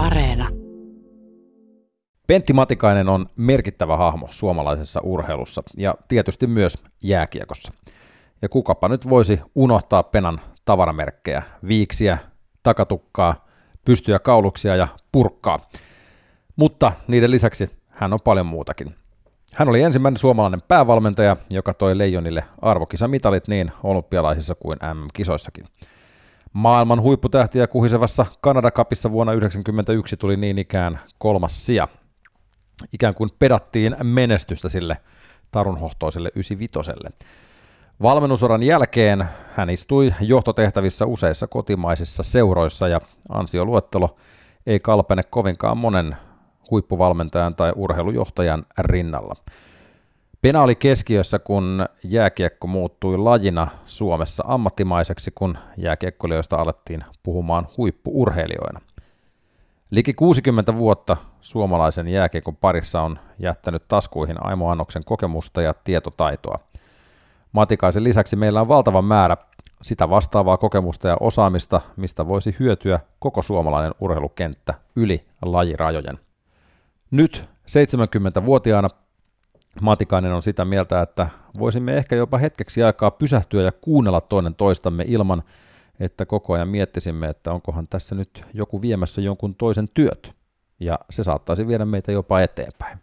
Areena. 0.00 0.48
Pentti 2.26 2.52
Matikainen 2.52 3.08
on 3.08 3.26
merkittävä 3.36 3.96
hahmo 3.96 4.28
suomalaisessa 4.30 5.00
urheilussa 5.02 5.62
ja 5.76 5.94
tietysti 6.08 6.46
myös 6.46 6.74
jääkiekossa. 7.02 7.72
Ja 8.42 8.48
kukapa 8.48 8.88
nyt 8.88 9.08
voisi 9.08 9.40
unohtaa 9.54 10.02
Penan 10.02 10.40
tavaramerkkejä, 10.64 11.42
viiksiä, 11.68 12.18
takatukkaa, 12.62 13.48
pystyjä 13.84 14.18
kauluksia 14.18 14.76
ja 14.76 14.88
purkkaa. 15.12 15.58
Mutta 16.56 16.92
niiden 17.08 17.30
lisäksi 17.30 17.70
hän 17.88 18.12
on 18.12 18.18
paljon 18.24 18.46
muutakin. 18.46 18.94
Hän 19.54 19.68
oli 19.68 19.82
ensimmäinen 19.82 20.18
suomalainen 20.18 20.60
päävalmentaja, 20.68 21.36
joka 21.50 21.74
toi 21.74 21.98
Leijonille 21.98 22.44
arvokisamitalit 22.62 23.48
niin 23.48 23.72
olympialaisissa 23.82 24.54
kuin 24.54 24.78
MM-kisoissakin. 24.94 25.66
Maailman 26.52 27.02
huipputähtiä 27.02 27.66
kuhisevassa 27.66 28.26
Kanada 28.40 28.70
Cupissa 28.70 29.12
vuonna 29.12 29.32
1991 29.32 30.16
tuli 30.16 30.36
niin 30.36 30.58
ikään 30.58 31.00
kolmas 31.18 31.66
sija. 31.66 31.88
Ikään 32.92 33.14
kuin 33.14 33.30
pedattiin 33.38 33.96
menestystä 34.02 34.68
sille 34.68 34.96
tarunhohtoiselle 35.50 36.30
95 36.34 36.90
Valmennusoran 38.02 38.62
jälkeen 38.62 39.24
hän 39.52 39.70
istui 39.70 40.14
johtotehtävissä 40.20 41.06
useissa 41.06 41.46
kotimaisissa 41.46 42.22
seuroissa 42.22 42.88
ja 42.88 43.00
ansioluettelo 43.28 44.16
ei 44.66 44.80
kalpene 44.80 45.22
kovinkaan 45.22 45.78
monen 45.78 46.16
huippuvalmentajan 46.70 47.54
tai 47.54 47.72
urheilujohtajan 47.76 48.66
rinnalla. 48.78 49.34
Pena 50.42 50.62
oli 50.62 50.74
keskiössä, 50.74 51.38
kun 51.38 51.86
jääkiekko 52.04 52.66
muuttui 52.66 53.18
lajina 53.18 53.68
Suomessa 53.84 54.44
ammattimaiseksi, 54.46 55.30
kun 55.34 55.58
jääkiekkoilijoista 55.76 56.56
alettiin 56.56 57.04
puhumaan 57.22 57.66
huippuurheilijoina. 57.76 58.80
Liki 59.90 60.14
60 60.14 60.76
vuotta 60.76 61.16
suomalaisen 61.40 62.08
jääkiekon 62.08 62.56
parissa 62.56 63.02
on 63.02 63.18
jättänyt 63.38 63.88
taskuihin 63.88 64.36
Aimo 64.46 64.70
Annoksen 64.70 65.04
kokemusta 65.04 65.62
ja 65.62 65.74
tietotaitoa. 65.84 66.58
Matikaisen 67.52 68.04
lisäksi 68.04 68.36
meillä 68.36 68.60
on 68.60 68.68
valtava 68.68 69.02
määrä 69.02 69.36
sitä 69.82 70.10
vastaavaa 70.10 70.56
kokemusta 70.56 71.08
ja 71.08 71.16
osaamista, 71.20 71.80
mistä 71.96 72.28
voisi 72.28 72.56
hyötyä 72.58 73.00
koko 73.18 73.42
suomalainen 73.42 73.94
urheilukenttä 74.00 74.74
yli 74.96 75.26
lajirajojen. 75.42 76.18
Nyt 77.10 77.48
70-vuotiaana 77.66 78.88
Matikainen 79.80 80.32
on 80.32 80.42
sitä 80.42 80.64
mieltä, 80.64 81.02
että 81.02 81.28
voisimme 81.58 81.96
ehkä 81.96 82.16
jopa 82.16 82.38
hetkeksi 82.38 82.82
aikaa 82.82 83.10
pysähtyä 83.10 83.62
ja 83.62 83.72
kuunnella 83.72 84.20
toinen 84.20 84.54
toistamme 84.54 85.04
ilman, 85.06 85.42
että 86.00 86.26
koko 86.26 86.52
ajan 86.52 86.68
miettisimme, 86.68 87.28
että 87.28 87.52
onkohan 87.52 87.88
tässä 87.88 88.14
nyt 88.14 88.44
joku 88.54 88.82
viemässä 88.82 89.20
jonkun 89.20 89.54
toisen 89.54 89.88
työt, 89.94 90.34
ja 90.80 90.98
se 91.10 91.22
saattaisi 91.22 91.66
viedä 91.66 91.84
meitä 91.84 92.12
jopa 92.12 92.40
eteenpäin. 92.40 92.98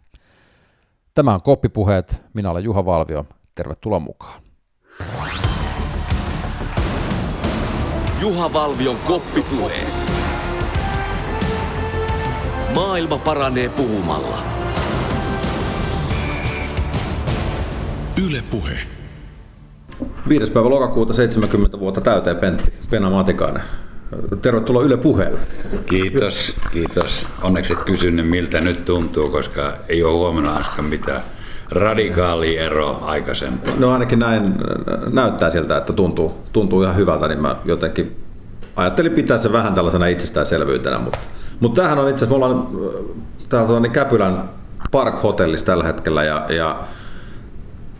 Tämä 1.14 1.34
on 1.34 1.42
Koppipuheet, 1.42 2.22
minä 2.34 2.50
olen 2.50 2.64
Juha 2.64 2.84
Valvio, 2.84 3.26
tervetuloa 3.54 3.98
mukaan. 3.98 4.42
Juha 8.20 8.52
Valvion 8.52 8.96
Koppipuheet. 9.06 9.94
Maailma 12.74 13.18
paranee 13.18 13.68
puhumalla. 13.68 14.57
Yle 18.26 18.42
Puhe. 18.50 18.78
5. 20.28 20.52
päivä 20.52 20.70
lokakuuta 20.70 21.12
70 21.12 21.78
vuotta 21.78 22.00
täyteen 22.00 22.36
Pentti 22.36 22.72
Pena 22.90 23.10
Matikainen. 23.10 23.62
Tervetuloa 24.42 24.82
Yle 24.82 24.96
Puheelle. 24.96 25.38
Kiitos, 25.86 26.56
kiitos. 26.72 27.26
Onneksi 27.42 27.72
et 27.72 27.82
kysynyt 27.82 28.28
miltä 28.28 28.60
nyt 28.60 28.84
tuntuu, 28.84 29.30
koska 29.30 29.72
ei 29.88 30.04
ole 30.04 30.12
huomenna 30.12 30.64
mitään 30.88 31.20
radikaali 31.70 32.58
ero 32.58 32.98
aikaisempaan. 33.02 33.80
No 33.80 33.92
ainakin 33.92 34.18
näin 34.18 34.54
näyttää 35.12 35.50
siltä, 35.50 35.76
että 35.76 35.92
tuntuu, 35.92 36.38
tuntuu 36.52 36.82
ihan 36.82 36.96
hyvältä, 36.96 37.28
niin 37.28 37.42
mä 37.42 37.56
jotenkin 37.64 38.16
ajattelin 38.76 39.12
pitää 39.12 39.38
se 39.38 39.52
vähän 39.52 39.74
tällaisena 39.74 40.06
itsestäänselvyytenä, 40.06 40.98
mutta, 40.98 41.18
mutta 41.60 41.76
tämähän 41.82 41.98
on 41.98 42.10
itse 42.10 42.24
asiassa, 42.24 42.38
me 42.38 42.44
ollaan 42.44 42.68
täällä 43.48 43.80
niin 43.80 43.92
Käpylän 43.92 44.50
Park 44.90 45.22
Hotellissa 45.22 45.66
tällä 45.66 45.84
hetkellä 45.84 46.24
ja, 46.24 46.46
ja 46.48 46.84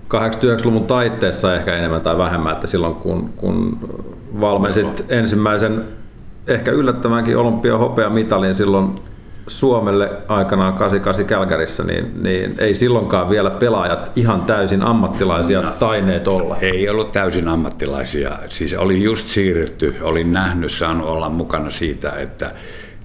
89-luvun 0.09 0.85
taitteessa 0.85 1.55
ehkä 1.55 1.77
enemmän 1.77 2.01
tai 2.01 2.19
vähemmän, 2.19 2.53
että 2.53 2.67
silloin 2.67 2.95
kun, 2.95 3.33
kun 3.37 3.79
valmensit 4.41 5.07
ensimmäisen 5.09 6.00
ehkä 6.47 6.71
yllättävänkin 6.71 7.37
olympia 7.37 7.79
mitalin 8.11 8.55
silloin 8.55 9.01
Suomelle 9.47 10.11
aikanaan 10.29 10.75
88 10.75 11.27
Kälkärissä, 11.27 11.85
niin, 11.85 12.23
niin 12.23 12.55
ei 12.59 12.75
silloinkaan 12.75 13.31
vielä 13.31 13.51
pelaajat 13.51 14.13
ihan 14.17 14.43
täysin 14.43 14.83
ammattilaisia 14.83 15.63
no, 15.63 15.71
taineet 15.71 16.29
olla. 16.29 16.57
Ei 16.57 16.89
ollut 16.89 17.13
täysin 17.13 17.49
ammattilaisia. 17.49 18.33
Siis 18.49 18.75
oli 18.75 19.03
just 19.03 19.27
siirrytty, 19.27 19.97
olin 20.01 20.33
nähnyt, 20.33 20.73
saanut 20.73 21.09
olla 21.09 21.29
mukana 21.29 21.71
siitä, 21.71 22.13
että 22.13 22.53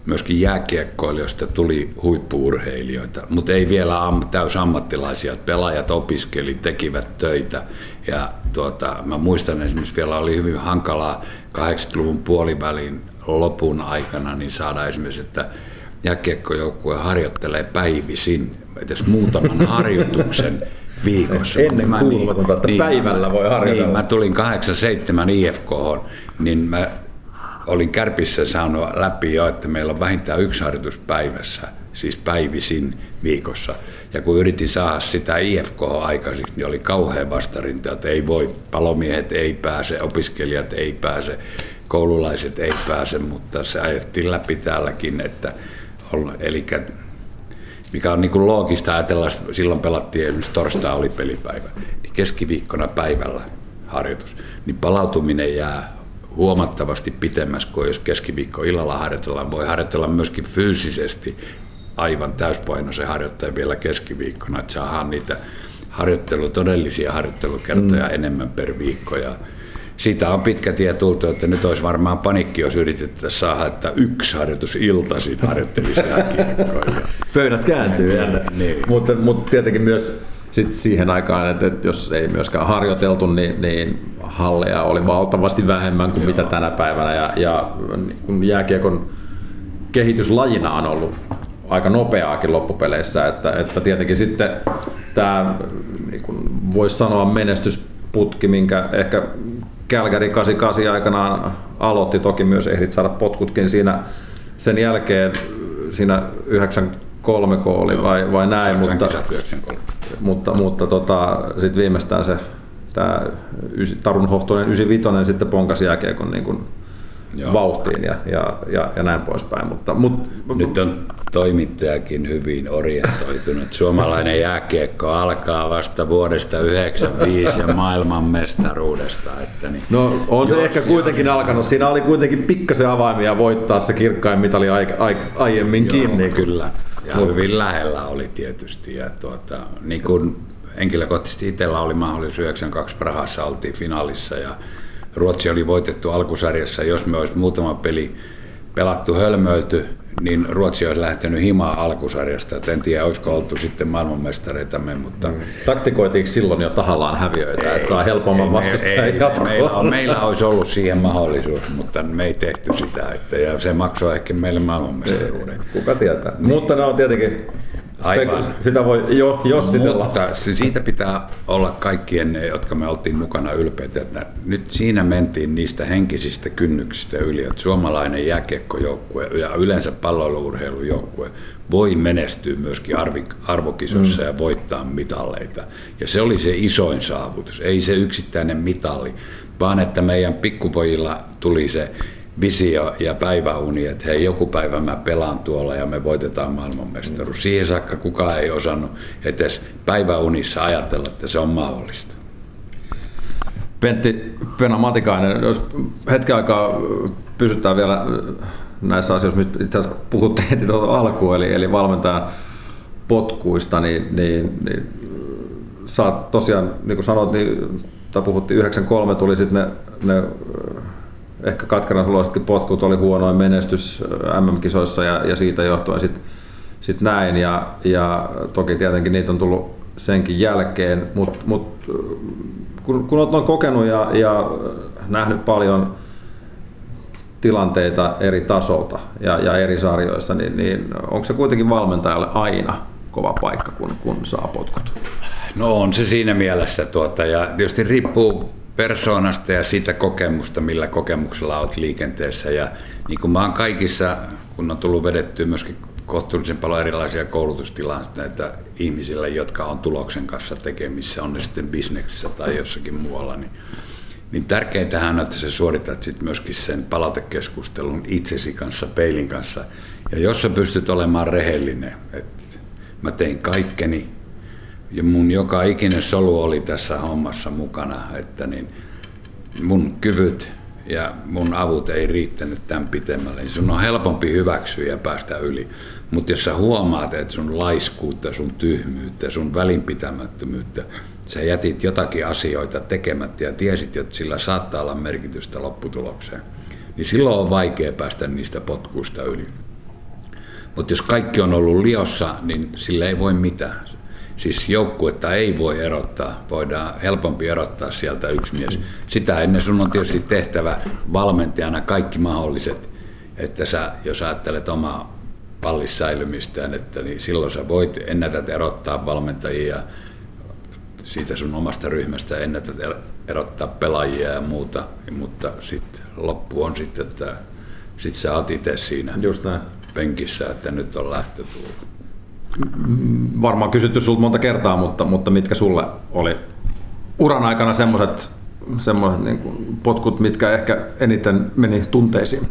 myöskin 0.06 0.42
jääkiekkoilijoista 0.42 1.48
tuli 1.48 1.90
huippuurheilijoita, 2.04 3.22
mutta 3.30 3.52
ei 3.52 3.70
vielä 3.70 4.06
am, 4.08 4.28
täys 4.32 4.56
ammattilaisia. 4.56 5.36
Pelaajat 5.46 5.92
opiskeli, 5.92 6.54
tekivät 6.54 7.18
töitä. 7.18 7.64
Ja 8.08 8.32
tuota, 8.54 8.96
mä 9.06 9.18
muistan 9.18 9.62
esimerkiksi 9.62 9.96
vielä 9.96 10.18
oli 10.18 10.36
hyvin 10.36 10.58
hankalaa 10.58 11.22
80-luvun 11.58 12.18
puolivälin 12.18 13.02
lopun 13.28 13.82
aikana 13.82 14.36
niin 14.36 14.52
saada 14.52 14.88
esimerkiksi, 14.88 15.22
että 15.22 15.50
jääkiekkojoukkue 16.04 16.96
harjoittelee 16.96 17.64
päivisin 17.64 18.56
edes 18.82 19.08
muutaman 19.08 19.66
harjoituksen 19.76 20.68
viikossa. 21.06 21.60
Ennen 21.60 21.96
kuulumatonta, 22.00 22.54
että 22.54 22.68
niin, 22.68 22.78
päivällä 22.78 23.32
voi 23.32 23.50
harjoitella. 23.50 23.88
Niin, 23.88 23.98
mä 23.98 24.04
tulin 24.04 24.34
87 24.34 25.30
IFK, 25.30 25.72
niin 26.40 26.58
mä 26.58 26.90
olin 27.68 27.90
Kärpissä 27.90 28.46
saanut 28.46 28.90
läpi 28.96 29.34
jo, 29.34 29.48
että 29.48 29.68
meillä 29.68 29.94
on 29.94 30.00
vähintään 30.00 30.42
yksi 30.42 30.64
harjoitus 30.64 30.98
päivässä, 30.98 31.68
siis 31.94 32.18
päivisin 32.18 32.98
viikossa. 33.24 33.76
Ja 34.14 34.22
kun 34.22 34.38
yritin 34.38 34.70
saada 34.70 35.00
sitä 35.00 35.38
IFK 35.38 35.82
aikaiseksi, 36.02 36.54
niin 36.56 36.66
oli 36.66 36.80
kauhean 36.80 37.30
vastarinta, 37.30 37.92
että 37.92 38.10
ei 38.10 38.28
voi, 38.28 38.56
palomiehet 38.72 39.32
ei 39.32 39.54
pääse, 39.54 39.98
opiskelijat 40.02 40.74
ei 40.74 40.94
pääse, 40.94 41.38
koululaiset 41.88 42.60
ei 42.60 42.74
pääse, 42.88 43.20
mutta 43.20 43.64
se 43.64 43.80
ajettiin 43.80 44.32
läpi 44.32 44.56
täälläkin, 44.56 45.22
että 45.22 45.54
eli 46.40 46.66
mikä 47.94 48.12
on 48.12 48.22
niin 48.22 48.32
kuin 48.32 48.48
loogista 48.48 48.94
ajatella, 48.94 49.30
silloin 49.52 49.80
pelattiin 49.80 50.26
esimerkiksi 50.26 50.52
torstai 50.52 50.96
oli 50.96 51.10
pelipäivä, 51.10 51.70
niin 52.04 52.14
keskiviikkona 52.14 52.88
päivällä 52.88 53.42
harjoitus, 53.88 54.36
niin 54.66 54.78
palautuminen 54.78 55.56
jää 55.56 55.98
huomattavasti 56.36 57.12
pitemmässä 57.12 57.70
kuin 57.72 57.88
jos 57.88 58.00
keskiviikko 58.00 58.64
illalla 58.64 58.98
harjoitellaan. 58.98 59.52
Voi 59.52 59.68
harjoitella 59.68 60.08
myöskin 60.08 60.44
fyysisesti 60.44 61.38
aivan 61.98 62.34
täyspainoisen 62.34 63.08
harjoittajan 63.08 63.56
vielä 63.56 63.76
keskiviikkona, 63.76 64.60
että 64.60 64.74
saadaan 64.74 65.10
niitä 65.10 65.38
harjoittelu, 65.90 66.50
todellisia 66.50 67.12
harjoittelukertoja 67.12 68.06
mm. 68.06 68.14
enemmän 68.14 68.50
per 68.50 68.80
viikko. 68.80 69.16
Ja 69.16 69.36
siitä 69.98 70.30
on 70.30 70.42
pitkä 70.42 70.74
tie 70.74 70.94
tultu, 70.94 71.28
että 71.28 71.48
nyt 71.48 71.66
olisi 71.66 71.84
varmaan 71.84 72.18
panikki, 72.18 72.62
jos 72.62 72.76
yritettäisiin 72.76 73.40
saada, 73.40 73.66
että 73.66 73.94
yksi 73.96 74.38
harjoitus 74.38 74.76
iltaisin 74.76 75.40
harjoittelisi 75.48 76.02
Pöydät 77.34 77.66
kääntyy 77.66 78.16
jännä. 78.18 78.42
niin. 78.58 78.78
mutta, 78.88 79.16
mutta 79.16 79.52
tietenkin 79.52 79.82
myös 79.82 80.22
sit 80.52 80.74
siihen 80.74 81.10
aikaan, 81.10 81.52
että, 81.52 81.68
että 81.68 81.88
jos 81.88 82.12
ei 82.12 82.28
myöskään 82.28 82.68
harjoiteltu, 82.68 83.28
niin, 83.28 83.62
niin 83.62 84.14
halleja 84.22 84.84
oli 84.84 85.08
valtavasti 85.08 85.68
vähemmän 85.68 86.12
kuin 86.12 86.24
Joo. 86.24 86.28
mitä 86.28 86.44
tänä 86.44 86.72
päivänä. 86.72 87.16
Ja, 87.16 87.34
ja 87.36 87.72
niin 88.28 88.44
jääkiekon 88.44 89.06
kehityslajina 89.92 90.74
on 90.74 90.86
ollut 90.86 91.16
aika 91.70 91.90
nopeaakin 91.90 92.52
loppupeleissä, 92.52 93.28
että, 93.28 93.52
että 93.52 93.82
tietenkin 93.82 94.16
sitten 94.16 94.50
tämä 95.14 95.56
niin 96.12 96.24
voisi 96.76 96.98
sanoa 96.98 97.26
menestysputki, 97.26 98.48
minkä 98.48 98.90
ehkä 98.92 99.24
Kälkäri 99.88 100.30
88 100.30 100.94
aikanaan 100.94 101.52
aloitti, 101.80 102.20
toki 102.20 102.44
myös 102.44 102.68
ehdit 102.68 102.92
saada 102.92 103.10
potkutkin 103.10 103.70
siinä 103.70 104.00
sen 104.58 104.78
jälkeen 104.78 105.32
siinä 105.92 106.24
93 106.46 107.58
oli 107.66 108.04
vai, 108.04 108.32
vai 108.32 108.48
näin, 108.48 108.78
mutta, 108.78 109.08
mutta, 110.20 110.54
mutta 110.54 110.88
tota, 110.88 111.40
sitten 111.58 111.82
viimeistään 111.82 112.24
se 112.24 112.38
tämä 112.94 113.22
Tarun 114.04 114.30
Hohtonen 114.30 114.66
95 114.66 115.26
sitten 115.26 115.48
ponkasi 115.48 115.86
jääkiekon 115.86 116.32
niin 116.32 116.44
kuin 116.44 116.60
Joo. 117.36 117.54
vauhtiin 117.54 118.04
ja, 118.04 118.16
ja, 118.26 118.58
ja, 118.72 118.92
ja 118.96 119.04
näin 119.04 119.22
poispäin. 119.22 119.68
Mutta, 119.68 119.94
mut, 119.94 120.14
Nyt 120.56 120.78
on 120.78 121.06
toimittajakin 121.32 122.30
hyvin 122.30 122.70
orientoitunut. 122.70 123.64
Suomalainen 123.72 124.40
jääkiekko 124.40 125.12
alkaa 125.12 125.70
vasta 125.70 126.10
vuodesta 126.10 126.58
1995 126.58 127.60
ja 127.60 127.68
maailmanmestaruudesta. 127.68 129.30
Että 129.44 129.70
niin, 129.70 129.84
no 129.90 130.26
on 130.28 130.48
se 130.48 130.66
ehkä 130.66 130.82
kuitenkin 130.82 131.30
alkanut. 131.30 131.66
Siinä 131.66 131.90
oli 131.90 132.02
kuitenkin 132.02 132.44
pikkasen 132.44 132.90
avaimia 132.90 133.38
voittaa 133.38 133.80
se 133.80 133.94
kirkkain 133.94 134.40
mitali 134.40 134.70
ai, 134.70 134.88
ai, 135.00 135.18
aiemminkin. 135.36 136.04
Joo, 136.04 136.18
niin 136.18 136.34
kyllä. 136.34 136.70
Ja 137.06 137.16
hyvin 137.16 137.58
lähellä 137.58 138.04
oli 138.04 138.30
tietysti. 138.34 138.96
Ja 138.96 139.10
tuota, 139.10 139.60
niin 139.82 140.02
kuin 140.02 140.36
henkilökohtaisesti 140.78 141.48
itsellä 141.48 141.80
oli 141.80 141.94
mahdollisuus 141.94 142.40
92 142.40 142.96
Prahassa, 142.96 143.44
oltiin 143.44 143.74
finaalissa 143.74 144.36
ja 144.36 144.56
Ruotsi 145.16 145.50
oli 145.50 145.68
voitettu 145.68 146.12
alkusarjassa. 146.12 146.84
Jos 146.84 147.06
me 147.06 147.18
olisi 147.18 147.38
muutama 147.38 147.74
peli 147.74 148.16
pelattu 148.76 149.14
hölmöilty, 149.14 149.86
niin 150.22 150.46
Ruotsi 150.50 150.86
olisi 150.88 151.02
lähtenyt 151.02 151.42
himaa 151.42 151.84
alkusarjasta. 151.84 152.56
Et 152.56 152.68
en 152.68 152.82
tiedä, 152.82 153.06
olisiko 153.06 153.36
oltu 153.36 153.58
sitten 153.58 153.88
maailmanmestareitamme, 153.88 154.96
mutta... 154.96 155.28
Mm. 155.28 155.36
Taktikoitiinko 155.66 156.32
silloin 156.32 156.62
jo 156.62 156.70
tahallaan 156.70 157.18
häviöitä, 157.18 157.70
ei, 157.70 157.76
että 157.76 157.88
saa 157.88 158.04
helpomman 158.04 158.54
vastustajan 158.54 159.20
jatkoon? 159.20 159.48
Meillä, 159.48 159.84
meillä 159.84 160.20
olisi 160.20 160.44
ollut 160.44 160.68
siihen 160.68 160.98
mahdollisuus, 160.98 161.62
mutta 161.76 162.04
me 162.04 162.26
ei 162.26 162.34
tehty 162.34 162.74
sitä. 162.74 163.06
Että, 163.16 163.38
ja 163.38 163.60
se 163.60 163.74
maksoi 163.74 164.16
ehkä 164.16 164.34
meille 164.34 164.60
maailmanmestaruuden. 164.60 165.60
Kuka 165.74 165.96
tietää. 165.96 166.34
Niin. 166.40 166.48
Mutta 166.50 166.76
ne 166.76 166.84
on 166.84 166.96
tietenkin 166.96 167.48
Aivan. 168.06 168.56
Sitä 168.60 168.86
voi 168.86 169.18
jo 169.18 169.42
jossitella. 169.44 170.04
Mutta 170.04 170.30
siitä 170.34 170.80
pitää 170.80 171.30
olla 171.48 171.76
kaikkien 171.80 172.34
ne, 172.34 172.48
jotka 172.48 172.76
me 172.76 172.88
oltiin 172.88 173.16
mukana 173.16 173.52
ylpeitä, 173.52 174.02
että 174.02 174.26
nyt 174.46 174.68
siinä 174.68 175.04
mentiin 175.04 175.56
niistä 175.56 175.86
henkisistä 175.86 176.50
kynnyksistä 176.50 177.18
yli, 177.18 177.44
että 177.44 177.62
suomalainen 177.62 178.28
jääkiekkojoukkue 178.28 179.28
ja 179.28 179.56
yleensä 179.56 179.92
palloiluurheilujoukkue 179.92 181.32
voi 181.72 181.96
menestyä 181.96 182.56
myöskin 182.56 182.96
arvokisoissa 183.48 184.22
mm. 184.22 184.28
ja 184.28 184.38
voittaa 184.38 184.84
mitalleita. 184.84 185.64
Ja 186.00 186.08
se 186.08 186.22
oli 186.22 186.40
se 186.40 186.52
isoin 186.56 187.02
saavutus, 187.02 187.60
ei 187.60 187.82
se 187.82 187.94
yksittäinen 187.94 188.58
mitalli, 188.58 189.16
vaan 189.60 189.80
että 189.80 190.02
meidän 190.02 190.34
pikkupojilla 190.34 191.24
tuli 191.40 191.70
se 191.70 191.92
visio 192.42 192.96
ja 193.00 193.14
päiväuni, 193.14 193.86
että 193.86 194.06
hei, 194.06 194.24
joku 194.24 194.46
päivä 194.46 194.80
mä 194.80 194.96
pelaan 194.96 195.40
tuolla 195.40 195.76
ja 195.76 195.86
me 195.86 196.04
voitetaan 196.04 196.52
maailmanmestaruus. 196.52 197.44
Siihen 197.44 197.68
saakka 197.68 197.96
kukaan 197.96 198.40
ei 198.40 198.52
osannut 198.52 198.92
edes 199.24 199.62
päiväunissa 199.86 200.64
ajatella, 200.64 201.08
että 201.08 201.28
se 201.28 201.40
on 201.40 201.50
mahdollista. 201.50 202.16
Pentti 203.80 204.36
Pena 204.58 204.78
Matikainen, 204.78 205.44
jos 205.44 205.62
hetken 206.12 206.36
aikaa 206.36 206.82
pysytään 207.38 207.76
vielä 207.76 208.06
näissä 208.82 209.16
asioissa, 209.16 209.38
mistä 209.38 209.64
itse 209.64 209.78
asiassa 209.78 210.00
puhuttiin 210.10 210.50
heti 210.50 210.66
tuota 210.66 210.98
alkuun, 211.00 211.36
eli, 211.36 211.54
eli 211.54 211.72
valmentajan 211.72 212.28
potkuista, 213.08 213.80
niin, 213.80 214.16
niin, 214.16 214.58
niin 214.64 214.90
oot 216.00 216.32
tosiaan, 216.32 216.72
niin 216.84 216.96
kuin 216.96 217.04
sanoit, 217.04 217.32
niin, 217.32 217.80
tai 218.12 218.22
puhuttiin 218.22 218.60
93, 218.60 219.16
tuli 219.16 219.36
sitten 219.36 219.72
ne, 220.04 220.14
ne 220.14 220.24
ehkä 221.46 221.66
katkeran 221.66 222.06
suloisetkin 222.06 222.46
potkut 222.46 222.84
oli 222.84 222.96
huonoin 222.96 223.36
menestys 223.36 224.04
MM-kisoissa 224.42 225.04
ja, 225.04 225.26
ja 225.26 225.36
siitä 225.36 225.64
johtuen 225.64 226.00
sitten 226.00 226.24
sit 226.82 227.02
näin. 227.02 227.38
Ja, 227.38 227.68
ja 227.84 228.30
toki 228.54 228.76
tietenkin 228.76 229.12
niitä 229.12 229.32
on 229.32 229.38
tullut 229.38 229.76
senkin 229.98 230.40
jälkeen, 230.40 231.12
mutta 231.16 231.40
mut, 231.46 231.92
kun, 232.84 233.08
kun 233.08 233.20
olet 233.20 233.46
kokenut 233.46 233.86
ja, 233.86 234.10
ja 234.14 234.52
nähnyt 235.08 235.46
paljon 235.46 235.96
tilanteita 237.42 238.16
eri 238.20 238.42
tasolta 238.42 239.00
ja, 239.20 239.40
ja 239.40 239.58
eri 239.58 239.80
sarjoissa, 239.80 240.34
niin, 240.34 240.58
niin 240.58 240.88
onko 241.12 241.24
se 241.24 241.34
kuitenkin 241.34 241.70
valmentajalle 241.70 242.28
aina 242.34 242.82
kova 243.12 243.34
paikka, 243.42 243.72
kun, 243.72 243.92
kun 244.04 244.18
saa 244.24 244.50
potkut? 244.54 244.94
No 245.56 245.74
on 245.74 245.94
se 245.94 246.08
siinä 246.08 246.34
mielessä, 246.34 246.86
tuota, 246.86 247.26
ja 247.26 247.46
tietysti 247.58 247.84
riippuu 247.84 248.50
persoonasta 248.76 249.52
ja 249.52 249.64
siitä 249.64 249.94
kokemusta, 249.94 250.62
millä 250.62 250.88
kokemuksella 250.88 251.60
olet 251.60 251.78
liikenteessä. 251.78 252.52
Ja 252.52 252.72
niin 253.08 253.20
kuin 253.20 253.32
mä 253.32 253.42
oon 253.42 253.54
kaikissa, 253.54 254.18
kun 254.56 254.72
on 254.72 254.78
tullut 254.78 255.04
vedettyä 255.04 255.46
myöskin 255.46 255.78
kohtuullisen 256.06 256.58
paljon 256.58 256.82
erilaisia 256.82 257.26
koulutustilanteita 257.26 258.52
ihmisille, 258.80 259.30
jotka 259.30 259.66
on 259.66 259.80
tuloksen 259.80 260.28
kanssa 260.28 260.56
tekemissä, 260.56 261.24
on 261.24 261.34
ne 261.34 261.40
sitten 261.40 261.68
bisneksissä 261.68 262.30
tai 262.30 262.58
jossakin 262.58 262.96
muualla, 262.96 263.36
niin, 263.36 263.52
niin 264.32 264.46
tärkeintähän 264.46 265.16
on, 265.16 265.22
että 265.22 265.36
sä 265.36 265.52
suoritat 265.52 266.04
sitten 266.04 266.24
myöskin 266.24 266.56
sen 266.56 266.84
palautekeskustelun 266.84 268.04
itsesi 268.08 268.54
kanssa, 268.54 268.88
peilin 268.88 269.28
kanssa. 269.28 269.66
Ja 270.12 270.20
jos 270.20 270.42
sä 270.42 270.50
pystyt 270.50 270.90
olemaan 270.90 271.28
rehellinen, 271.28 271.94
että 272.14 272.44
mä 273.02 273.12
tein 273.12 273.40
kaikkeni, 273.40 274.15
ja 274.92 275.04
mun 275.04 275.32
joka 275.32 275.64
ikinen 275.64 276.02
solu 276.02 276.42
oli 276.42 276.62
tässä 276.62 276.98
hommassa 276.98 277.50
mukana, 277.50 278.18
että 278.18 278.48
niin 278.48 278.68
mun 279.64 279.96
kyvyt 280.02 280.52
ja 280.86 281.16
mun 281.26 281.54
avut 281.54 281.90
ei 281.90 282.08
riittänyt 282.08 282.68
tämän 282.68 282.88
pitemmälle, 282.88 283.42
niin 283.42 283.50
sun 283.50 283.72
on 283.72 283.82
helpompi 283.82 284.32
hyväksyä 284.32 284.86
ja 284.86 284.98
päästä 284.98 285.38
yli. 285.38 285.68
Mutta 286.12 286.32
jos 286.32 286.44
sä 286.44 286.56
huomaat, 286.56 287.14
että 287.14 287.34
sun 287.34 287.60
laiskuutta, 287.60 288.34
sun 288.34 288.54
tyhmyyttä, 288.54 289.30
sun 289.30 289.54
välinpitämättömyyttä, 289.54 290.84
sä 291.28 291.42
jätit 291.42 291.84
jotakin 291.84 292.28
asioita 292.28 292.80
tekemättä 292.80 293.44
ja 293.44 293.54
tiesit, 293.54 293.98
että 293.98 294.16
sillä 294.16 294.38
saattaa 294.38 294.82
olla 294.82 294.96
merkitystä 294.96 295.62
lopputulokseen, 295.62 296.42
niin 296.98 297.06
silloin 297.06 297.40
on 297.40 297.50
vaikea 297.50 297.94
päästä 297.94 298.28
niistä 298.28 298.62
potkuista 298.62 299.24
yli. 299.24 299.48
Mutta 300.76 300.94
jos 300.94 301.02
kaikki 301.02 301.42
on 301.42 301.54
ollut 301.54 301.84
liossa, 301.84 302.36
niin 302.42 302.72
sillä 302.76 303.06
ei 303.06 303.20
voi 303.20 303.34
mitään. 303.34 303.86
Siis 304.38 304.70
joukkuetta 304.70 305.34
ei 305.34 305.58
voi 305.58 305.86
erottaa, 305.86 306.46
voidaan 306.50 307.00
helpompi 307.00 307.48
erottaa 307.48 307.92
sieltä 307.92 308.30
yksi 308.30 308.56
mies. 308.56 308.80
Sitä 309.10 309.40
ennen 309.40 309.62
sun 309.62 309.82
on 309.82 309.92
tietysti 309.92 310.20
tehtävä 310.20 310.78
valmentajana 311.14 311.82
kaikki 311.82 312.20
mahdolliset, 312.20 312.90
että 313.38 313.66
sä, 313.66 313.92
jos 314.04 314.22
ajattelet 314.22 314.70
omaa 314.70 315.20
pallissäilymistään, 315.62 316.74
että 316.74 317.02
niin 317.02 317.20
silloin 317.20 317.52
sä 317.52 317.68
voit 317.68 318.00
ennätät 318.08 318.50
erottaa 318.50 319.06
valmentajia 319.06 319.84
siitä 321.04 321.36
sun 321.36 321.56
omasta 321.56 321.90
ryhmästä, 321.90 322.38
ennätät 322.38 322.76
erottaa 323.28 323.68
pelaajia 323.68 324.30
ja 324.30 324.42
muuta, 324.42 324.88
mutta 325.12 325.52
sitten 325.60 326.02
loppu 326.18 326.64
on 326.64 326.76
sitten, 326.76 327.08
että 327.08 327.36
sit 327.98 328.14
sä 328.14 328.36
oot 328.36 328.52
itse 328.52 328.78
siinä 328.78 329.14
Just 329.22 329.44
näin. 329.44 329.62
penkissä, 329.94 330.46
että 330.46 330.72
nyt 330.72 330.96
on 330.96 331.12
lähtö 331.12 331.44
tullut 331.44 331.95
varmaan 333.42 333.72
kysytty 333.72 334.02
sinulta 334.02 334.22
monta 334.22 334.40
kertaa, 334.40 334.78
mutta, 334.78 335.06
mutta 335.06 335.32
mitkä 335.32 335.56
sulle 335.56 335.84
oli 336.12 336.36
uran 337.20 337.44
aikana 337.44 337.74
semmoiset 337.74 338.30
semmoiset 338.78 339.24
niin 339.24 339.38
kuin 339.38 339.80
potkut, 339.84 340.20
mitkä 340.20 340.52
ehkä 340.52 340.86
eniten 341.00 341.52
meni 341.56 341.82
tunteisiin? 341.92 342.48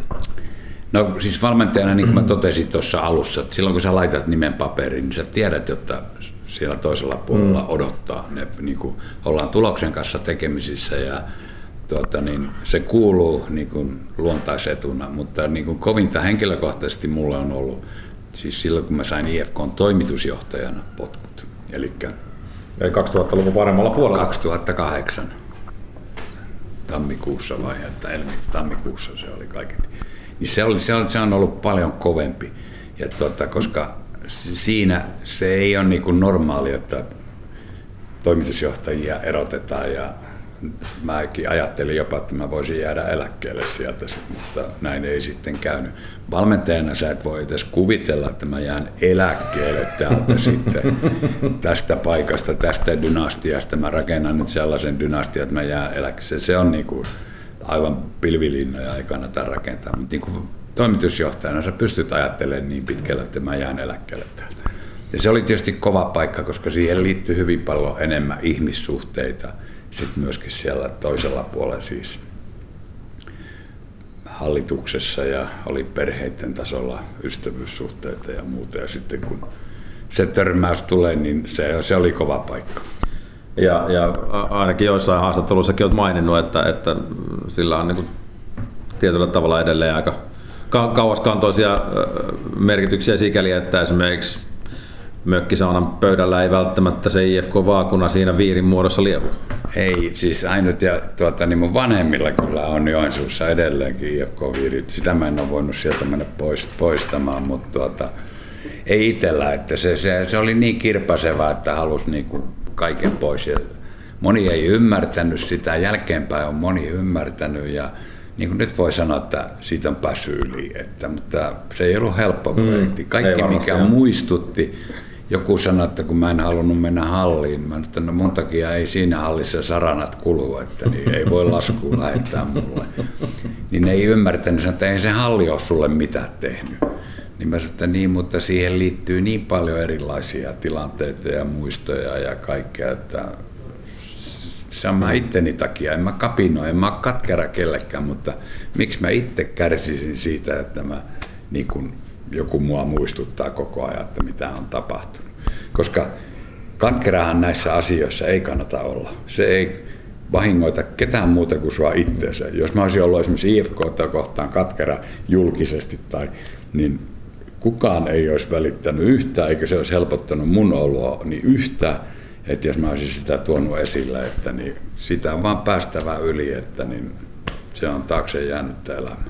No 0.92 1.16
siis 1.20 1.42
valmentajana, 1.42 1.94
niin 1.94 2.06
kuin 2.06 2.14
mä 2.14 2.22
totesin 2.22 2.68
tuossa 2.68 3.00
alussa, 3.00 3.40
että 3.40 3.54
silloin 3.54 3.74
kun 3.74 3.80
sä 3.80 3.94
laitat 3.94 4.26
nimen 4.26 4.52
paperiin, 4.52 5.04
niin 5.04 5.12
sä 5.12 5.24
tiedät, 5.24 5.70
että 5.70 6.02
siellä 6.46 6.76
toisella 6.76 7.16
puolella 7.26 7.60
mm. 7.60 7.68
odottaa. 7.68 8.26
Ne, 8.30 8.46
niin 8.60 8.78
kuin, 8.78 8.96
ollaan 9.24 9.48
tuloksen 9.48 9.92
kanssa 9.92 10.18
tekemisissä 10.18 10.96
ja 10.96 11.22
tuota, 11.88 12.20
niin, 12.20 12.50
se 12.64 12.80
kuuluu 12.80 13.46
niin 13.48 13.66
kuin, 13.66 14.00
luontaisetuna, 14.18 15.08
mutta 15.08 15.48
niin 15.48 15.64
kuin, 15.64 15.78
kovinta 15.78 16.20
henkilökohtaisesti 16.20 17.08
mulla 17.08 17.38
on 17.38 17.52
ollut 17.52 17.84
siis 18.34 18.62
silloin 18.62 18.84
kun 18.84 18.96
mä 18.96 19.04
sain 19.04 19.28
IFKn 19.28 19.70
toimitusjohtajana 19.76 20.82
potkut. 20.96 21.46
Elikkä 21.72 22.10
Eli 22.80 22.90
2000-luvun 22.90 23.52
paremmalla 23.52 23.90
puolella? 23.90 24.24
2008 24.24 25.32
tammikuussa 26.86 27.62
vai 27.62 27.76
että 27.86 28.08
tammikuussa 28.52 29.16
se 29.16 29.26
oli 29.36 29.46
kaikki. 29.46 29.88
Niin 30.40 30.48
se, 30.48 30.64
oli, 30.64 30.80
se, 30.80 30.94
on, 30.94 31.10
se 31.10 31.18
on 31.18 31.32
ollut 31.32 31.60
paljon 31.60 31.92
kovempi. 31.92 32.52
Ja 32.98 33.08
tuota, 33.08 33.46
koska 33.46 33.96
siinä 34.28 35.04
se 35.24 35.54
ei 35.54 35.76
ole 35.76 35.84
niin 35.84 36.02
kuin 36.02 36.20
normaali, 36.20 36.72
että 36.72 37.04
toimitusjohtajia 38.22 39.20
erotetaan 39.20 39.92
ja 39.92 40.14
mäkin 41.02 41.50
ajattelin 41.50 41.96
jopa, 41.96 42.16
että 42.16 42.34
mä 42.34 42.50
voisin 42.50 42.80
jäädä 42.80 43.02
eläkkeelle 43.02 43.62
sieltä, 43.76 44.06
mutta 44.28 44.60
näin 44.80 45.04
ei 45.04 45.20
sitten 45.20 45.58
käynyt. 45.58 45.92
Valmentajana 46.34 46.94
sä 46.94 47.10
et 47.10 47.24
voi 47.24 47.42
edes 47.42 47.64
kuvitella, 47.64 48.30
että 48.30 48.46
mä 48.46 48.60
jään 48.60 48.88
eläkkeelle 49.00 49.86
täältä 49.98 50.38
sitten 50.38 50.96
tästä 51.60 51.96
paikasta, 51.96 52.54
tästä 52.54 53.02
dynastiasta. 53.02 53.76
Mä 53.76 53.90
rakennan 53.90 54.38
nyt 54.38 54.48
sellaisen 54.48 54.98
dynastian, 54.98 55.42
että 55.42 55.54
mä 55.54 55.62
jään 55.62 55.94
eläkkeelle. 55.94 56.44
Se 56.44 56.56
on 56.56 56.70
niin 56.70 56.84
kuin 56.84 57.04
aivan 57.64 57.96
pilvilinnoja, 58.20 58.96
ei 58.96 59.02
kannata 59.02 59.44
rakentaa, 59.44 59.96
mutta 59.96 60.14
niin 60.14 60.20
kuin 60.20 60.48
toimitusjohtajana 60.74 61.62
sä 61.62 61.72
pystyt 61.72 62.12
ajattelemaan 62.12 62.68
niin 62.68 62.84
pitkälle, 62.84 63.22
että 63.22 63.40
mä 63.40 63.56
jään 63.56 63.78
eläkkeelle 63.78 64.26
täältä. 64.36 64.70
Ja 65.12 65.22
se 65.22 65.30
oli 65.30 65.42
tietysti 65.42 65.72
kova 65.72 66.04
paikka, 66.04 66.42
koska 66.42 66.70
siihen 66.70 67.02
liittyy 67.02 67.36
hyvin 67.36 67.60
paljon 67.60 67.96
enemmän 68.02 68.38
ihmissuhteita– 68.42 69.52
sitten 69.96 70.22
myöskin 70.22 70.50
siellä 70.50 70.88
toisella 70.88 71.42
puolella 71.42 71.80
siis 71.80 72.20
hallituksessa 74.34 75.24
ja 75.24 75.46
oli 75.66 75.84
perheiden 75.84 76.54
tasolla 76.54 76.98
ystävyyssuhteita 77.24 78.32
ja 78.32 78.44
muuta. 78.44 78.78
Ja 78.78 78.88
sitten 78.88 79.20
kun 79.20 79.48
se 80.08 80.26
törmäys 80.26 80.82
tulee, 80.82 81.16
niin 81.16 81.44
se, 81.46 81.82
se 81.82 81.96
oli 81.96 82.12
kova 82.12 82.38
paikka. 82.38 82.80
Ja, 83.56 83.92
ja 83.92 84.08
ainakin 84.50 84.86
joissain 84.86 85.20
haastatteluissakin 85.20 85.86
olet 85.86 85.96
maininnut, 85.96 86.38
että, 86.38 86.62
että 86.62 86.96
sillä 87.48 87.78
on 87.78 87.88
niin 87.88 87.96
kuin 87.96 88.08
tietyllä 88.98 89.26
tavalla 89.26 89.60
edelleen 89.60 89.94
aika 89.94 90.14
kauaskantoisia 90.94 91.82
merkityksiä 92.58 93.16
sikäli, 93.16 93.50
että 93.50 93.82
esimerkiksi 93.82 94.53
mökkisaunan 95.24 95.86
pöydällä 95.86 96.42
ei 96.42 96.50
välttämättä 96.50 97.08
se 97.08 97.26
IFK-vaakuna 97.26 98.08
siinä 98.08 98.36
viirin 98.36 98.64
muodossa 98.64 99.04
lievu. 99.04 99.26
Ei, 99.76 100.10
siis 100.12 100.44
ainut 100.44 100.82
ja 100.82 101.00
tuota, 101.16 101.46
niin 101.46 101.58
mun 101.58 101.74
vanhemmilla 101.74 102.30
kyllä 102.30 102.66
on 102.66 102.88
Joensuussa 102.88 103.48
edelleenkin 103.48 104.08
IFK-viirit. 104.08 104.90
Sitä 104.90 105.14
mä 105.14 105.28
en 105.28 105.40
ole 105.40 105.50
voinut 105.50 105.76
sieltä 105.76 106.04
mennä 106.04 106.24
pois, 106.38 106.68
poistamaan, 106.78 107.42
mutta 107.42 107.78
tuota, 107.78 108.08
ei 108.86 109.08
itsellä, 109.08 109.54
että 109.54 109.76
se, 109.76 109.96
se, 109.96 110.24
se, 110.28 110.38
oli 110.38 110.54
niin 110.54 110.78
kirpaseva, 110.78 111.50
että 111.50 111.74
halusi 111.74 112.10
niin 112.10 112.24
kuin 112.24 112.42
kaiken 112.74 113.10
pois. 113.10 113.46
Ja 113.46 113.58
moni 114.20 114.48
ei 114.48 114.66
ymmärtänyt 114.66 115.40
sitä, 115.40 115.76
jälkeenpäin 115.76 116.48
on 116.48 116.54
moni 116.54 116.88
ymmärtänyt 116.88 117.68
ja 117.68 117.90
niin 118.36 118.48
kuin 118.48 118.58
nyt 118.58 118.78
voi 118.78 118.92
sanoa, 118.92 119.16
että 119.16 119.50
siitä 119.60 119.88
on 119.88 119.96
päässyt 119.96 120.34
yli, 120.34 120.72
että, 120.74 121.08
mutta 121.08 121.52
se 121.74 121.84
ei 121.84 121.96
ollut 121.96 122.16
helppo 122.16 122.52
mm, 122.52 122.56
projekti. 122.56 123.04
Kaikki, 123.04 123.42
mikä 123.42 123.78
muistutti, 123.78 124.74
joku 125.30 125.58
sanoi, 125.58 125.84
että 125.84 126.02
kun 126.02 126.16
mä 126.16 126.30
en 126.30 126.40
halunnut 126.40 126.80
mennä 126.80 127.04
halliin, 127.04 127.60
mä 127.60 127.68
sanoin, 127.68 127.84
että 127.84 128.00
no 128.00 128.12
mun 128.12 128.30
takia 128.30 128.74
ei 128.74 128.86
siinä 128.86 129.20
hallissa 129.20 129.62
saranat 129.62 130.14
kulu, 130.14 130.58
että 130.58 130.90
niin 130.90 131.14
ei 131.14 131.30
voi 131.30 131.50
laskua 131.50 131.98
lähettää 131.98 132.44
mulle. 132.44 132.84
Niin 133.70 133.82
ne 133.82 133.92
ei 133.92 134.04
ymmärtänyt, 134.04 134.66
että 134.66 134.86
ei 134.86 134.98
se 134.98 135.10
halli 135.10 135.50
ole 135.50 135.60
sulle 135.60 135.88
mitään 135.88 136.30
tehnyt. 136.40 136.78
Niin 137.38 137.48
mä 137.48 137.58
sanoin, 137.58 137.70
että 137.70 137.86
niin, 137.86 138.10
mutta 138.10 138.40
siihen 138.40 138.78
liittyy 138.78 139.20
niin 139.20 139.46
paljon 139.46 139.80
erilaisia 139.80 140.52
tilanteita 140.52 141.28
ja 141.28 141.44
muistoja 141.44 142.18
ja 142.18 142.34
kaikkea, 142.34 142.90
että 142.90 143.28
mä 144.92 145.12
itteni 145.12 145.52
takia. 145.52 145.92
En 145.92 146.00
mä 146.00 146.12
kapinoi, 146.12 146.70
en 146.70 146.76
mä 146.76 146.98
katkera 147.00 147.48
kellekään, 147.48 148.04
mutta 148.04 148.32
miksi 148.78 149.00
mä 149.00 149.08
itse 149.08 149.44
kärsisin 149.44 150.16
siitä, 150.16 150.60
että 150.60 150.82
mä, 150.82 151.02
niin 151.50 151.66
kun 151.66 151.92
joku 152.30 152.60
mua 152.60 152.84
muistuttaa 152.84 153.50
koko 153.50 153.86
ajan, 153.86 154.02
että 154.02 154.22
mitä 154.22 154.48
on 154.48 154.66
tapahtunut. 154.66 155.30
Koska 155.72 156.06
katkerahan 156.78 157.40
näissä 157.40 157.74
asioissa 157.74 158.26
ei 158.26 158.40
kannata 158.40 158.80
olla. 158.80 159.10
Se 159.26 159.44
ei 159.44 159.84
vahingoita 160.32 160.82
ketään 160.82 161.28
muuta 161.28 161.58
kuin 161.58 161.72
sua 161.72 161.92
itseensä. 161.92 162.48
Jos 162.48 162.74
mä 162.74 162.82
olisin 162.82 163.02
ollut 163.02 163.20
esimerkiksi 163.20 163.58
IFK 163.58 163.80
kohtaan 164.12 164.48
katkera 164.48 164.98
julkisesti, 165.28 166.00
tai, 166.08 166.30
niin 166.72 166.98
kukaan 167.60 168.08
ei 168.08 168.30
olisi 168.30 168.50
välittänyt 168.50 169.08
yhtään, 169.08 169.48
eikä 169.48 169.66
se 169.66 169.76
olisi 169.76 169.92
helpottanut 169.92 170.48
mun 170.48 170.72
oloa 170.72 171.22
niin 171.24 171.44
yhtään, 171.44 172.00
että 172.46 172.68
jos 172.68 172.78
mä 172.78 172.90
olisin 172.90 173.08
sitä 173.08 173.38
tuonut 173.38 173.78
esille, 173.78 174.26
että 174.26 174.52
niin 174.52 174.74
sitä 174.96 175.34
on 175.34 175.42
vaan 175.42 175.58
päästävä 175.58 176.16
yli, 176.16 176.52
että 176.52 176.84
niin 176.84 177.10
se 177.74 177.88
on 177.88 178.02
taakse 178.02 178.44
jäänyt 178.44 178.88
elämä. 178.88 179.24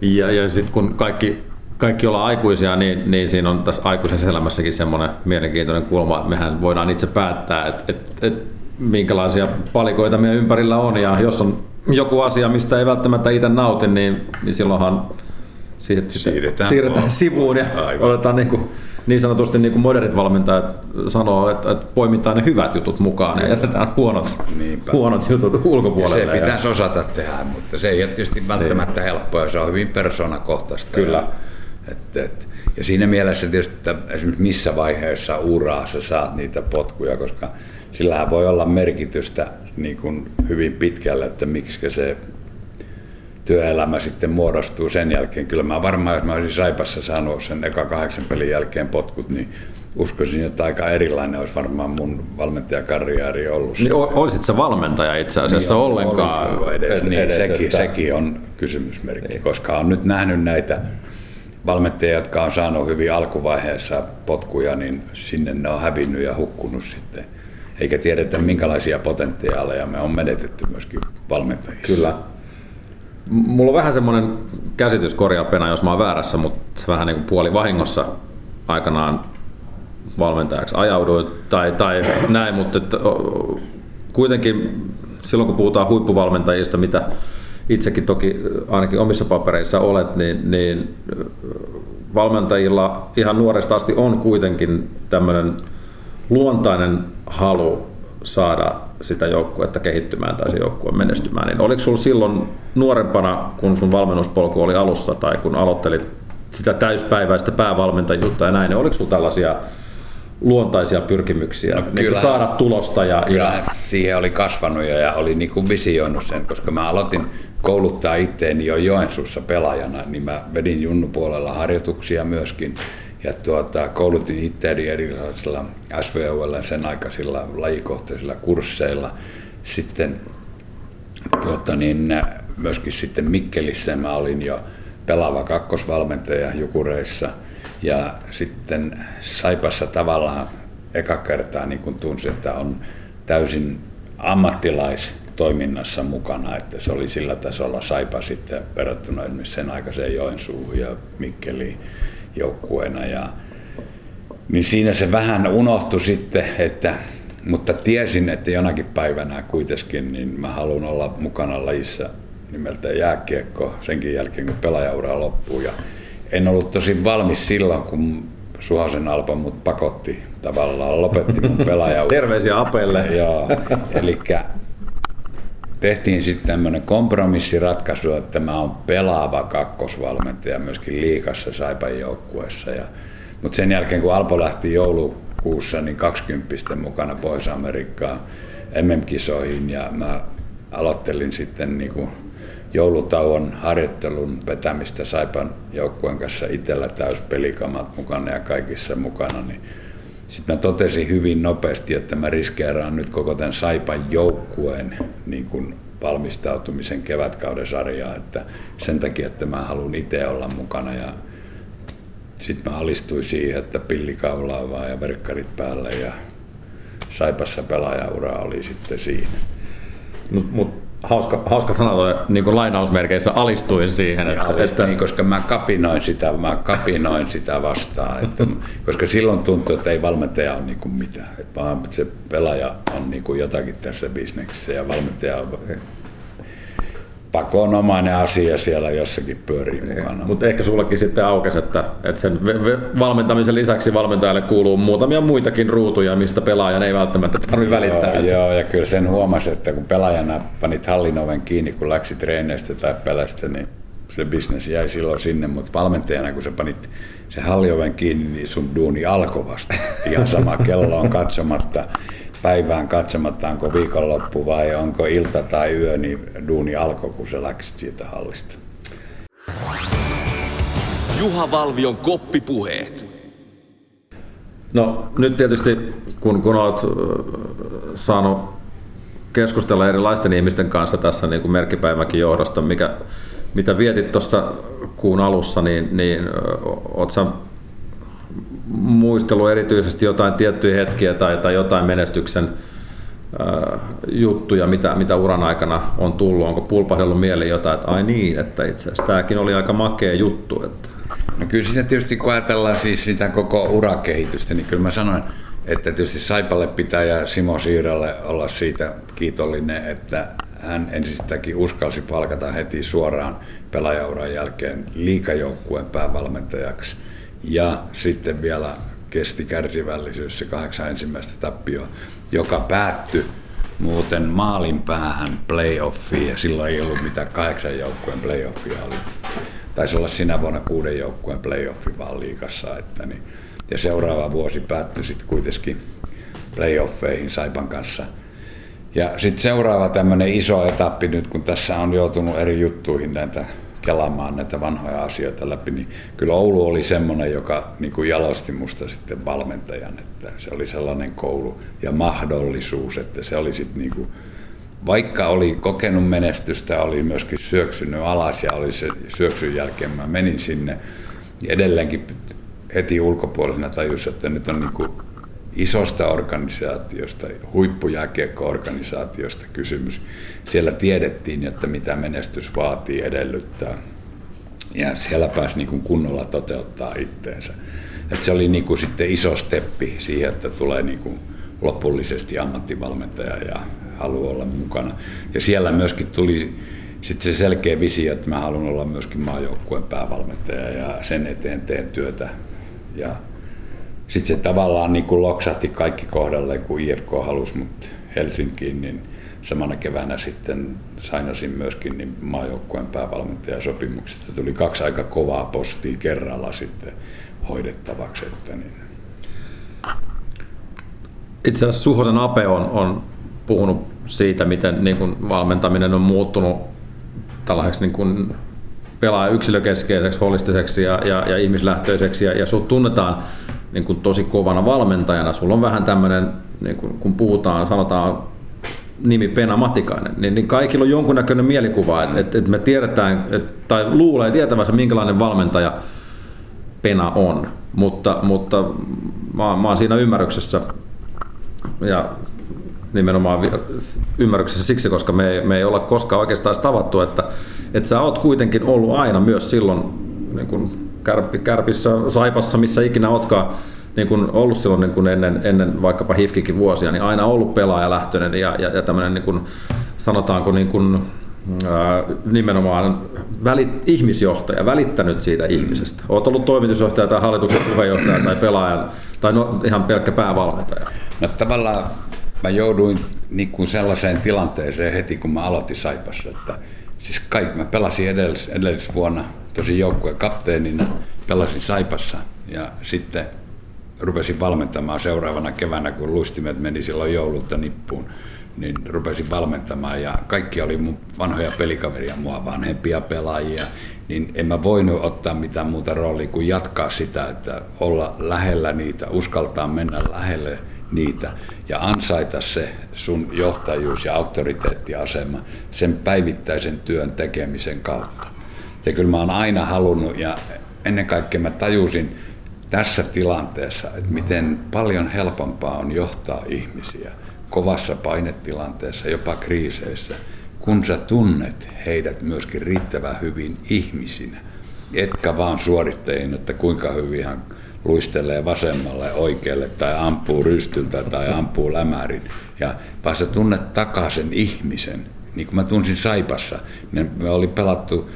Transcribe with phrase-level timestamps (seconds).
[0.00, 1.38] Ja, ja sitten kun kaikki,
[1.78, 6.60] kaikki ollaan aikuisia, niin, niin siinä on tässä aikuisessa elämässäkin semmoinen mielenkiintoinen kulma, että mehän
[6.60, 12.20] voidaan itse päättää, että, että, että minkälaisia palikoita meidän ympärillä on, ja jos on joku
[12.20, 15.06] asia, mistä ei välttämättä itse nauti, niin, niin silloinhan
[15.78, 18.10] siitä siirretään, siirretään sivuun ja Aivan.
[18.10, 18.68] otetaan niin kuin
[19.06, 23.48] niin sanotusti niin kuin modernit valmentajat sanoo, että, että poimitaan ne hyvät jutut mukaan ja
[23.48, 24.34] jätetään huonot,
[24.92, 26.24] huonot jutut ulkopuolelle.
[26.24, 29.04] Ja se pitäisi osata tehdä, mutta se ei ole tietysti välttämättä niin.
[29.04, 30.92] helppoa, se on hyvin persoonakohtaista.
[30.94, 31.16] Kyllä.
[31.16, 31.28] Ja,
[31.90, 37.16] et, et, ja siinä mielessä tietysti, että esimerkiksi missä vaiheessa uraa sä saat niitä potkuja,
[37.16, 37.50] koska
[37.92, 42.16] sillähän voi olla merkitystä niin kuin hyvin pitkälle, että miksi se
[43.44, 45.46] työelämä sitten muodostuu sen jälkeen.
[45.46, 49.48] Kyllä mä varmaan, jos mä olisin Saipassa saanut sen eka kahdeksan pelin jälkeen potkut, niin
[49.96, 53.78] uskoisin, että aika erilainen olisi varmaan mun valmentajakarrieri ollut.
[53.78, 57.76] Niin, olisit se valmentaja itse asiassa niin, ollenkaan edes, edes, niin, edes, sekin, että...
[57.76, 59.42] sekin on kysymysmerkki, niin.
[59.42, 60.80] koska on nyt nähnyt näitä
[61.68, 67.24] valmentajia, jotka on saanut hyvin alkuvaiheessa potkuja, niin sinne ne on hävinnyt ja hukkunut sitten.
[67.80, 71.00] Eikä tiedetä, minkälaisia potentiaaleja me on menetetty myöskin
[71.30, 71.94] valmentajissa.
[71.94, 72.14] Kyllä.
[73.30, 74.38] Mulla on vähän semmoinen
[74.76, 78.04] käsitys korjaapena, jos mä oon väärässä, mutta vähän niin kuin puoli vahingossa
[78.68, 79.20] aikanaan
[80.18, 82.96] valmentajaksi ajauduin tai, tai näin, mutta että,
[84.12, 84.86] kuitenkin
[85.22, 87.08] silloin kun puhutaan huippuvalmentajista, mitä
[87.68, 90.94] itsekin toki ainakin omissa papereissa olet, niin, niin
[92.14, 95.56] valmentajilla ihan nuoresta asti on kuitenkin tämmöinen
[96.30, 97.86] luontainen halu
[98.22, 103.92] saada sitä joukkuetta kehittymään tai se joukkue menestymään, niin oliko sinulla silloin nuorempana, kun sun
[103.92, 106.12] valmennuspolku oli alussa tai kun aloittelit
[106.50, 109.56] sitä täyspäiväistä päävalmentajuutta ja näin, niin oliko sinulla tällaisia
[110.40, 113.04] luontaisia pyrkimyksiä no, niin kyllä, saada tulosta?
[113.04, 113.64] Ja, kyllä ja...
[113.72, 117.26] siihen oli kasvanut ja, ja oli niin kuin visioinut sen, koska mä aloitin
[117.62, 122.74] kouluttaa itteeni jo Joensuussa pelaajana, niin mä vedin junnupuolella harjoituksia myöskin
[123.24, 125.64] ja tuota, koulutin itseäni erilaisilla
[126.00, 129.10] SVOL sen aikaisilla lajikohtaisilla kursseilla.
[129.64, 130.20] Sitten
[131.42, 132.14] tuota, niin,
[132.56, 134.60] myöskin sitten Mikkelissä mä olin jo
[135.06, 137.30] pelaava kakkosvalmentaja Jukureissa.
[137.82, 140.48] Ja sitten Saipassa tavallaan
[140.94, 142.80] eka kertaa niin kun tunsin, että on
[143.26, 143.80] täysin
[144.18, 150.88] ammattilaistoiminnassa mukana, että se oli sillä tasolla Saipa sitten verrattuna esimerkiksi sen aikaiseen Joensuuhun ja
[151.18, 151.80] Mikkeliin
[152.36, 153.06] joukkueena.
[153.06, 153.28] Ja,
[154.48, 156.94] niin siinä se vähän unohtui sitten, että,
[157.44, 162.10] mutta tiesin, että jonakin päivänä kuitenkin niin mä haluan olla mukana lajissa
[162.52, 165.60] nimeltä jääkiekko senkin jälkeen, kun pelaajaura loppuu.
[165.60, 165.72] Ja
[166.32, 172.10] en ollut tosi valmis silloin, kun Suhosen Alpa mut pakotti tavallaan, lopetti mun pelaajaura.
[172.20, 173.06] Terveisiä Apelle.
[173.06, 173.48] Joo,
[173.94, 174.18] eli
[175.80, 182.70] tehtiin sitten tämmöinen kompromissiratkaisu, että mä oon pelaava kakkosvalmentaja myöskin liikassa Saipan joukkueessa.
[182.70, 182.84] Ja,
[183.42, 188.20] mutta sen jälkeen kun Alpo lähti joulukuussa, niin 20 mukana Pohjois-Amerikkaan
[188.82, 190.20] MM-kisoihin ja mä
[190.72, 192.10] aloittelin sitten niin kuin
[192.72, 199.60] joulutauon harjoittelun vetämistä Saipan joukkueen kanssa itsellä täyspelikamat mukana ja kaikissa mukana, niin
[200.28, 205.74] sitten mä totesin hyvin nopeasti, että mä riskeeraan nyt koko tämän Saipan joukkueen niin kuin
[206.02, 208.44] valmistautumisen kevätkauden sarjaa, että
[208.78, 211.12] sen takia, että mä haluan itse olla mukana ja
[212.38, 216.12] sitten mä alistuin siihen, että pillikaulaa vaan ja verkkarit päälle ja
[217.10, 219.28] Saipassa pelaajaura oli sitten siinä.
[220.30, 224.28] Mut, mut hauska, hauska sana toi, niin kuin lainausmerkeissä alistuin siihen.
[224.28, 228.46] Että, että, niin, koska mä kapinoin sitä, mä kapinoin sitä vastaan, että,
[228.86, 233.10] koska silloin tuntuu, että ei valmentaja ole niin kuin mitään, että vaan se pelaaja on
[233.10, 235.58] niin kuin jotakin tässä bisneksessä ja valmentaja on
[237.32, 240.24] pakonomainen asia siellä jossakin pyörii mukana.
[240.24, 242.40] Mutta ehkä sullekin sitten aukesi, että, että sen
[242.98, 248.14] valmentamisen lisäksi valmentajalle kuuluu muutamia muitakin ruutuja, mistä pelaajan ei välttämättä tarvitse välittää.
[248.14, 252.74] Joo, joo, ja kyllä sen huomasi, että kun pelaajana panit hallinoven kiinni, kun läksi treeneistä
[252.74, 253.68] tai pelästä, niin
[254.08, 256.90] se bisnes jäi silloin sinne, mutta valmentajana kun sä panit
[257.28, 259.74] se hallioven kiinni, niin sun duuni alkoi vasta.
[260.10, 261.84] Ihan sama kello on katsomatta
[262.42, 267.74] päivään katsomatta, onko viikonloppu vai onko ilta tai yö, niin duuni alkoi, kun se läksi
[267.76, 268.54] siitä hallista.
[271.20, 273.06] Juha Valvion koppipuheet.
[274.72, 276.76] No nyt tietysti, kun, kun olet
[277.94, 278.38] saanut
[279.32, 282.94] keskustella erilaisten ihmisten kanssa tässä niin kuin merkkipäiväkin johdosta, mikä,
[283.54, 284.52] mitä vietit tuossa
[284.96, 286.20] kuun alussa, niin, niin
[286.94, 287.47] oletko
[288.68, 292.48] muistelu erityisesti jotain tiettyjä hetkiä tai, tai jotain menestyksen
[293.40, 296.46] äh, juttuja, mitä, mitä uran aikana on tullut?
[296.46, 300.64] Onko pulpahdellut mieleen jotain, että ai niin, että itse asiassa tämäkin oli aika makea juttu?
[300.64, 300.88] Että...
[301.38, 305.22] No kyllä siinä tietysti kun ajatellaan siis sitä koko urakehitystä, niin kyllä mä sanoin,
[305.66, 310.28] että tietysti Saipalle pitää ja Simo Siiralle olla siitä kiitollinen, että
[310.60, 313.36] hän ensistäkin uskalsi palkata heti suoraan
[313.70, 316.96] pelaajauran jälkeen liikajoukkueen päävalmentajaksi–
[317.44, 318.70] ja sitten vielä
[319.10, 321.88] kesti kärsivällisyys se kahdeksan ensimmäistä tappioa,
[322.32, 323.26] joka päättyi
[323.78, 328.94] muuten maalin päähän playoffiin ja silloin ei ollut mitään kahdeksan joukkueen playoffia oli.
[329.74, 332.78] Taisi olla sinä vuonna kuuden joukkueen playoffi vaan liikassa.
[332.78, 333.22] Että niin.
[333.70, 335.82] Ja seuraava vuosi päättyi sitten kuitenkin
[336.54, 338.04] playoffeihin Saipan kanssa.
[338.94, 343.44] Ja sitten seuraava tämmöinen iso etappi nyt, kun tässä on joutunut eri juttuihin näitä
[343.82, 348.88] kelaamaan näitä vanhoja asioita läpi, niin kyllä Oulu oli semmoinen, joka niin kuin jalosti musta
[348.88, 354.08] sitten valmentajan, että se oli sellainen koulu ja mahdollisuus, että se oli sitten niin kuin,
[354.86, 360.38] vaikka oli kokenut menestystä, oli myöskin syöksynyt alas ja oli se syöksyn jälkeen mä menin
[360.38, 360.78] sinne,
[361.40, 362.06] niin edelleenkin
[362.74, 364.90] heti ulkopuolisena tajus, että nyt on niin kuin
[365.58, 370.00] isosta organisaatiosta, huippujääkiekko-organisaatiosta kysymys.
[370.50, 373.78] Siellä tiedettiin, että mitä menestys vaatii, edellyttää.
[374.74, 377.52] Ja siellä pääsi niin kuin kunnolla toteuttaa itteensä.
[378.10, 381.18] Et se oli niin kuin sitten iso steppi siihen, että tulee niin kuin
[381.62, 383.60] lopullisesti ammattivalmentaja ja
[383.96, 384.94] haluaa olla mukana.
[385.34, 386.54] Ja siellä myöskin tuli
[387.02, 391.88] sitten se selkeä visio, että mä haluan olla myöskin maajoukkueen päävalmentaja ja sen eteen teen
[391.88, 392.28] työtä.
[392.96, 393.16] Ja
[394.08, 399.02] sitten se tavallaan niin kuin loksahti kaikki kohdalle, kun IFK halusi mut Helsinkiin, niin
[399.42, 404.32] samana keväänä sitten sainasin myöskin niin maajoukkueen päävalmentajasopimuksesta.
[404.32, 406.92] Tuli kaksi aika kovaa postia kerralla sitten
[407.48, 408.26] hoidettavaksi.
[408.26, 408.72] Että niin.
[411.44, 413.02] Itse asiassa Suhosen Ape on, on
[413.46, 416.58] puhunut siitä, miten niin kuin valmentaminen on muuttunut
[417.44, 418.34] tällaiseksi niin kuin
[419.00, 423.22] pelaa yksilökeskeiseksi, holistiseksi ja, ja, ja ihmislähtöiseksi ja, ja sut tunnetaan
[423.72, 425.32] niin kuin tosi kovana valmentajana.
[425.32, 426.28] Sulla on vähän tämmöinen,
[426.60, 428.18] niin kuin, kun puhutaan, sanotaan
[429.04, 433.52] nimi Pena Matikainen, niin, niin kaikilla on jonkunnäköinen mielikuva, että, että, että me tiedetään, että,
[433.68, 435.72] tai luulee tietävänsä, minkälainen valmentaja
[436.82, 437.48] Pena on.
[437.72, 438.64] Mutta, mutta
[439.34, 440.60] mä, mä oon siinä ymmärryksessä
[441.80, 442.10] ja
[442.92, 443.48] nimenomaan
[444.18, 447.24] ymmärryksessä siksi, koska me ei, me ei olla koskaan oikeastaan tavattu, että,
[447.74, 449.82] että sä oot kuitenkin ollut aina myös silloin
[450.34, 453.54] niin kuin kärpi, Kärpissä, Saipassa, missä ikinä otkaan
[453.96, 458.34] niin kuin ollut silloin niin kuin ennen, ennen vaikkapa Hifkikin vuosia, niin aina ollut pelaajalähtöinen
[458.34, 459.40] ja, ja, ja tämmöinen niin kuin,
[459.96, 460.98] sanotaanko niin kuin,
[461.66, 463.02] ää, nimenomaan
[463.44, 466.02] välit, ihmisjohtaja, välittänyt siitä ihmisestä.
[466.08, 468.90] Olet ollut toimitusjohtaja tai hallituksen puheenjohtaja tai pelaajan
[469.20, 470.86] tai no, ihan pelkkä päävalmentaja.
[471.20, 471.84] No tavallaan
[472.42, 472.98] mä jouduin
[473.30, 476.58] niin kuin sellaiseen tilanteeseen heti, kun mä aloitin Saipassa, että
[476.98, 479.24] siis kaikki, mä pelasin edellis, edellisvuonna
[479.58, 480.86] tosi joukkueen kapteenina,
[481.26, 482.18] pelasin Saipassa
[482.48, 483.26] ja sitten
[484.00, 488.08] rupesin valmentamaan seuraavana keväänä, kun luistimet meni silloin joululta nippuun,
[488.56, 493.64] niin rupesin valmentamaan ja kaikki oli mun vanhoja pelikaveria, mua vanhempia pelaajia,
[494.08, 499.06] niin en mä voinut ottaa mitään muuta roolia kuin jatkaa sitä, että olla lähellä niitä,
[499.10, 500.58] uskaltaa mennä lähelle
[500.92, 501.32] niitä
[501.68, 505.38] ja ansaita se sun johtajuus ja auktoriteettiasema
[505.70, 508.37] sen päivittäisen työn tekemisen kautta.
[508.88, 510.36] Ja kyllä mä oon aina halunnut ja
[510.84, 512.16] ennen kaikkea mä tajusin
[512.70, 517.10] tässä tilanteessa, että miten paljon helpompaa on johtaa ihmisiä
[517.50, 520.14] kovassa painetilanteessa, jopa kriiseissä,
[520.60, 524.40] kun sä tunnet heidät myöskin riittävän hyvin ihmisinä,
[524.94, 527.42] etkä vaan suorittajina, että kuinka hyvin hän
[527.84, 532.22] luistelee vasemmalle oikealle tai ampuu rystyltä tai ampuu lämärin.
[532.60, 532.74] Ja
[533.04, 536.58] vaan sä tunnet takaisin ihmisen, niin kuin mä tunsin Saipassa,
[536.92, 538.10] niin me oli pelattu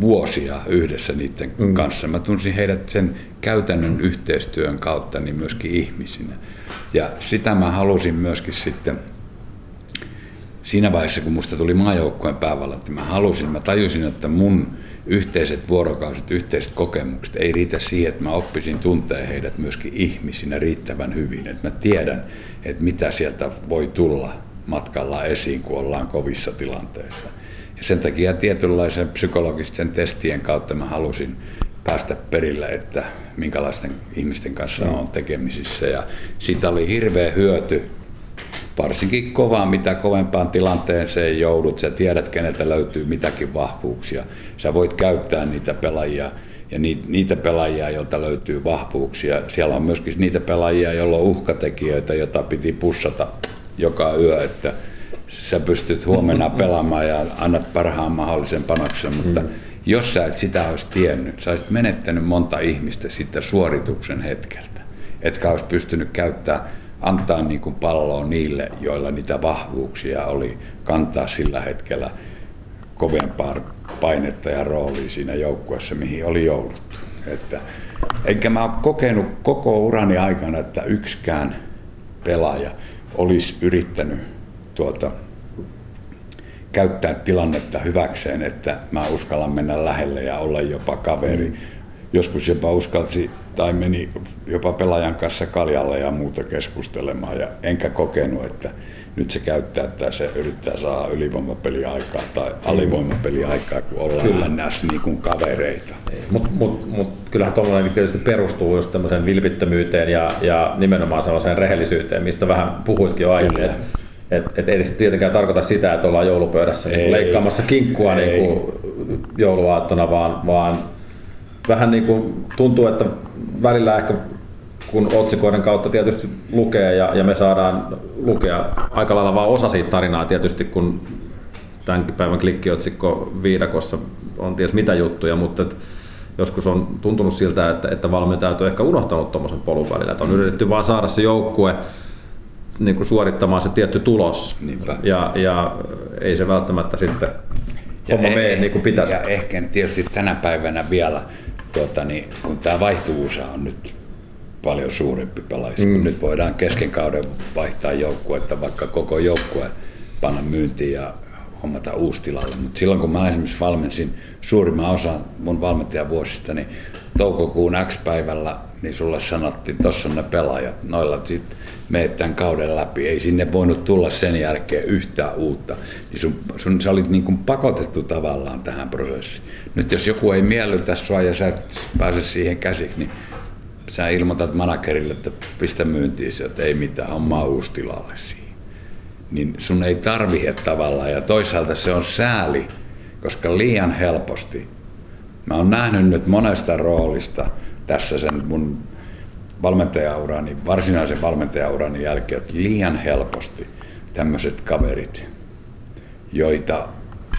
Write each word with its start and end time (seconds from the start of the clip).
vuosia 0.00 0.60
yhdessä 0.66 1.12
niiden 1.12 1.52
mm. 1.58 1.74
kanssa. 1.74 2.08
Mä 2.08 2.18
tunsin 2.18 2.52
heidät 2.52 2.88
sen 2.88 3.16
käytännön 3.40 4.00
yhteistyön 4.00 4.78
kautta 4.78 5.20
niin 5.20 5.36
myöskin 5.36 5.70
ihmisinä. 5.70 6.34
Ja 6.94 7.10
sitä 7.20 7.54
mä 7.54 7.70
halusin 7.70 8.14
myöskin 8.14 8.54
sitten 8.54 8.98
siinä 10.62 10.92
vaiheessa, 10.92 11.20
kun 11.20 11.32
musta 11.32 11.56
tuli 11.56 11.74
maajoukkueen 11.74 12.36
päävallantti, 12.36 12.92
mä 12.92 13.04
halusin, 13.04 13.48
mä 13.48 13.60
tajusin, 13.60 14.04
että 14.04 14.28
mun 14.28 14.68
yhteiset 15.06 15.68
vuorokauset, 15.68 16.30
yhteiset 16.30 16.74
kokemukset 16.74 17.36
ei 17.36 17.52
riitä 17.52 17.78
siihen, 17.78 18.08
että 18.08 18.24
mä 18.24 18.30
oppisin 18.30 18.78
tuntea 18.78 19.26
heidät 19.26 19.58
myöskin 19.58 19.92
ihmisinä 19.94 20.58
riittävän 20.58 21.14
hyvin. 21.14 21.46
Että 21.46 21.68
mä 21.68 21.74
tiedän, 21.80 22.24
että 22.62 22.84
mitä 22.84 23.10
sieltä 23.10 23.50
voi 23.68 23.86
tulla 23.86 24.32
matkalla 24.66 25.24
esiin, 25.24 25.62
kun 25.62 25.78
ollaan 25.78 26.06
kovissa 26.06 26.52
tilanteissa. 26.52 27.28
Ja 27.80 27.86
sen 27.86 28.00
takia 28.00 28.32
tietynlaisen 28.32 29.08
psykologisten 29.08 29.88
testien 29.88 30.40
kautta 30.40 30.74
mä 30.74 30.84
halusin 30.84 31.36
päästä 31.84 32.16
perille, 32.30 32.66
että 32.66 33.04
minkälaisten 33.36 33.92
ihmisten 34.16 34.54
kanssa 34.54 34.84
mm. 34.84 34.94
on 34.94 35.08
tekemisissä. 35.08 35.86
Ja 35.86 36.02
siitä 36.38 36.68
oli 36.68 36.88
hirveä 36.88 37.30
hyöty, 37.30 37.90
varsinkin 38.78 39.32
kovaa, 39.32 39.66
mitä 39.66 39.94
kovempaan 39.94 40.48
tilanteeseen 40.48 41.40
joudut. 41.40 41.78
Sä 41.78 41.90
tiedät, 41.90 42.28
keneltä 42.28 42.68
löytyy 42.68 43.04
mitäkin 43.04 43.54
vahvuuksia. 43.54 44.24
Sä 44.56 44.74
voit 44.74 44.92
käyttää 44.92 45.46
niitä 45.46 45.74
pelaajia 45.74 46.30
ja 46.70 46.78
niitä 47.08 47.36
pelaajia, 47.36 47.90
joilta 47.90 48.20
löytyy 48.20 48.64
vahvuuksia. 48.64 49.42
Siellä 49.48 49.76
on 49.76 49.82
myöskin 49.82 50.14
niitä 50.18 50.40
pelaajia, 50.40 50.92
joilla 50.92 51.16
on 51.16 51.22
uhkatekijöitä, 51.22 52.14
joita 52.14 52.42
piti 52.42 52.72
pussata 52.72 53.28
joka 53.78 54.14
yö, 54.14 54.44
että 54.44 54.72
sä 55.30 55.60
pystyt 55.60 56.06
huomenna 56.06 56.50
pelaamaan 56.50 57.08
ja 57.08 57.20
annat 57.38 57.72
parhaan 57.72 58.12
mahdollisen 58.12 58.62
panoksen, 58.62 59.16
mutta 59.16 59.40
mm. 59.40 59.48
jos 59.86 60.14
sä 60.14 60.24
et 60.24 60.34
sitä 60.34 60.68
olisi 60.68 60.86
tiennyt, 60.90 61.42
sä 61.42 61.50
olisit 61.50 61.70
menettänyt 61.70 62.24
monta 62.24 62.58
ihmistä 62.58 63.08
siitä 63.08 63.40
suorituksen 63.40 64.22
hetkeltä, 64.22 64.80
etkä 65.22 65.50
olisi 65.50 65.64
pystynyt 65.64 66.10
käyttää, 66.12 66.68
antaa 67.00 67.42
niin 67.42 67.60
kuin 67.60 67.74
palloa 67.74 68.24
niille, 68.24 68.72
joilla 68.80 69.10
niitä 69.10 69.42
vahvuuksia 69.42 70.24
oli 70.24 70.58
kantaa 70.84 71.26
sillä 71.26 71.60
hetkellä 71.60 72.10
kovempaa 72.94 73.56
painetta 74.00 74.50
ja 74.50 74.64
roolia 74.64 75.10
siinä 75.10 75.34
joukkueessa, 75.34 75.94
mihin 75.94 76.26
oli 76.26 76.44
jouduttu. 76.44 76.96
Että, 77.26 77.60
enkä 78.24 78.50
mä 78.50 78.64
ole 78.64 78.72
kokenut 78.82 79.26
koko 79.42 79.78
urani 79.78 80.16
aikana, 80.16 80.58
että 80.58 80.82
yksikään 80.82 81.56
pelaaja 82.24 82.70
olisi 83.14 83.56
yrittänyt 83.60 84.39
tuota, 84.80 85.10
käyttää 86.72 87.14
tilannetta 87.14 87.78
hyväkseen, 87.78 88.42
että 88.42 88.78
mä 88.90 89.06
uskallan 89.06 89.54
mennä 89.54 89.84
lähelle 89.84 90.22
ja 90.22 90.38
olla 90.38 90.60
jopa 90.60 90.96
kaveri. 90.96 91.48
Mm. 91.48 91.56
Joskus 92.12 92.48
jopa 92.48 92.72
uskalsi 92.72 93.30
tai 93.56 93.72
meni 93.72 94.08
jopa 94.46 94.72
pelaajan 94.72 95.14
kanssa 95.14 95.46
kaljalle 95.46 95.98
ja 95.98 96.10
muuta 96.10 96.44
keskustelemaan 96.44 97.38
ja 97.38 97.48
enkä 97.62 97.90
kokenut, 97.90 98.44
että 98.44 98.70
nyt 99.16 99.30
se 99.30 99.38
käyttää, 99.38 99.84
että 99.84 100.10
se 100.10 100.30
yrittää 100.34 100.76
saada 100.76 101.08
ylivoimapeliaikaa 101.08 102.22
tai 102.34 102.52
alivoimapeliaikaa, 102.64 103.82
kun 103.82 103.98
ollaan 103.98 104.28
Kyllä. 104.28 104.48
näissä 104.48 104.86
niin 104.86 105.00
kuin 105.00 105.16
kavereita. 105.16 105.94
Mutta 106.30 106.48
mut, 106.52 106.90
mut, 106.90 107.08
kyllähän 107.30 107.54
tuollainenkin 107.54 107.94
tietysti 107.94 108.18
perustuu 108.18 108.76
just 108.76 108.92
tämmöiseen 108.92 109.26
vilpittömyyteen 109.26 110.08
ja, 110.08 110.30
ja 110.42 110.74
nimenomaan 110.78 111.22
sellaiseen 111.22 111.58
rehellisyyteen, 111.58 112.22
mistä 112.22 112.48
vähän 112.48 112.82
puhuitkin 112.84 113.24
jo 113.24 113.32
aiemmin. 113.32 113.70
Et, 114.30 114.44
et 114.56 114.68
ei 114.68 114.86
se 114.86 114.94
tietenkään 114.94 115.32
tarkoita 115.32 115.62
sitä, 115.62 115.94
että 115.94 116.06
ollaan 116.06 116.26
joulupöydässä 116.26 116.88
niin 116.88 117.00
ei, 117.00 117.12
leikkaamassa 117.12 117.62
kinkkua 117.62 118.14
ei. 118.14 118.26
niin 118.26 118.46
kuin 118.46 118.72
jouluaattona, 119.38 120.10
vaan, 120.10 120.46
vaan 120.46 120.78
vähän 121.68 121.90
niin 121.90 122.06
kuin 122.06 122.46
tuntuu, 122.56 122.86
että 122.86 123.04
välillä 123.62 123.96
ehkä 123.96 124.14
kun 124.92 125.08
otsikoiden 125.14 125.62
kautta 125.62 125.88
tietysti 125.88 126.28
lukee 126.52 126.94
ja, 126.94 127.14
ja 127.14 127.24
me 127.24 127.34
saadaan 127.34 127.98
lukea 128.22 128.64
aika 128.90 129.14
lailla 129.14 129.34
vaan 129.34 129.48
osa 129.48 129.68
siitä 129.68 129.90
tarinaa 129.90 130.24
tietysti, 130.24 130.64
kun 130.64 131.00
tämän 131.84 132.04
päivän 132.16 132.38
klikkiotsikko 132.38 133.32
viidakossa 133.42 133.98
on 134.38 134.56
ties 134.56 134.72
mitä 134.72 134.94
juttuja, 134.94 135.36
mutta 135.36 135.62
et 135.62 135.76
joskus 136.38 136.66
on 136.66 136.88
tuntunut 137.00 137.34
siltä, 137.34 137.70
että, 137.70 137.88
että 137.88 138.10
valmentajat 138.10 138.60
on 138.60 138.66
ehkä 138.66 138.82
unohtanut 138.82 139.32
tuommoisen 139.32 139.60
polun 139.60 139.90
välillä, 139.90 140.12
että 140.12 140.24
on 140.24 140.30
mm. 140.30 140.36
yritetty 140.36 140.68
vaan 140.68 140.84
saada 140.84 141.08
se 141.08 141.22
joukkue 141.22 141.74
niin 142.80 142.96
kuin 142.96 143.06
suorittamaan 143.06 143.62
se 143.62 143.68
tietty 143.68 144.00
tulos. 144.00 144.56
Niinpä. 144.60 144.96
Ja, 145.02 145.32
ja 145.34 145.76
ei 146.20 146.36
se 146.36 146.48
välttämättä 146.48 146.96
sitten 146.96 147.28
ja 148.08 148.16
homma 148.16 148.28
mene 148.28 148.56
niin 148.56 148.72
kuin 148.72 148.82
pitäisi. 148.82 149.14
Ja 149.14 149.22
ehkä 149.22 149.62
tietysti 149.62 150.04
tänä 150.12 150.34
päivänä 150.34 150.84
vielä, 150.90 151.22
tuota, 151.72 152.04
niin, 152.04 152.28
kun 152.42 152.58
tämä 152.58 152.80
vaihtuvuus 152.80 153.40
on 153.54 153.64
nyt 153.64 153.94
paljon 154.62 154.90
suurempi 154.90 155.40
pelaajista, 155.40 155.86
mm. 155.86 155.92
kun 155.92 156.04
nyt 156.04 156.22
voidaan 156.22 156.54
kesken 156.54 156.90
kauden 156.90 157.24
vaihtaa 157.54 157.92
joukkuetta, 157.92 158.60
vaikka 158.60 158.86
koko 158.86 159.18
joukkue 159.18 159.70
panna 160.20 160.42
myyntiin 160.42 160.92
ja 160.92 161.14
hommata 161.62 161.92
uusi 161.92 162.22
tilalle. 162.22 162.56
Mutta 162.56 162.78
silloin 162.78 163.00
kun 163.00 163.10
mä 163.10 163.28
esimerkiksi 163.28 163.60
valmensin 163.60 164.14
suurimman 164.40 164.90
osan 164.90 165.24
mun 165.38 165.60
valmentajavuosista, 165.60 166.54
niin 166.54 166.66
toukokuun 167.18 167.76
X-päivällä 167.88 168.56
niin 168.82 168.94
sulle 168.94 169.20
sanottiin, 169.20 169.76
tuossa 169.82 170.08
on 170.08 170.16
ne 170.16 170.22
pelaajat, 170.22 170.82
noilla 170.82 171.24
sitten 171.24 171.58
meet 171.90 172.16
tämän 172.16 172.34
kauden 172.34 172.76
läpi. 172.76 173.08
Ei 173.08 173.20
sinne 173.20 173.52
voinut 173.52 173.84
tulla 173.84 174.10
sen 174.10 174.36
jälkeen 174.36 174.84
yhtään 174.84 175.34
uutta. 175.34 175.76
Niin 176.10 176.20
sun, 176.20 176.40
sun, 176.56 176.80
sä 176.80 176.90
olit 176.90 177.10
niin 177.10 177.24
kuin 177.24 177.38
pakotettu 177.38 178.02
tavallaan 178.02 178.60
tähän 178.60 178.88
prosessiin. 178.88 179.42
Nyt 179.74 179.92
jos 179.92 180.06
joku 180.06 180.32
ei 180.32 180.42
miellytä 180.42 180.96
sua 180.96 181.22
ja 181.22 181.34
sä 181.34 181.48
et 181.48 181.80
pääse 181.98 182.22
siihen 182.22 182.58
käsiksi, 182.58 182.98
niin 182.98 183.10
sä 183.90 184.08
ilmoitat 184.08 184.54
managerille, 184.54 185.12
että 185.12 185.30
pistä 185.58 185.84
myyntiin 185.84 186.32
se, 186.32 186.44
että 186.44 186.62
ei 186.62 186.74
mitään, 186.74 187.12
on 187.12 187.32
uusi 187.32 187.70
tilalle 187.72 188.16
siihen. 188.16 188.54
Niin 189.30 189.54
sun 189.58 189.82
ei 189.82 189.94
tarvitse 189.94 190.52
tavallaan, 190.52 191.10
ja 191.10 191.20
toisaalta 191.20 191.74
se 191.74 191.92
on 191.92 192.04
sääli, 192.04 192.68
koska 193.22 193.58
liian 193.58 193.92
helposti, 193.92 194.68
mä 195.46 195.54
oon 195.54 195.70
nähnyt 195.70 196.06
nyt 196.06 196.26
monesta 196.26 196.76
roolista 196.76 197.50
tässä 197.86 198.18
sen 198.18 198.46
mun 198.46 198.89
valmentajaurani, 199.62 200.56
varsinaisen 200.66 201.22
valmentajaurani 201.22 202.02
jälkeen, 202.02 202.40
että 202.40 202.54
liian 202.54 202.98
helposti 202.98 203.66
tämmöiset 204.12 204.60
kaverit, 204.60 205.28
joita 206.32 206.88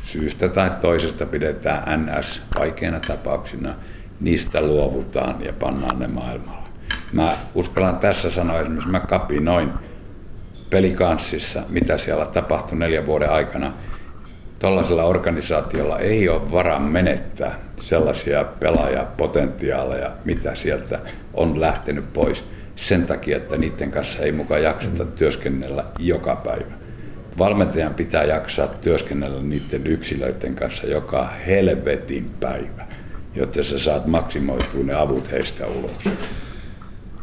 syystä 0.03 0.49
tai 0.49 0.71
toisesta 0.81 1.25
pidetään 1.25 2.05
NS 2.05 2.41
vaikeina 2.60 2.99
tapauksina, 2.99 3.73
niistä 4.19 4.62
luovutaan 4.62 5.45
ja 5.45 5.53
pannaan 5.53 5.99
ne 5.99 6.07
maailmalla. 6.07 6.63
Mä 7.13 7.38
uskallan 7.55 7.97
tässä 7.97 8.31
sanoa 8.31 8.60
esimerkiksi, 8.60 8.89
mä 8.89 8.99
kapinoin 8.99 9.69
pelikanssissa, 10.69 11.63
mitä 11.69 11.97
siellä 11.97 12.25
tapahtui 12.25 12.77
neljän 12.77 13.05
vuoden 13.05 13.31
aikana. 13.31 13.73
Tuollaisella 14.60 15.03
organisaatiolla 15.03 15.99
ei 15.99 16.29
ole 16.29 16.51
varaa 16.51 16.79
menettää 16.79 17.55
sellaisia 17.82 18.44
pelaajapotentiaaleja, 18.44 20.12
mitä 20.26 20.56
sieltä 20.56 21.00
on 21.34 21.62
lähtenyt 21.62 22.13
pois 22.13 22.44
sen 22.76 23.06
takia, 23.06 23.38
että 23.38 23.58
niiden 23.58 23.91
kanssa 23.91 24.20
ei 24.20 24.32
mukaan 24.32 24.63
jakseta 24.63 25.06
työskennellä 25.06 25.84
joka 26.00 26.36
päivä. 26.36 26.74
Valmentajan 27.38 27.94
pitää 27.94 28.24
jaksaa 28.24 28.67
työskennellä 28.67 29.41
niiden 29.41 29.88
yksilöiden 29.88 30.56
kanssa 30.56 30.88
joka 30.88 31.30
helvetin 31.48 32.32
päivä, 32.39 32.88
jotta 33.36 33.63
sä 33.63 33.80
saat 33.80 34.06
maksimoitua 34.06 34.84
ne 34.84 34.94
avut 34.94 35.32
heistä 35.32 35.67
ulos. 35.67 36.13